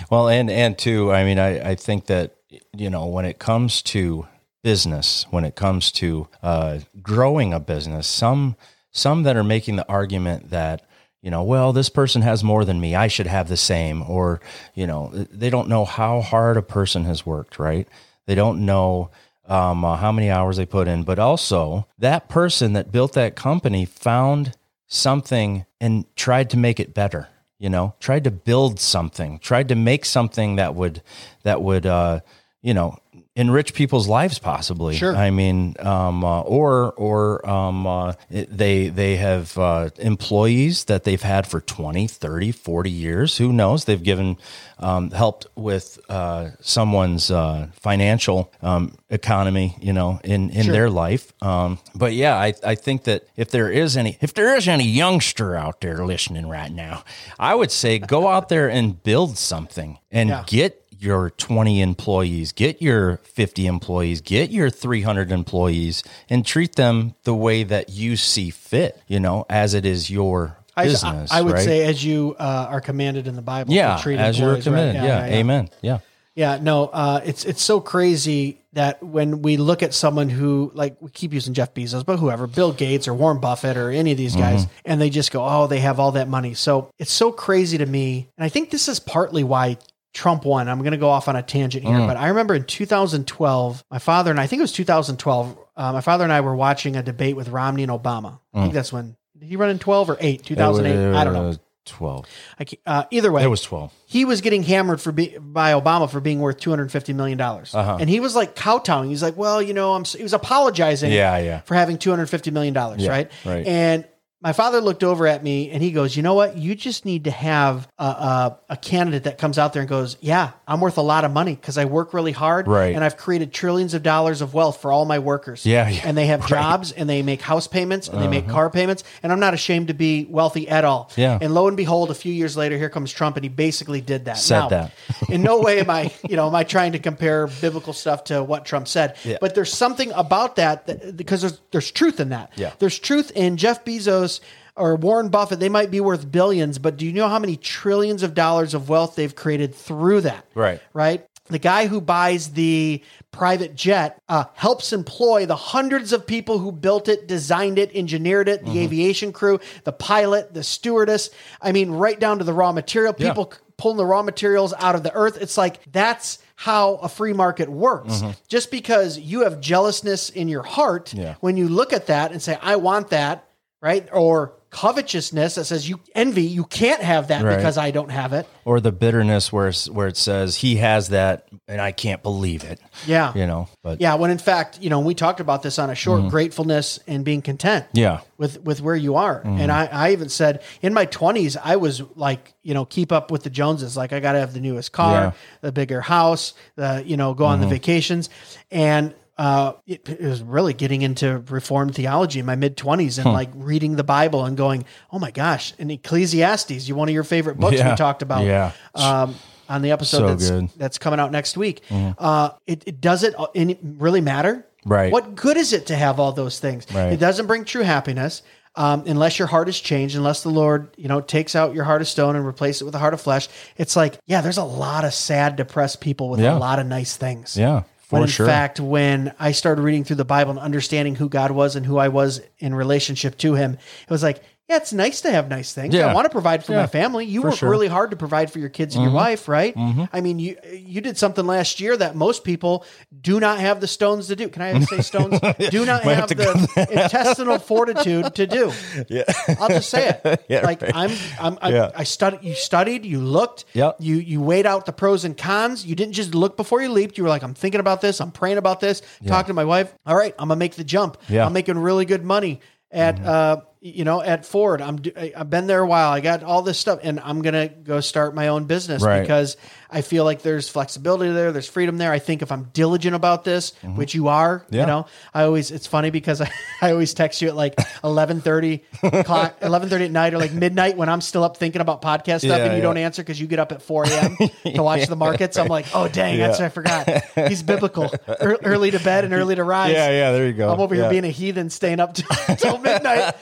Well, 0.10 0.28
and 0.28 0.50
and 0.50 0.78
two, 0.78 1.12
I 1.12 1.24
mean, 1.24 1.40
I 1.40 1.72
I 1.72 1.76
think 1.76 2.08
that 2.08 2.36
you 2.76 2.90
know 2.90 3.06
when 3.06 3.24
it 3.26 3.38
comes 3.40 3.82
to 3.84 4.28
business, 4.62 5.26
when 5.30 5.44
it 5.46 5.56
comes 5.56 5.92
to 5.94 6.28
uh, 6.44 6.80
growing 7.02 7.54
a 7.54 7.60
business, 7.60 8.08
some 8.08 8.56
some 8.92 9.24
that 9.24 9.38
are 9.38 9.44
making 9.44 9.76
the 9.76 9.88
argument 9.88 10.50
that 10.50 10.86
you 11.22 11.30
know, 11.30 11.44
well, 11.44 11.74
this 11.74 11.90
person 11.90 12.22
has 12.22 12.46
more 12.46 12.64
than 12.64 12.80
me, 12.80 12.96
I 12.96 13.10
should 13.10 13.28
have 13.28 13.50
the 13.50 13.58
same, 13.58 14.02
or 14.04 14.40
you 14.74 14.88
know, 14.88 15.10
they 15.32 15.50
don't 15.50 15.68
know 15.68 15.86
how 15.86 16.22
hard 16.22 16.56
a 16.58 16.62
person 16.62 17.04
has 17.06 17.26
worked, 17.26 17.60
right? 17.60 17.88
They 18.26 18.36
don't 18.36 18.66
know 18.66 19.12
um, 19.46 19.84
uh, 19.84 19.98
how 19.98 20.12
many 20.12 20.30
hours 20.30 20.58
they 20.58 20.66
put 20.66 20.88
in, 20.88 21.04
but 21.04 21.20
also 21.20 21.88
that 21.98 22.30
person 22.30 22.74
that 22.74 22.92
built 22.92 23.14
that 23.14 23.36
company 23.36 23.86
found 23.86 24.56
something 24.88 25.66
and 25.82 26.06
tried 26.16 26.50
to 26.50 26.58
make 26.58 26.80
it 26.80 26.94
better 26.94 27.28
you 27.60 27.70
know 27.70 27.94
tried 28.00 28.24
to 28.24 28.32
build 28.32 28.80
something 28.80 29.38
tried 29.38 29.68
to 29.68 29.76
make 29.76 30.06
something 30.06 30.56
that 30.56 30.74
would 30.74 31.04
that 31.44 31.62
would 31.62 31.86
uh 31.86 32.20
you 32.62 32.74
know 32.74 32.98
enrich 33.40 33.74
people's 33.74 34.08
lives 34.08 34.38
possibly. 34.40 34.96
Sure. 34.96 35.16
i 35.28 35.30
mean 35.32 35.76
um 35.80 36.24
uh, 36.24 36.42
or 36.58 36.94
or 37.08 37.20
um 37.50 37.88
uh, 37.88 38.14
they 38.30 38.90
they 38.90 39.14
have 39.28 39.58
uh 39.58 39.90
employees 39.98 40.86
that 40.86 41.04
they've 41.06 41.22
had 41.34 41.48
for 41.48 41.62
20 41.62 42.08
30 42.08 42.52
40 42.52 42.90
years. 42.92 43.38
Who 43.38 43.52
knows? 43.54 43.86
They've 43.86 44.04
given 44.12 44.38
um 44.80 45.12
helped 45.12 45.48
with 45.56 46.00
uh 46.10 46.50
someone's 46.62 47.32
uh 47.32 47.68
financial 47.74 48.40
um 48.62 48.96
economy 49.10 49.76
you 49.82 49.94
know 49.94 50.20
in 50.24 50.50
in 50.50 50.68
their 50.68 50.90
life. 50.90 51.34
Um 51.42 51.78
but 51.96 52.12
yeah 52.14 52.36
i 52.48 52.54
i 52.74 52.76
think 52.76 53.04
that 53.04 53.24
if 53.36 53.50
there 53.52 53.70
is 53.84 53.96
any 53.98 54.18
if 54.22 54.32
there 54.34 54.56
is 54.58 54.68
any 54.68 54.88
youngster 55.02 55.56
out 55.56 55.82
there 55.82 56.06
listening 56.06 56.48
right 56.50 56.72
now 56.72 57.04
i 57.40 57.54
would 57.56 57.72
say 57.72 58.00
go 58.00 58.28
out 58.28 58.50
there 58.50 58.70
and 58.70 59.02
build 59.04 59.38
something 59.38 59.98
and 60.12 60.30
Yeah. 60.30 60.44
get 60.48 60.79
your 61.00 61.30
20 61.32 61.82
employees, 61.82 62.52
get 62.52 62.82
your 62.82 63.18
50 63.18 63.66
employees, 63.68 64.22
get 64.22 64.52
your 64.52 64.70
300 64.70 65.32
employees, 65.32 66.04
and 66.30 66.46
treat 66.46 66.76
them 66.76 67.16
the 67.24 67.34
way 67.34 67.64
that 67.64 67.90
you 67.90 68.16
see 68.16 68.50
fit, 68.50 69.02
you 69.08 69.20
know, 69.20 69.46
as 69.50 69.74
it 69.74 69.86
is 69.86 70.10
your 70.10 70.58
business. 70.76 71.32
I, 71.32 71.40
I 71.40 71.42
would 71.42 71.54
right? 71.54 71.64
say, 71.64 71.86
as 71.86 72.04
you 72.04 72.36
uh, 72.40 72.68
are 72.70 72.82
commanded 72.82 73.28
in 73.28 73.36
the 73.36 73.42
Bible, 73.42 73.70
to 73.72 73.76
yeah, 73.76 73.98
treat 74.02 74.20
as 74.20 74.38
you're 74.40 74.56
employees, 74.56 74.68
right? 74.68 74.82
committed. 74.94 75.04
Yeah, 75.04 75.26
amen. 75.26 75.70
Yeah. 75.82 76.00
Yeah, 76.36 76.58
no, 76.62 76.86
uh, 76.86 77.20
it's 77.26 77.44
it's 77.44 77.62
so 77.62 77.82
crazy 77.82 78.62
that 78.72 79.04
when 79.04 79.42
we 79.42 79.58
look 79.58 79.84
at 79.84 79.94
someone 79.94 80.30
who 80.30 80.72
like 80.74 80.96
we 81.02 81.10
keep 81.10 81.34
using 81.34 81.54
Jeff 81.54 81.74
Bezos, 81.74 82.06
but 82.06 82.18
whoever, 82.18 82.48
Bill 82.48 82.72
Gates 82.72 83.10
or 83.10 83.14
Warren 83.14 83.42
Buffett 83.42 83.76
or 83.76 83.90
any 83.90 84.12
of 84.14 84.18
these 84.18 84.38
guys, 84.38 84.64
Mm-hmm. 84.66 84.74
and 84.86 85.02
they 85.02 85.10
just 85.10 85.32
go, 85.34 85.44
oh, 85.46 85.68
they 85.68 85.80
have 85.80 86.00
all 86.00 86.14
that 86.14 86.30
money. 86.30 86.54
So 86.54 86.92
it's 86.98 87.12
so 87.12 87.34
crazy 87.34 87.78
to 87.80 87.86
me, 87.86 88.30
and 88.38 88.46
I 88.46 88.50
think 88.50 88.70
this 88.70 88.88
is 88.88 89.02
partly 89.02 89.44
why 89.44 89.80
Trump 90.14 90.44
won. 90.46 90.68
I'm 90.68 90.80
going 90.80 90.92
to 90.92 90.98
go 90.98 91.10
off 91.10 91.28
on 91.28 91.36
a 91.36 91.44
tangent 91.44 91.86
Mm. 91.86 91.98
here, 91.98 92.08
but 92.08 92.18
I 92.18 92.30
remember 92.30 92.56
in 92.56 92.64
2012, 92.64 93.84
my 93.92 94.00
father 94.00 94.32
and 94.32 94.40
I, 94.40 94.44
I 94.44 94.48
think 94.48 94.60
it 94.60 94.64
was 94.64 94.72
2012, 94.72 95.58
uh, 95.78 95.94
my 95.94 96.02
father 96.02 96.24
and 96.24 96.34
I 96.34 96.42
were 96.42 96.56
watching 96.56 96.96
a 96.96 97.04
debate 97.04 97.36
with 97.36 97.50
Romney 97.50 97.84
and 97.84 97.92
Obama. 97.92 98.40
I 98.54 98.62
think 98.64 98.74
that's 98.74 98.92
when 98.94 99.16
did 99.38 99.48
he 99.48 99.56
run 99.56 99.70
in 99.70 99.80
12 99.80 100.10
or 100.10 100.18
8? 100.20 100.44
2008? 100.44 101.16
I 101.16 101.24
don't 101.24 101.34
know. 101.34 101.50
Uh, 101.50 101.56
12. 101.86 102.26
I 102.60 102.64
can't- 102.66 102.82
uh, 102.86 103.04
either 103.10 103.32
way, 103.32 103.44
It 103.44 103.48
was 103.48 103.62
12. 103.64 103.92
he 104.06 104.24
was 104.26 104.42
getting 104.42 104.62
hammered 104.64 105.02
for 105.02 105.12
be, 105.12 105.36
by 105.40 105.72
Obama 105.74 106.10
for 106.10 106.20
being 106.20 106.40
worth 106.40 106.58
two 106.60 106.70
hundred 106.70 106.92
fifty 106.92 107.14
million 107.14 107.38
dollars, 107.38 107.74
Uh-huh. 107.74 107.98
and 108.00 108.08
he 108.08 108.20
was 108.20 108.36
like 108.36 108.56
kowtowing. 108.56 109.10
He's 109.10 109.24
like, 109.24 109.36
"Well, 109.38 109.60
you 109.60 109.74
know, 109.74 109.94
I'm." 109.96 110.04
He 110.04 110.22
was 110.22 110.34
apologizing, 110.34 111.12
Yeah, 111.12 111.38
yeah. 111.40 111.62
for 111.62 111.74
having 111.74 111.98
two 111.98 112.12
hundred 112.12 112.30
fifty 112.30 112.52
million 112.52 112.76
dollars, 112.76 113.02
Yeah, 113.02 113.10
right? 113.10 113.32
right. 113.44 113.66
And 113.66 114.06
my 114.42 114.54
father 114.54 114.80
looked 114.80 115.04
over 115.04 115.28
at 115.28 115.44
me 115.44 115.70
and 115.70 115.84
he 115.84 115.92
goes, 115.92 116.16
"You 116.16 116.24
know 116.24 116.34
what? 116.34 116.56
You 116.58 116.74
just 116.76 117.04
need 117.06 117.26
to 117.26 117.32
have 117.32 117.88
a, 117.98 118.04
a, 118.04 118.60
a 118.70 118.78
candidate 118.78 119.24
that 119.26 119.38
comes 119.38 119.58
out 119.58 119.74
there 119.74 119.82
and 119.82 119.90
goes, 119.90 120.16
yeah, 120.22 120.52
I'm 120.68 120.80
worth 120.80 120.98
a 120.98 121.02
lot 121.02 121.26
of 121.26 121.32
money 121.32 121.56
because 121.56 121.78
I 121.78 121.86
work 121.86 122.14
really 122.14 122.32
hard, 122.32 122.68
Right. 122.68 122.96
And 122.96 123.04
I've 123.04 123.18
created 123.18 123.52
trillions 123.52 123.94
of 123.94 124.04
dollars 124.04 124.42
of 124.42 124.54
wealth 124.54 124.82
for 124.82 124.92
all 124.92 125.04
my 125.06 125.20
workers, 125.20 125.66
Yeah, 125.66 125.90
yeah. 125.90 126.02
And 126.06 126.18
they 126.18 126.28
have 126.28 126.48
jobs 126.58 126.92
and 126.94 127.10
they 127.10 127.22
make 127.22 127.42
house 127.42 127.68
payments 127.68 128.08
and 128.08 128.22
they 128.22 128.28
make 128.28 128.48
car 128.48 128.70
payments, 128.70 129.04
and 129.24 129.32
I'm 129.34 129.40
not 129.40 129.54
ashamed 129.54 129.90
to 129.90 129.94
be 129.94 130.26
wealthy 130.30 130.70
at 130.70 130.86
all, 130.86 131.08
Uh-huh. 131.12 131.22
Yeah. 131.22 131.40
And 131.42 131.54
lo 131.54 131.68
and 131.68 131.76
behold, 131.76 132.10
a 132.10 132.16
few 132.16 132.32
years 132.34 132.56
later, 132.56 132.78
here 132.78 132.90
comes 132.90 133.12
Trump, 133.12 133.36
and 133.36 133.44
he 133.44 133.50
basically 133.50 134.00
did 134.02 134.26
that. 134.26 134.38
Said 134.38 134.60
Now, 134.60 134.70
that. 134.70 134.92
in 135.30 135.42
no 135.42 135.60
way 135.60 135.80
am 135.82 135.90
I, 135.90 136.12
you 136.30 136.38
know, 136.38 136.48
am 136.48 136.56
I 136.56 136.64
trying 136.64 136.94
to 136.94 137.00
compare 137.00 137.48
biblical 137.48 137.92
stuff 137.94 138.26
to 138.26 138.42
what 138.44 138.64
Trump 138.66 138.88
said. 138.88 139.18
Yeah. 139.26 139.38
But 139.42 139.56
there's 139.56 139.74
something 139.74 140.12
about 140.14 140.56
that, 140.56 140.88
that 140.88 141.18
because 141.18 141.42
there's 141.42 141.60
there's 141.72 141.92
truth 141.92 142.20
in 142.20 142.30
that. 142.30 142.54
Yeah. 142.56 142.72
There's 142.80 142.98
truth 142.98 143.32
in 143.32 143.58
Jeff 143.58 143.84
Bezos 143.84 144.29
or 144.76 144.96
Warren 144.96 145.30
Buffett. 145.30 145.60
They 145.60 145.70
might 145.70 145.92
be 145.92 146.00
worth 146.00 146.32
billions, 146.32 146.78
but 146.80 146.96
do 146.98 147.06
you 147.06 147.12
know 147.14 147.28
how 147.28 147.40
many 147.40 147.56
trillions 147.58 148.24
of 148.24 148.34
dollars 148.34 148.74
of 148.74 148.88
wealth 148.90 149.16
they've 149.16 149.36
created 149.36 149.74
through 149.76 150.22
that? 150.22 150.46
Right. 150.56 150.80
Right. 150.94 151.26
the 151.48 151.58
guy 151.60 151.88
who 151.88 152.00
buys 152.00 152.52
the 152.54 153.02
private 153.32 153.74
jet 153.76 154.22
uh, 154.30 154.44
helps 154.54 154.94
employ 154.94 155.46
the 155.48 155.56
hundreds 155.56 156.14
of 156.14 156.28
people 156.28 156.60
who 156.60 156.72
built 156.72 157.08
it, 157.08 157.28
designed 157.28 157.80
it, 157.80 157.90
engineered 157.96 158.48
it, 158.48 158.62
Mm-hmm. 158.64 158.74
the 158.74 158.80
aviation 158.82 159.32
crew, 159.34 159.60
the 159.84 159.92
pilot, 159.92 160.54
the 160.54 160.64
stewardess. 160.64 161.30
I 161.60 161.72
mean, 161.72 161.90
right 161.92 162.20
down 162.20 162.38
to 162.38 162.44
the 162.44 162.54
raw 162.54 162.72
material. 162.72 163.14
People 163.14 163.50
c- 163.52 163.58
pulling 163.78 163.98
the 163.98 164.06
raw 164.06 164.22
materials 164.22 164.74
out 164.78 164.94
of 164.96 165.02
the 165.04 165.14
earth. 165.14 165.38
It's 165.42 165.58
like 165.58 165.80
that's 165.92 166.38
how 166.56 166.96
a 166.96 167.10
free 167.10 167.34
market 167.34 167.68
works. 167.70 168.14
Mm-hmm. 168.16 168.32
Just 168.48 168.70
because 168.70 169.18
you 169.18 169.42
have 169.42 169.60
jealousness 169.60 170.30
in 170.30 170.48
your 170.50 170.64
heart, 170.64 171.14
Yeah. 171.16 171.34
when 171.40 171.58
you 171.58 171.68
look 171.68 171.94
at 171.94 172.06
that 172.08 172.32
and 172.32 172.40
say, 172.42 172.60
I 172.62 172.76
want 172.76 173.10
that, 173.10 173.46
right? 173.82 174.08
Or 174.12 174.54
covetousness 174.72 175.56
that 175.56 175.66
says 175.66 175.90
you 175.90 176.00
envy, 176.14 176.44
you 176.44 176.64
can't 176.64 177.02
have 177.02 177.30
that 177.30 177.44
Right. 177.44 177.56
because 177.58 177.76
I 177.78 177.90
don't 177.92 178.10
have 178.12 178.34
it. 178.34 178.48
or 178.66 178.80
the 178.80 178.92
bitterness 178.92 179.52
where 179.52 179.72
where 179.92 180.08
it 180.08 180.16
says 180.16 180.58
he 180.58 180.76
has 180.76 181.10
that 181.10 181.48
and 181.68 181.82
I 181.82 181.92
can't 181.92 182.22
believe 182.22 182.64
it. 182.64 182.80
Yeah. 183.08 183.34
You 183.34 183.48
know, 183.48 183.68
but 183.82 184.00
Yeah, 184.00 184.14
when 184.14 184.30
in 184.30 184.38
fact, 184.38 184.80
you 184.80 184.92
know, 184.92 185.00
we 185.00 185.16
talked 185.16 185.40
about 185.40 185.64
this 185.64 185.80
on 185.80 185.90
a 185.90 185.96
short 185.96 186.30
gratefulness 186.30 187.00
and 187.08 187.26
being 187.26 187.42
content. 187.42 187.86
Mm-hmm. 187.88 187.98
Yeah. 187.98 188.20
With 188.38 188.62
with 188.62 188.80
where 188.82 188.96
you 188.96 189.16
are. 189.16 189.42
And 189.44 189.72
I, 189.72 189.86
I 189.88 190.12
even 190.12 190.30
said 190.30 190.62
in 190.84 190.94
my 190.94 191.06
twenties 191.06 191.58
I 191.58 191.78
was 191.78 192.04
like, 192.16 192.54
you 192.62 192.76
know, 192.76 192.86
keep 192.86 193.12
up 193.12 193.32
with 193.32 193.42
the 193.42 193.50
Joneses. 193.50 193.98
Like 193.98 194.14
I 194.14 194.20
gotta 194.20 194.40
have 194.40 194.54
the 194.54 194.62
newest 194.62 194.92
car, 194.92 195.14
Yeah. 195.16 195.28
Mm-hmm. 195.30 195.66
the 195.66 195.72
bigger 195.72 196.02
house, 196.02 196.54
the 196.76 197.02
you 197.06 197.18
know, 197.18 197.34
go 197.34 197.46
on 197.46 197.60
the 197.60 197.68
vacations. 197.68 198.30
And 198.70 199.16
uh, 199.40 199.74
it, 199.88 200.08
it 200.10 200.22
was 200.22 200.42
really 200.44 200.74
getting 200.74 201.02
into 201.02 201.40
Reformed 201.50 201.96
theology 201.96 202.40
in 202.40 202.46
my 202.46 202.56
mid 202.56 202.76
twenties 202.78 203.18
and 203.18 203.32
like 203.32 203.50
reading 203.56 203.96
the 203.96 204.04
Bible 204.04 204.44
and 204.46 204.58
going, 204.58 204.84
oh 205.12 205.18
my 205.18 205.32
gosh! 205.32 205.74
And 205.80 205.90
Ecclesiastes, 205.92 206.88
you 206.88 206.94
one 206.96 207.08
of 207.08 207.14
your 207.14 207.24
favorite 207.24 207.58
books 207.58 207.78
Yeah. 207.78 207.92
we 207.92 207.96
talked 207.96 208.22
about, 208.22 208.46
Yeah. 208.46 208.74
um, 208.96 209.36
on 209.70 209.82
the 209.82 209.92
episode 209.92 210.18
So 210.18 210.28
that's, 210.28 210.50
good. 210.50 210.70
that's 210.78 210.98
coming 210.98 211.20
out 211.20 211.32
next 211.32 211.56
week. 211.56 211.82
Uh, 211.90 212.50
it, 212.68 212.84
it 212.86 213.00
doesn't 213.02 213.36
any- 213.56 213.80
really 213.82 214.20
matter. 214.22 214.66
Right. 214.86 215.12
What 215.12 215.36
good 215.36 215.58
is 215.58 215.74
it 215.74 215.88
to 215.88 215.96
have 215.96 216.20
all 216.20 216.32
those 216.32 216.60
things? 216.60 216.86
Right. 216.94 217.14
It 217.14 217.20
doesn't 217.20 217.48
bring 217.48 217.66
true 217.66 217.84
happiness. 217.84 218.42
Um, 218.76 219.04
unless 219.08 219.40
your 219.40 219.48
heart 219.48 219.68
is 219.68 219.80
changed, 219.80 220.16
unless 220.16 220.44
the 220.44 220.50
Lord, 220.50 220.90
you 220.96 221.08
know, 221.08 221.22
takes 221.22 221.56
out 221.56 221.74
your 221.74 221.84
heart 221.84 222.02
of 222.02 222.08
stone 222.08 222.36
and 222.36 222.46
replace 222.46 222.82
it 222.82 222.86
with 222.86 222.96
a 222.96 223.00
heart 223.00 223.14
of 223.14 223.20
flesh, 223.22 223.48
it's 223.78 223.96
like, 223.96 224.20
yeah, 224.26 224.42
there's 224.42 224.58
a 224.60 224.64
lot 224.64 225.04
of 225.06 225.14
sad, 225.14 225.56
depressed 225.56 226.00
people 226.02 226.30
with 226.30 226.40
Yeah. 226.40 226.56
a 226.56 226.60
lot 226.60 226.80
of 226.80 226.86
nice 226.86 227.18
things. 227.18 227.58
yeah, 227.58 227.84
Oh, 228.12 228.18
when 228.18 228.22
for 228.22 228.26
in 228.26 228.32
sure. 228.32 228.46
fact, 228.46 228.80
when 228.80 229.34
I 229.40 229.52
started 229.52 229.82
reading 229.82 230.04
through 230.04 230.18
the 230.18 230.26
Bible 230.26 230.52
and 230.52 230.60
understanding 230.60 231.16
who 231.16 231.30
God 231.30 231.52
was 231.52 231.76
and 231.76 231.86
who 231.86 231.98
I 231.98 232.08
was 232.08 232.42
in 232.58 232.74
relationship 232.74 233.38
to 233.40 233.54
Him, 233.56 233.74
it 233.74 234.10
was 234.10 234.24
like, 234.24 234.42
yeah, 234.70 234.78
it's 234.78 234.94
nice 234.94 235.22
to 235.22 235.32
have 235.32 235.50
nice 235.50 235.74
things. 235.74 235.96
Yeah. 235.96 236.06
I 236.06 236.14
want 236.14 236.26
to 236.26 236.30
provide 236.30 236.64
for 236.64 236.74
my 236.74 236.86
family. 236.86 237.26
You 237.26 237.42
for 237.42 237.48
work 237.48 237.58
sure. 237.58 237.70
really 237.72 237.88
hard 237.88 238.12
to 238.12 238.18
provide 238.18 238.52
for 238.52 238.60
your 238.60 238.70
kids 238.70 238.94
and 238.94 239.02
your 239.02 239.10
mm-hmm. 239.10 239.16
wife, 239.16 239.48
right? 239.48 239.74
Mm-hmm. 239.74 240.04
I 240.14 240.22
mean, 240.22 240.38
you 240.38 240.58
you 240.72 241.02
did 241.02 241.18
something 241.18 241.44
last 241.44 241.80
year 241.80 241.98
that 241.98 242.16
most 242.16 242.44
people 242.44 242.86
do 243.20 243.40
not 243.40 243.60
have 243.60 243.82
the 243.82 243.88
stones 243.88 244.28
to 244.28 244.36
do. 244.36 244.48
Can 244.48 244.62
I 244.62 244.80
say 244.82 245.02
stones? 245.02 245.40
do 245.72 245.86
not 245.88 246.04
have 246.04 246.30
have 246.30 246.30
the 246.30 246.88
intestinal 246.92 247.58
fortitude 247.58 248.36
to 248.36 248.46
do. 248.46 248.72
Yeah. 249.08 249.24
I'll 249.60 249.70
just 249.70 249.90
say 249.90 250.10
it. 250.10 250.46
Yeah, 250.50 250.62
like 250.62 250.82
right. 250.82 250.96
I'm, 250.96 251.12
I'm, 251.40 251.58
I, 251.62 251.70
Yeah. 251.70 251.92
I 251.96 252.04
studied. 252.04 252.44
You 252.44 252.54
studied. 252.54 253.06
You 253.06 253.20
looked. 253.20 253.66
Yep. 253.74 253.98
You 254.00 254.18
you 254.18 254.42
weighed 254.42 254.66
out 254.66 254.86
the 254.86 254.94
pros 254.94 255.26
and 255.26 255.36
cons. 255.36 255.86
You 255.86 255.96
didn't 255.96 256.14
just 256.14 256.36
look 256.36 256.58
before 256.58 256.82
you 256.82 256.90
leaped. 256.90 257.18
You 257.18 257.24
were 257.24 257.30
like, 257.30 257.44
I'm 257.44 257.56
thinking 257.56 257.80
about 257.80 258.02
this. 258.02 258.22
I'm 258.22 258.32
praying 258.32 258.58
about 258.58 258.80
this. 258.80 259.02
Talking 259.26 259.48
to 259.48 259.54
my 259.54 259.66
wife. 259.66 259.94
All 260.06 260.16
right, 260.16 260.36
I'm 260.38 260.50
gonna 260.50 260.60
make 260.60 260.76
the 260.76 260.84
jump. 260.84 261.18
Yeah. 261.28 261.46
I'm 261.46 261.54
making 261.54 261.78
really 261.80 262.06
good 262.06 262.24
money 262.24 262.62
at 262.92 263.16
mm-hmm. 263.16 263.28
uh 263.28 263.58
you 263.82 264.04
know 264.04 264.22
at 264.22 264.46
Ford. 264.46 264.82
I'm 264.82 265.00
I've 265.16 265.50
been 265.50 265.68
there 265.68 265.82
a 265.82 265.88
while. 265.88 266.12
I 266.12 266.20
got 266.20 266.44
all 266.44 266.62
this 266.62 266.78
stuff, 266.80 267.00
and 267.04 267.20
I'm 267.20 267.42
gonna 267.42 267.68
go 267.70 268.00
start 268.02 268.36
my 268.36 268.50
own 268.50 268.66
business 268.66 269.02
Right. 269.02 269.22
because 269.22 269.58
I 269.92 270.02
feel 270.02 270.24
like 270.24 270.42
there's 270.44 270.70
flexibility 270.70 271.32
there. 271.32 271.52
There's 271.52 271.68
freedom 271.68 271.98
there. 271.98 272.12
I 272.12 272.20
think 272.20 272.42
if 272.42 272.52
I'm 272.52 272.66
diligent 272.74 273.16
about 273.16 273.44
this, 273.44 273.74
which 273.84 274.14
you 274.14 274.28
are, 274.28 274.66
you 274.70 274.86
know, 274.86 275.08
I 275.34 275.44
always 275.44 275.72
it's 275.72 275.88
funny 275.88 276.10
because 276.12 276.42
I, 276.42 276.52
I 276.82 276.92
always 276.92 277.14
text 277.14 277.42
you 277.42 277.48
at 277.50 277.56
like 277.56 277.76
11:30 278.04 278.82
o'clock 279.04 279.60
11:30 279.62 280.06
at 280.06 280.12
night 280.12 280.34
or 280.34 280.38
like 280.38 280.52
midnight 280.54 280.96
when 280.98 281.10
I'm 281.10 281.22
still 281.22 281.44
up 281.44 281.58
thinking 281.58 281.82
about 281.82 282.02
podcast 282.02 282.40
stuff 282.40 282.44
Yeah, 282.60 282.66
and 282.66 282.72
you 282.74 282.78
yeah. 282.78 282.84
don't 282.84 282.98
answer 282.98 283.22
because 283.24 283.40
you 283.40 283.48
get 283.48 283.60
up 283.60 283.72
at 283.72 283.82
4 283.82 284.06
a.m. 284.06 284.38
to 284.76 284.84
watch 284.84 285.08
the 285.08 285.16
markets. 285.16 285.58
I'm 285.58 285.68
like, 285.68 285.86
oh 285.94 286.08
dang, 286.08 286.38
that's 286.38 286.60
Yeah. 286.60 286.68
I 286.68 286.70
forgot. 286.70 287.10
He's 287.50 287.64
biblical. 287.64 288.12
Ear- 288.42 288.60
early 288.64 288.92
to 288.92 289.00
bed 289.00 289.26
and 289.26 289.34
early 289.34 289.56
to 289.56 289.64
rise. 289.64 289.94
Yeah, 289.94 290.10
yeah, 290.10 290.32
there 290.32 290.46
you 290.48 290.54
go. 290.54 290.72
I'm 290.72 290.80
over 290.80 290.94
here 290.96 291.10
being 291.10 291.26
a 291.26 291.30
heathen, 291.30 291.70
staying 291.70 292.00
up 292.00 292.14
till, 292.14 292.56
till 292.58 292.78
midnight. 292.78 293.34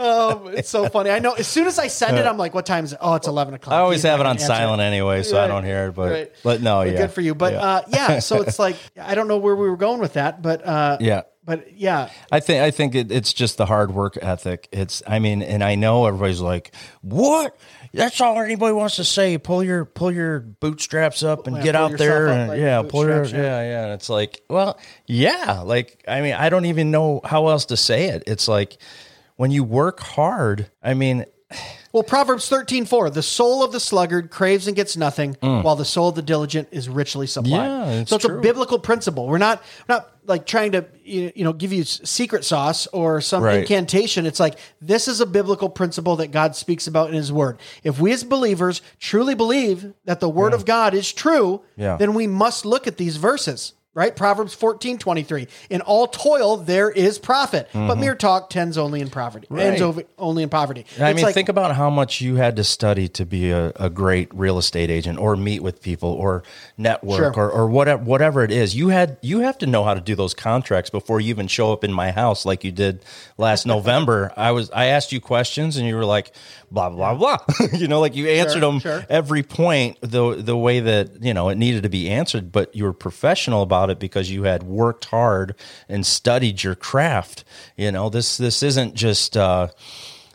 um, 0.00 0.48
it's 0.54 0.68
so 0.70 0.88
funny. 0.88 1.10
I 1.10 1.18
know. 1.18 1.32
As 1.34 1.46
soon 1.46 1.66
as 1.66 1.78
I 1.78 1.88
send 1.88 2.16
it, 2.18 2.26
I'm 2.26 2.38
like, 2.38 2.54
"What 2.54 2.66
time 2.66 2.84
is 2.84 2.92
it? 2.92 2.98
Oh, 3.00 3.14
it's 3.14 3.26
11 3.28 3.54
o'clock." 3.54 3.74
I 3.74 3.78
always 3.80 4.02
He's 4.02 4.10
have 4.10 4.20
it 4.20 4.26
on 4.26 4.38
silent 4.38 4.80
anyway, 4.80 5.22
so 5.22 5.38
I 5.42 5.46
don't 5.46 5.64
But 5.92 6.10
Right. 6.10 6.32
but 6.42 6.62
no, 6.62 6.78
But 6.78 6.92
yeah, 6.92 6.96
good 6.98 7.12
for 7.12 7.20
you. 7.20 7.34
But 7.34 7.52
yeah. 7.54 7.60
uh, 7.62 7.82
yeah, 7.88 8.18
so 8.20 8.42
it's 8.42 8.58
like 8.58 8.76
I 9.00 9.14
don't 9.14 9.28
know 9.28 9.38
where 9.38 9.56
we 9.56 9.68
were 9.68 9.76
going 9.76 10.00
with 10.00 10.14
that, 10.14 10.42
but 10.42 10.66
uh, 10.66 10.96
yeah. 11.00 11.22
but 11.44 11.72
yeah, 11.78 12.10
I 12.32 12.40
think 12.40 12.62
I 12.62 12.70
think 12.70 12.94
it, 12.94 13.10
it's 13.12 13.32
just 13.32 13.56
the 13.56 13.66
hard 13.66 13.92
work 13.92 14.18
ethic. 14.20 14.68
It's 14.72 15.02
I 15.06 15.18
mean, 15.18 15.42
and 15.42 15.62
I 15.62 15.74
know 15.74 16.06
everybody's 16.06 16.40
like, 16.40 16.72
"What? 17.02 17.56
That's 17.94 18.20
all 18.20 18.38
anybody 18.40 18.74
wants 18.74 18.96
to 18.96 19.04
say. 19.04 19.38
Pull 19.38 19.64
your 19.64 19.84
pull 19.86 20.12
your 20.12 20.40
bootstraps 20.40 21.22
up 21.22 21.46
and 21.46 21.56
Yeah, 21.56 21.62
get 21.62 21.76
out 21.76 21.96
there, 21.96 22.28
and 22.28 22.60
yeah, 22.60 22.82
pull 22.82 23.04
your 23.06 23.24
yeah, 23.24 23.62
yeah." 23.62 23.84
And 23.84 23.92
it's 23.94 24.08
like, 24.10 24.42
well, 24.50 24.78
yeah, 25.06 25.60
like 25.64 26.04
I 26.06 26.20
mean, 26.20 26.34
I 26.34 26.50
don't 26.50 26.66
even 26.66 26.90
know 26.90 27.20
how 27.24 27.48
else 27.48 27.66
to 27.66 27.76
say 27.76 28.06
it. 28.08 28.24
It's 28.26 28.48
like 28.48 28.76
when 29.36 29.50
you 29.50 29.64
work 29.64 30.00
hard. 30.00 30.70
I 30.82 30.92
mean, 30.94 31.24
Well, 31.96 32.02
Proverbs 32.02 32.46
thirteen 32.46 32.84
four: 32.84 33.08
the 33.08 33.22
soul 33.22 33.64
of 33.64 33.72
the 33.72 33.80
sluggard 33.80 34.28
craves 34.30 34.66
and 34.66 34.76
gets 34.76 34.98
nothing, 34.98 35.34
while 35.40 35.76
the 35.76 35.86
soul 35.86 36.10
of 36.10 36.14
the 36.14 36.20
diligent 36.20 36.68
is 36.70 36.90
richly 36.90 37.26
supplied. 37.26 37.70
Mm. 37.70 37.96
Yeah, 38.00 38.04
so 38.04 38.16
it's 38.16 38.26
a 38.26 38.34
biblical 38.34 38.78
principle. 38.78 39.26
We're 39.26 39.38
not 39.38 39.62
we're 39.88 39.94
not 39.94 40.10
like 40.26 40.44
trying 40.44 40.72
to 40.72 40.84
you 41.02 41.32
know 41.42 41.54
give 41.54 41.72
you 41.72 41.84
secret 41.84 42.44
sauce 42.44 42.86
or 42.88 43.22
some 43.22 43.42
Right. 43.42 43.60
incantation. 43.60 44.26
It's 44.26 44.38
like 44.38 44.58
this 44.78 45.08
is 45.08 45.22
a 45.22 45.26
biblical 45.26 45.70
principle 45.70 46.16
that 46.16 46.32
God 46.32 46.54
speaks 46.54 46.86
about 46.86 47.08
in 47.08 47.14
His 47.14 47.32
Word. 47.32 47.58
If 47.82 47.98
we 47.98 48.12
as 48.12 48.24
believers 48.24 48.82
truly 49.00 49.34
believe 49.34 49.94
that 50.04 50.20
the 50.20 50.28
Word 50.28 50.52
of 50.52 50.66
God 50.66 50.92
is 50.92 51.10
true, 51.10 51.62
Yeah. 51.78 51.96
then 51.96 52.12
we 52.12 52.26
must 52.26 52.66
look 52.66 52.86
at 52.86 52.98
these 52.98 53.16
verses. 53.16 53.72
Right? 53.96 54.14
Proverbs 54.14 54.52
fourteen 54.52 54.98
twenty 54.98 55.22
three. 55.22 55.48
In 55.70 55.80
all 55.80 56.06
toil 56.06 56.58
there 56.58 56.90
is 56.90 57.18
profit, 57.18 57.70
but 57.72 57.96
mere 57.96 58.14
talk 58.14 58.50
tends 58.50 58.76
only 58.76 59.00
in 59.00 59.08
poverty. 59.08 59.48
Ends 59.50 59.80
Mm-hmm. 59.80 59.84
Over, 59.88 60.02
only 60.18 60.42
in 60.42 60.50
poverty. 60.50 60.84
I 61.00 61.14
mean, 61.14 61.24
like- 61.24 61.32
think 61.34 61.48
about 61.48 61.74
how 61.74 61.88
much 61.88 62.20
you 62.20 62.36
had 62.36 62.56
to 62.56 62.64
study 62.64 63.08
to 63.08 63.24
be 63.24 63.50
a, 63.52 63.72
a 63.76 63.88
great 63.88 64.28
real 64.34 64.58
estate 64.58 64.90
agent, 64.90 65.18
or 65.18 65.34
meet 65.34 65.62
with 65.62 65.80
people, 65.80 66.10
or 66.10 66.42
network, 66.76 67.34
Sure. 67.34 67.44
or, 67.44 67.50
or 67.50 67.66
whatever 67.68 68.02
whatever 68.02 68.44
it 68.44 68.52
is. 68.52 68.76
You 68.76 68.88
had 68.88 69.16
you 69.22 69.38
have 69.40 69.56
to 69.58 69.66
know 69.66 69.82
how 69.82 69.94
to 69.94 70.00
do 70.02 70.14
those 70.14 70.34
contracts 70.34 70.90
before 70.90 71.18
you 71.18 71.30
even 71.30 71.46
show 71.48 71.72
up 71.72 71.82
in 71.82 71.90
my 71.92 72.10
house, 72.10 72.44
like 72.44 72.64
you 72.64 72.72
did 72.72 73.02
last 73.38 73.64
November. 73.74 74.30
I 74.36 74.50
was 74.52 74.70
I 74.72 74.86
asked 74.86 75.10
you 75.10 75.22
questions, 75.22 75.78
and 75.78 75.86
you 75.88 75.96
were 75.96 76.04
like, 76.04 76.32
blah 76.70 76.90
blah 76.90 77.14
blah. 77.14 77.38
you 77.72 77.88
know, 77.88 78.00
like 78.00 78.14
you 78.14 78.28
answered 78.28 78.60
them 78.60 78.78
sure. 78.80 79.06
every 79.08 79.42
point 79.42 79.96
the 80.02 80.34
the 80.36 80.56
way 80.56 80.80
that 80.80 81.22
you 81.22 81.32
know 81.32 81.48
it 81.48 81.56
needed 81.56 81.84
to 81.84 81.88
be 81.88 82.10
answered, 82.10 82.52
but 82.52 82.76
you 82.76 82.84
were 82.84 82.92
professional 82.92 83.62
about 83.62 83.85
it 83.90 83.98
because 83.98 84.30
you 84.30 84.44
had 84.44 84.62
worked 84.62 85.06
hard 85.06 85.54
and 85.88 86.04
studied 86.06 86.62
your 86.62 86.74
craft. 86.74 87.44
You 87.76 87.92
know, 87.92 88.08
this 88.08 88.36
this 88.36 88.62
isn't 88.62 88.94
just. 88.94 89.36
Uh, 89.36 89.68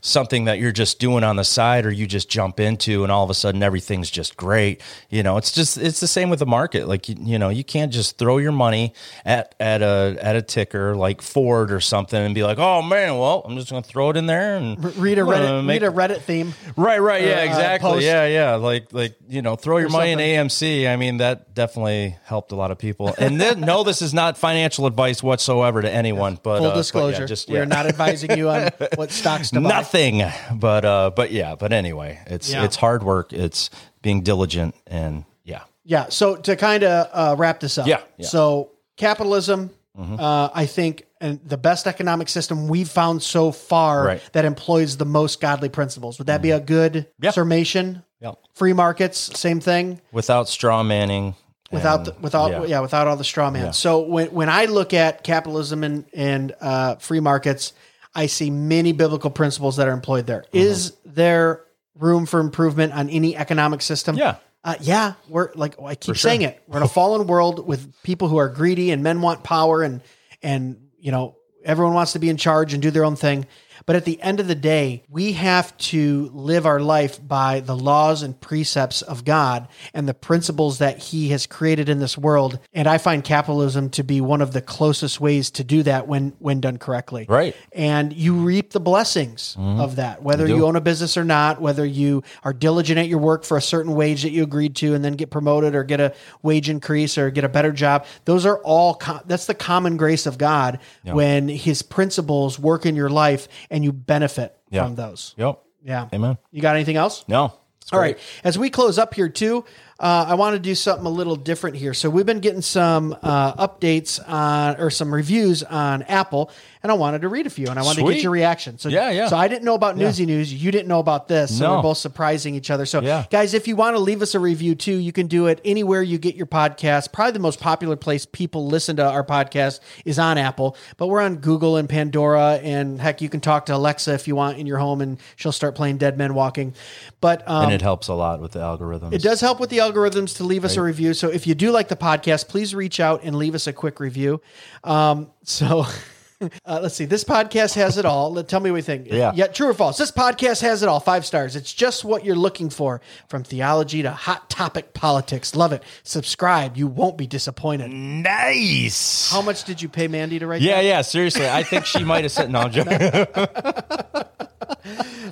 something 0.02 0.46
that 0.46 0.60
you're 0.60 0.72
just 0.72 1.00
doing 1.00 1.24
on 1.24 1.36
the 1.36 1.44
side 1.44 1.86
or 1.86 1.92
you 1.92 2.06
just 2.08 2.30
jump 2.30 2.60
into 2.60 3.04
and 3.04 3.12
all 3.12 3.24
of 3.24 3.30
a 3.30 3.34
sudden 3.34 3.62
everything's 3.62 4.10
just 4.10 4.36
great 4.36 4.82
you 5.10 5.22
know 5.24 5.38
it's 5.38 5.52
just 5.52 5.78
it's 5.78 6.00
the 6.00 6.08
same 6.08 6.30
with 6.30 6.40
the 6.40 6.46
market 6.46 6.88
like 6.88 7.08
you, 7.08 7.16
you 7.20 7.38
know 7.40 7.50
you 7.50 7.64
can't 7.64 7.94
just 7.94 8.18
throw 8.18 8.38
your 8.38 8.52
money 8.52 8.94
at 9.26 9.54
at 9.60 9.82
a 9.82 10.18
at 10.22 10.36
a 10.36 10.42
ticker 10.42 10.96
like 10.96 11.22
ford 11.22 11.72
or 11.72 11.80
something 11.80 12.20
and 12.20 12.34
be 12.34 12.44
like 12.44 12.58
oh 12.58 12.82
man 12.82 13.18
well 13.18 13.44
i'm 13.46 13.56
just 13.56 13.70
gonna 13.70 13.82
throw 13.84 14.10
it 14.10 14.18
in 14.18 14.26
there 14.26 14.58
and 14.58 14.84
read 14.98 15.20
a 15.20 15.22
Reddit, 15.22 15.66
make- 15.66 15.82
read 15.82 15.88
a 15.88 15.92
Reddit 15.94 16.22
theme. 16.22 16.54
Right, 16.76 17.00
right, 17.00 17.24
yeah, 17.24 17.42
uh, 17.42 17.46
exactly, 17.46 17.90
post. 17.92 18.06
yeah, 18.06 18.26
yeah. 18.26 18.56
Like, 18.56 18.94
like 18.94 19.16
you 19.28 19.42
know, 19.42 19.56
throw 19.56 19.78
your 19.78 19.90
money 19.90 20.12
something. 20.12 20.30
in 20.30 20.48
AMC. 20.48 20.92
I 20.92 20.96
mean, 20.96 21.18
that 21.18 21.54
definitely 21.54 22.16
helped 22.24 22.52
a 22.52 22.56
lot 22.56 22.72
of 22.72 22.78
people. 22.78 23.14
And 23.18 23.40
then, 23.40 23.62
no, 23.62 23.84
this 23.84 24.02
is 24.02 24.14
not 24.14 24.38
financial 24.38 24.86
advice 24.86 25.22
whatsoever 25.22 25.82
to 25.82 25.92
anyone. 25.92 26.40
But 26.42 26.58
Full 26.58 26.68
uh, 26.68 26.70
but 26.70 26.76
yeah, 26.76 26.80
disclosure, 26.80 27.28
just 27.28 27.50
we're 27.50 27.66
not 27.66 27.86
advising 27.86 28.38
you 28.38 28.50
on 28.50 28.70
what 28.96 29.12
stocks 29.12 29.52
to 29.52 29.62
buy. 29.62 29.70
nothing. 29.70 29.91
Thing, 29.92 30.24
but 30.54 30.86
uh, 30.86 31.10
but 31.14 31.32
yeah, 31.32 31.56
but 31.56 31.74
anyway, 31.74 32.20
it's 32.26 32.50
Yeah. 32.52 32.64
it's 32.64 32.78
hard 32.78 33.04
work. 33.04 33.34
It's 33.34 33.70
being 34.02 34.22
diligent, 34.24 34.74
and 34.88 35.26
yeah, 35.44 35.64
Yeah. 35.84 36.06
So 36.10 36.38
to 36.38 36.56
kind 36.56 36.84
of 36.84 37.08
uh, 37.12 37.36
wrap 37.38 37.60
this 37.60 37.78
up. 37.78 37.88
Yeah, 37.88 37.98
Mm-hmm. 37.98 38.22
yeah. 38.22 38.28
So 38.28 38.70
capitalism, 38.96 39.70
uh, 40.00 40.50
I 40.54 40.66
think, 40.66 41.04
and 41.20 41.40
the 41.46 41.58
best 41.58 41.88
economic 41.88 42.30
system 42.30 42.70
we've 42.70 42.88
found 42.90 43.22
so 43.22 43.52
far 43.52 44.06
Right. 44.06 44.20
Mm-hmm. 44.22 44.28
that 44.32 44.46
employs 44.46 44.96
the 44.98 45.06
most 45.06 45.42
godly 45.42 45.70
principles. 45.70 46.18
Would 46.20 46.28
that 46.28 46.42
be 46.42 46.52
a 46.52 46.60
good 46.62 47.08
Yeah. 47.20 47.32
summation? 47.32 48.04
yeah. 48.22 48.32
Free 48.54 48.74
markets, 48.74 49.38
same 49.38 49.60
thing. 49.60 50.00
Without 50.14 50.48
straw 50.48 50.84
manning, 50.84 51.36
Without 51.72 51.98
and- 52.00 52.06
the, 52.08 52.14
without 52.22 52.70
yeah. 52.70 52.80
without 52.80 53.08
all 53.08 53.18
the 53.18 53.24
straw 53.26 53.50
man. 53.52 53.74
So 53.74 54.00
when 54.02 54.28
when 54.28 54.48
I 54.50 54.66
look 54.66 54.94
at 54.94 55.24
capitalism 55.24 55.84
and 55.84 56.06
and 56.16 56.54
uh, 56.62 56.96
free 56.96 57.20
markets, 57.20 57.74
I 58.14 58.26
see 58.26 58.50
many 58.50 58.92
biblical 58.92 59.30
principles 59.30 59.78
that 59.78 59.88
are 59.88 59.94
employed 59.94 60.28
there. 60.28 60.42
Mm-hmm. 60.42 60.58
Is 60.58 60.94
there 61.06 61.64
room 61.96 62.26
for 62.26 62.40
improvement 62.40 62.94
on 62.94 63.10
any 63.10 63.36
economic 63.36 63.82
system? 63.82 64.18
Yeah. 64.18 64.36
Uh, 64.64 64.76
yeah, 64.82 65.14
we're 65.28 65.52
like 65.56 65.82
I 65.82 65.96
keep 65.96 66.18
saying 66.18 66.44
it. 66.44 66.62
We're 66.68 66.78
in 66.78 66.84
a 66.84 66.88
fallen 66.88 67.26
world 67.26 67.66
with 67.66 67.92
people 68.04 68.28
who 68.28 68.38
are 68.38 68.48
greedy 68.48 68.92
and 68.92 69.02
men 69.02 69.22
want 69.22 69.44
power 69.44 69.82
and 69.82 70.02
and 70.44 70.90
you 71.00 71.12
know 71.12 71.36
everyone 71.64 71.96
wants 71.96 72.14
to 72.14 72.20
be 72.20 72.30
in 72.30 72.38
charge 72.38 72.74
and 72.74 72.82
do 72.82 72.92
their 72.92 73.04
own 73.04 73.16
thing. 73.16 73.48
But 73.86 73.96
at 73.96 74.06
the 74.06 74.22
end 74.22 74.40
of 74.40 74.48
the 74.48 74.56
day, 74.56 75.04
we 75.10 75.34
have 75.34 75.76
to 75.78 76.30
live 76.34 76.66
our 76.66 76.80
life 76.80 77.26
by 77.26 77.60
the 77.60 77.76
laws 77.76 78.24
and 78.24 78.40
precepts 78.40 79.02
of 79.02 79.26
God 79.26 79.68
and 79.94 80.08
the 80.08 80.14
principles 80.14 80.80
that 80.80 80.98
He 80.98 81.30
has 81.30 81.46
created 81.48 81.90
in 81.90 82.00
this 82.00 82.18
world. 82.18 82.60
And 82.74 82.88
I 82.88 82.98
find 82.98 83.24
capitalism 83.24 83.90
to 83.92 84.04
be 84.04 84.22
one 84.22 84.42
of 84.42 84.54
the 84.54 84.62
closest 84.62 85.20
ways 85.20 85.52
to 85.52 85.64
do 85.64 85.84
that 85.84 86.08
when 86.08 86.34
when 86.40 86.62
done 86.62 86.78
correctly. 86.78 87.26
Right. 87.28 87.56
And 87.72 88.14
you 88.14 88.36
reap 88.36 88.72
the 88.72 88.80
blessings 88.80 89.56
mm-hmm. 89.60 89.80
of 89.80 89.98
that, 89.98 90.22
whether 90.22 90.48
you, 90.48 90.66
own 90.66 90.76
a 90.76 90.82
business 90.82 91.18
or 91.18 91.24
not, 91.24 91.62
whether 91.62 91.86
you 91.86 92.24
are 92.44 92.54
diligent 92.54 93.00
at 93.00 93.08
your 93.08 93.20
work 93.20 93.44
for 93.44 93.58
a 93.58 93.62
certain 93.62 93.94
wage 93.94 94.24
that 94.24 94.32
you 94.32 94.44
agreed 94.44 94.76
to 94.78 94.94
and 94.94 95.04
then 95.04 95.14
get 95.14 95.30
promoted 95.30 95.76
or 95.76 95.84
get 95.84 96.00
a 96.00 96.14
wage 96.42 96.70
increase 96.70 97.18
or 97.18 97.32
get 97.32 97.44
a 97.44 97.50
better 97.50 97.72
job. 97.72 98.06
Those 98.26 98.46
are 98.46 98.58
all, 98.60 98.96
co- 98.96 99.22
that's 99.26 99.46
the 99.46 99.54
common 99.54 99.98
grace 99.98 100.26
of 100.26 100.38
God 100.38 100.80
when 101.04 101.50
his 101.50 101.82
principles 101.82 102.60
work 102.60 102.86
in 102.86 102.96
your 102.96 103.10
life 103.10 103.48
and 103.72 103.84
you 103.84 103.92
benefit 103.92 104.56
Yeah. 104.70 104.84
from 104.84 104.96
those. 104.96 105.34
Yep. 105.38 105.60
Yeah. 105.84 106.10
Amen. 106.14 106.38
You 106.52 106.62
got 106.62 106.76
anything 106.76 106.98
else? 106.98 107.26
No. 107.28 107.54
All 107.92 108.00
right. 108.00 108.18
As 108.44 108.58
we 108.60 108.70
close 108.70 109.00
up 109.00 109.16
here 109.16 109.28
too, 109.28 109.66
uh, 110.02 110.26
I 110.30 110.34
want 110.34 110.56
to 110.56 110.60
do 110.60 110.74
something 110.74 111.06
a 111.06 111.10
little 111.10 111.36
different 111.36 111.76
here. 111.78 111.94
So 111.94 112.10
we've 112.10 112.26
been 112.26 112.40
getting 112.40 112.64
some 112.64 113.16
uh, 113.22 113.54
updates 113.68 114.20
on 114.28 114.78
or 114.82 114.90
some 114.90 115.14
reviews 115.14 115.62
on 115.62 116.02
Apple, 116.04 116.50
and 116.82 116.92
I 116.92 116.96
wanted 116.96 117.22
to 117.22 117.30
read 117.30 117.46
a 117.46 117.52
few, 117.52 117.68
and 117.68 117.78
I 117.78 117.84
wanted 117.84 118.04
to 118.04 118.12
get 118.12 118.24
your 118.24 118.32
reaction. 118.32 118.80
So 118.80 118.90
Yeah, 118.90 119.12
yeah. 119.12 119.28
So 119.28 119.38
I 119.38 119.48
didn't 119.48 119.64
know 119.64 119.76
about 119.76 119.98
Newsy 119.98 120.26
News. 120.26 120.52
You 120.52 120.72
didn't 120.72 120.88
know 120.88 120.98
about 121.00 121.28
this. 121.28 121.56
So 121.56 121.68
No. 121.68 121.76
we're 121.76 121.82
both 121.84 122.00
surprising 122.00 122.56
each 122.56 122.72
other. 122.72 122.88
So 122.88 123.00
Yeah. 123.02 123.26
guys, 123.30 123.54
if 123.54 123.68
you 123.68 123.76
want 123.76 123.96
to 123.96 124.00
leave 124.00 124.24
us 124.24 124.34
a 124.34 124.40
review 124.40 124.74
too, 124.74 124.96
you 124.96 125.12
can 125.12 125.28
do 125.28 125.46
it 125.46 125.62
anywhere 125.64 126.02
you 126.02 126.18
get 126.18 126.34
your 126.34 126.48
podcast. 126.48 127.14
Probably 127.14 127.34
the 127.34 127.40
most 127.40 127.60
popular 127.60 127.96
place 127.96 128.26
people 128.26 128.66
listen 128.66 128.96
to 128.96 129.08
our 129.08 129.24
podcast 129.24 129.82
is 130.04 130.18
on 130.18 130.40
Apple, 130.40 130.76
but 130.98 131.08
we're 131.08 131.22
on 131.22 131.36
Google 131.36 131.78
and 131.78 131.88
Pandora, 131.88 132.60
and 132.64 133.00
heck, 133.00 133.22
you 133.22 133.30
can 133.30 133.40
talk 133.40 133.68
to 133.68 133.76
Alexa 133.76 134.16
if 134.16 134.28
you 134.28 134.36
want 134.36 134.58
in 134.58 134.66
your 134.66 134.80
home, 134.80 135.00
and 135.02 135.20
she'll 135.36 135.52
start 135.52 135.76
playing 135.76 135.98
Dead 135.98 136.18
Men 136.18 136.34
Walking. 136.34 136.74
But 137.20 137.48
um, 137.48 137.66
and 137.66 137.74
it 137.74 137.84
helps 137.84 138.08
a 138.08 138.16
lot 138.16 138.42
with 138.42 138.54
the 138.54 138.60
algorithms. 138.60 139.14
it 139.14 139.22
does 139.22 139.40
help 139.40 139.60
with 139.60 139.70
the 139.70 139.78
algorithms 139.78 139.91
to 139.92 140.44
leave 140.44 140.66
us 140.66 140.78
a 140.78 140.82
review. 140.82 141.14
So 141.14 141.30
if 141.30 141.46
you 141.48 141.56
do 141.56 141.72
like 141.72 141.88
the 141.88 141.96
podcast, 141.96 142.48
please 142.48 142.74
reach 142.76 143.00
out 143.00 143.24
and 143.24 143.36
leave 143.36 143.56
us 143.56 143.68
a 143.68 143.74
quick 143.74 144.00
review. 144.00 144.42
Um, 144.84 145.30
so 145.44 145.86
uh, 146.66 146.80
let's 146.82 146.96
see. 146.96 147.06
This 147.06 147.24
podcast 147.24 147.76
has 147.76 147.98
it 147.98 148.06
all. 148.06 148.32
Let- 148.34 148.48
Tell 148.48 148.60
me 148.60 148.72
what 148.72 148.78
you 148.78 148.82
think. 148.84 149.08
Yeah. 149.12 149.32
Yeah. 149.36 149.48
True 149.48 149.70
or 149.70 149.74
false? 149.74 149.98
This 149.98 150.12
podcast 150.12 150.62
has 150.62 150.82
it 150.84 150.90
all. 150.90 151.00
Five 151.00 151.26
stars. 151.26 151.56
It's 151.56 151.74
just 151.74 152.04
what 152.04 152.26
you're 152.26 152.36
looking 152.36 152.70
for 152.70 153.02
from 153.28 153.44
theology 153.44 154.02
to 154.02 154.12
hot 154.12 154.50
topic 154.50 154.94
politics. 154.94 155.56
Love 155.56 155.72
it. 155.74 155.84
Subscribe. 156.04 156.78
You 156.78 156.88
won't 156.88 157.18
be 157.18 157.28
disappointed. 157.28 157.92
nice. 157.92 159.30
How 159.32 159.42
much 159.42 159.64
did 159.66 159.82
you 159.82 159.90
pay 159.90 160.08
Mandy 160.08 160.40
to 160.40 160.48
write 160.48 160.62
yeah, 160.62 160.78
that? 160.78 160.86
yeah. 160.86 161.02
Seriously, 161.02 161.48
I 161.48 161.64
think 161.64 161.86
she 161.86 162.04
might 162.04 162.24
have 162.24 162.32
said 162.32 162.50
no. 162.52 162.60
I'm 162.62 162.72
joking. 162.72 162.98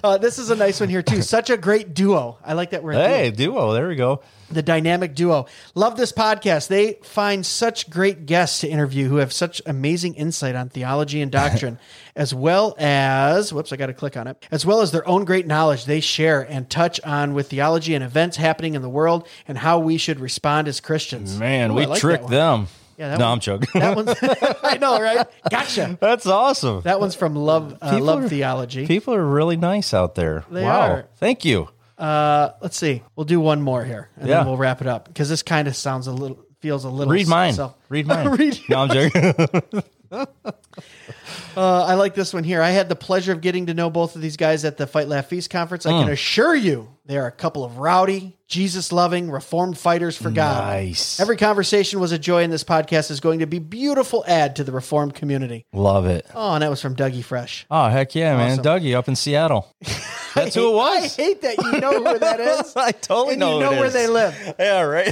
Uh, 0.01 0.18
this 0.18 0.39
is 0.39 0.49
a 0.49 0.55
nice 0.55 0.80
one 0.80 0.88
here 0.89 1.01
too. 1.01 1.22
Such 1.22 1.49
a 1.49 1.57
great 1.57 1.93
duo. 1.93 2.38
I 2.45 2.53
like 2.53 2.70
that 2.70 2.84
word. 2.84 2.93
duo. 2.93 3.07
hey, 3.07 3.32
duo. 3.32 3.74
There 3.74 3.88
we 3.88 3.95
go. 3.95 4.22
The 4.52 4.62
dynamic 4.62 5.16
duo. 5.16 5.45
Love 5.76 5.97
this 5.97 6.12
podcast. 6.12 6.68
They 6.68 6.93
find 7.04 7.45
such 7.45 7.89
great 7.89 8.26
guests 8.26 8.62
to 8.62 8.68
interview 8.68 9.08
who 9.08 9.18
have 9.18 9.32
such 9.32 9.62
amazing 9.66 10.16
insight 10.16 10.56
on 10.56 10.70
theology 10.70 11.22
and 11.22 11.32
doctrine, 11.32 11.80
as 12.16 12.34
well 12.34 12.76
as, 12.78 13.54
whoops, 13.54 13.72
I 13.72 13.76
got 13.76 13.88
to 13.88 13.93
click 13.93 14.18
on 14.18 14.28
it, 14.28 14.45
as 14.52 14.66
well 14.66 14.82
as 14.82 14.91
their 14.91 15.08
own 15.08 15.26
great 15.26 15.47
knowledge 15.47 15.86
they 15.86 16.00
share 16.00 16.41
and 16.41 16.70
touch 16.70 17.00
on 17.02 17.34
with 17.34 17.50
theology 17.50 17.93
and 17.95 18.04
events 18.04 18.38
happening 18.38 18.76
in 18.76 18.82
the 18.82 18.89
world 18.89 19.28
and 19.47 19.58
how 19.58 19.80
we 19.80 19.97
should 19.97 20.20
respond 20.20 20.68
as 20.68 20.80
Christians. 20.80 21.38
Man, 21.38 21.72
Ooh, 21.72 21.76
we 21.76 21.86
like 21.86 22.00
tricked 22.00 22.28
them. 22.28 22.68
Yeah, 22.97 23.10
that 23.10 23.20
no, 23.20 23.26
one- 23.28 23.34
I'm 23.34 23.39
joking. 23.39 23.70
That 23.80 23.95
one's, 23.95 24.14
I 24.64 24.78
know, 24.78 25.00
right? 25.00 25.26
Gotcha. 25.50 25.97
That's 26.02 26.26
awesome. 26.28 26.82
That 26.82 27.00
one's 27.00 27.16
from 27.16 27.34
Love 27.34 27.78
uh, 27.82 27.97
Love 27.97 28.26
are- 28.26 28.30
Theology. 28.30 28.88
People 28.88 29.14
are 29.14 29.26
really 29.26 29.56
nice 29.56 29.93
out 29.93 30.16
there. 30.16 30.43
They 30.52 30.64
wow. 30.64 30.91
are. 30.91 31.08
Thank 31.16 31.45
you. 31.45 31.70
Uh, 32.00 32.54
let's 32.62 32.78
see. 32.78 33.04
We'll 33.16 33.26
do 33.26 33.39
one 33.41 33.62
more 33.62 33.84
here, 33.84 34.10
and 34.18 34.28
Yeah. 34.30 34.38
then 34.38 34.47
we'll 34.47 34.58
wrap 34.58 34.80
it 34.82 34.88
up 34.88 35.06
because 35.08 35.28
this 35.30 35.43
kind 35.43 35.68
of 35.68 35.76
sounds 35.76 36.08
a 36.08 36.14
little, 36.14 36.39
feels 36.62 36.86
a 36.86 36.89
little. 36.89 37.12
Read 37.14 37.28
mine. 37.28 37.54
self- 37.54 37.76
Read 37.89 38.08
mine. 38.08 38.30
Read 38.30 38.60
No, 38.70 38.80
I'm 38.80 38.89
joking. 38.89 39.34
Uh, 41.56 41.84
I 41.84 41.95
like 41.95 42.16
this 42.16 42.34
one 42.34 42.43
here. 42.43 42.62
I 42.62 42.70
had 42.70 42.89
the 42.89 42.95
pleasure 42.95 43.32
of 43.32 43.41
getting 43.41 43.68
to 43.68 43.74
know 43.74 43.89
both 43.89 44.16
of 44.16 44.22
these 44.22 44.38
guys 44.38 44.64
at 44.66 44.78
the 44.78 44.88
Fight 44.88 45.08
Laugh 45.08 45.28
Feast 45.28 45.50
conference. 45.50 45.86
I 45.86 45.91
Mm. 45.91 46.04
can 46.04 46.10
assure 46.14 46.56
you 46.56 46.88
they 47.10 47.18
are 47.18 47.26
a 47.26 47.32
couple 47.32 47.66
of 47.66 47.80
rowdy, 47.80 48.38
Jesus 48.47 48.91
loving, 48.91 49.32
reformed 49.32 49.80
fighters 49.80 50.16
for 50.16 50.30
God. 50.30 50.68
Nice. 50.68 51.20
Every 51.20 51.38
conversation 51.38 51.99
was 51.99 52.12
a 52.12 52.20
joy, 52.20 52.43
and 52.43 52.53
this 52.53 52.64
podcast 52.64 53.10
is 53.10 53.20
going 53.20 53.39
to 53.39 53.47
be 53.47 53.57
beautiful 53.57 54.24
add 54.28 54.55
to 54.57 54.64
the 54.64 54.72
reformed 54.72 55.16
community. 55.16 55.66
Love 55.74 56.05
it. 56.05 56.28
Oh, 56.36 56.53
and 56.53 56.62
that 56.62 56.70
was 56.70 56.80
from 56.84 56.95
Dougie 56.95 57.24
Fresh. 57.24 57.66
Oh, 57.72 57.89
heck 57.89 58.14
yeah, 58.14 58.38
man. 58.38 58.60
Awesome. 58.60 58.64
Dougie 58.64 58.95
up 58.95 59.07
in 59.07 59.16
Seattle. 59.16 59.76
That's 60.36 60.53
who 60.53 60.70
it 60.70 60.76
was. 60.76 60.97
I 60.97 61.01
was. 61.01 61.16
hate 61.16 61.41
that 61.41 61.57
you 61.57 61.80
know 61.80 62.03
who 62.03 62.20
that 62.20 62.39
is. 62.39 62.76
I 62.76 62.91
totally 62.91 63.32
and 63.34 63.39
know 63.39 63.57
you 63.60 63.66
who 63.66 63.72
know 63.72 63.76
it 63.76 63.78
where 63.78 63.88
is. 63.88 63.93
they 63.93 64.07
live. 64.07 64.36
Yeah, 64.60 64.82
right. 64.82 65.12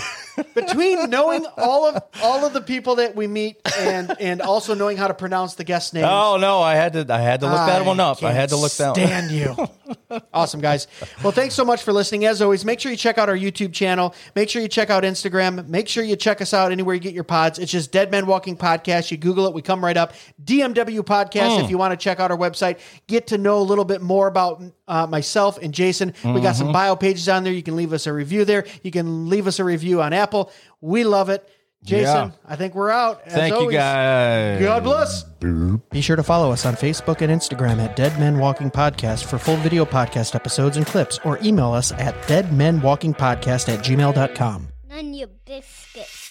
Between 0.54 1.10
knowing 1.10 1.48
all 1.58 1.88
of 1.88 2.04
all 2.22 2.46
of 2.46 2.54
the 2.54 2.62
people 2.62 2.96
that 2.98 3.16
we 3.16 3.26
meet 3.26 3.58
and 3.80 4.14
and 4.20 4.42
also 4.42 4.76
knowing 4.76 4.98
how 4.98 5.08
to 5.08 5.16
pronounce 5.16 5.56
the 5.56 5.64
guest 5.64 5.96
names. 5.96 6.06
oh 6.08 6.38
no, 6.40 6.62
I 6.62 6.76
had 6.76 6.94
to 6.94 7.06
I 7.12 7.20
had 7.22 7.40
to 7.40 7.48
look 7.48 7.56
that 7.56 7.84
one 7.86 8.00
up. 8.00 8.22
I 8.22 8.34
had 8.34 8.50
to 8.50 8.56
look 8.56 8.72
that 8.74 8.96
one. 8.96 9.08
Stand 9.08 9.32
you. 9.32 9.56
Awesome, 10.34 10.62
guys. 10.62 10.88
Well, 11.24 11.32
thanks 11.32 11.56
so 11.56 11.66
much 11.66 11.84
for 11.84 11.94
listening. 11.94 12.26
As 12.26 12.42
always, 12.42 12.66
make 12.66 12.80
sure 12.80 12.92
you 12.92 12.98
check 12.98 13.18
out 13.18 13.30
our 13.30 13.38
YouTube 13.38 13.74
channel. 13.74 14.14
Make 14.36 14.50
sure 14.50 14.62
you 14.62 14.68
check 14.68 14.90
out 14.90 15.04
Instagram. 15.04 15.68
Make 15.68 15.88
sure 15.88 16.04
you 16.04 16.16
check 16.16 16.42
us 16.42 16.54
out 16.54 16.72
anywhere 16.72 16.96
you 16.96 17.02
get 17.02 17.14
your 17.14 17.24
pods. 17.24 17.60
It's 17.60 17.72
just 17.72 17.92
Dead 17.92 18.12
Men 18.12 18.26
Walking 18.26 18.58
Podcast. 18.58 19.12
You 19.12 19.18
Google 19.18 19.46
it, 19.48 19.54
we 19.54 19.62
come 19.62 19.84
right 19.84 19.98
up. 19.98 20.14
DMW 20.44 21.00
Podcast. 21.02 21.64
If 21.64 21.70
you 21.70 21.78
want 21.78 21.92
to 21.92 22.04
check 22.04 22.20
out 22.20 22.32
our 22.32 22.38
website, 22.38 22.80
get 23.08 23.28
to 23.28 23.38
know 23.38 23.60
a 23.60 23.64
little 23.64 23.86
bit 23.86 24.02
more 24.02 24.28
about 24.28 24.64
uh, 24.88 25.06
myself 25.08 25.58
and 25.62 25.74
Jason. 25.74 26.14
We 26.24 26.42
got 26.42 26.56
some 26.56 26.72
bio 26.72 26.96
pages 26.96 27.28
on 27.30 27.44
there. 27.44 27.54
You 27.54 27.64
can 27.64 27.76
leave 27.76 27.94
us 27.94 28.08
a 28.08 28.14
review 28.14 28.46
there. 28.46 28.66
You 28.84 28.92
can 28.92 29.30
leave 29.30 29.48
us 29.48 29.60
a 29.60 29.64
review 29.64 30.02
on 30.02 30.14
Apple. 30.14 30.52
We 30.82 31.04
love 31.04 31.30
it. 31.30 31.48
Jason, 31.84 32.04
Yeah. 32.06 32.32
I 32.46 32.56
think 32.56 32.76
we're 32.76 32.90
out. 32.90 33.22
As 33.26 33.34
Thank 33.34 33.54
you 33.54 33.60
always, 33.60 33.76
guys. 33.76 34.60
God 34.62 34.84
bless. 34.84 35.24
Be 35.92 36.02
sure 36.02 36.16
to 36.16 36.24
follow 36.24 36.52
us 36.52 36.66
on 36.66 36.76
Facebook 36.76 37.22
and 37.22 37.32
Instagram 37.32 37.80
at 37.80 37.96
Dead 37.96 38.20
Men 38.20 38.40
Walking 38.40 38.70
Podcast 38.72 39.26
for 39.26 39.38
full 39.38 39.56
video 39.58 39.86
podcast 39.86 40.36
episodes 40.36 40.76
and 40.78 40.86
clips, 40.86 41.20
or 41.24 41.40
email 41.44 41.72
us 41.72 41.92
at 41.94 42.14
deadmenwalkingpodcast 42.24 43.70
at 43.74 43.86
gmail.com. 43.86 44.68
None 44.90 45.14
your 45.14 45.28
biscuit. 45.46 45.77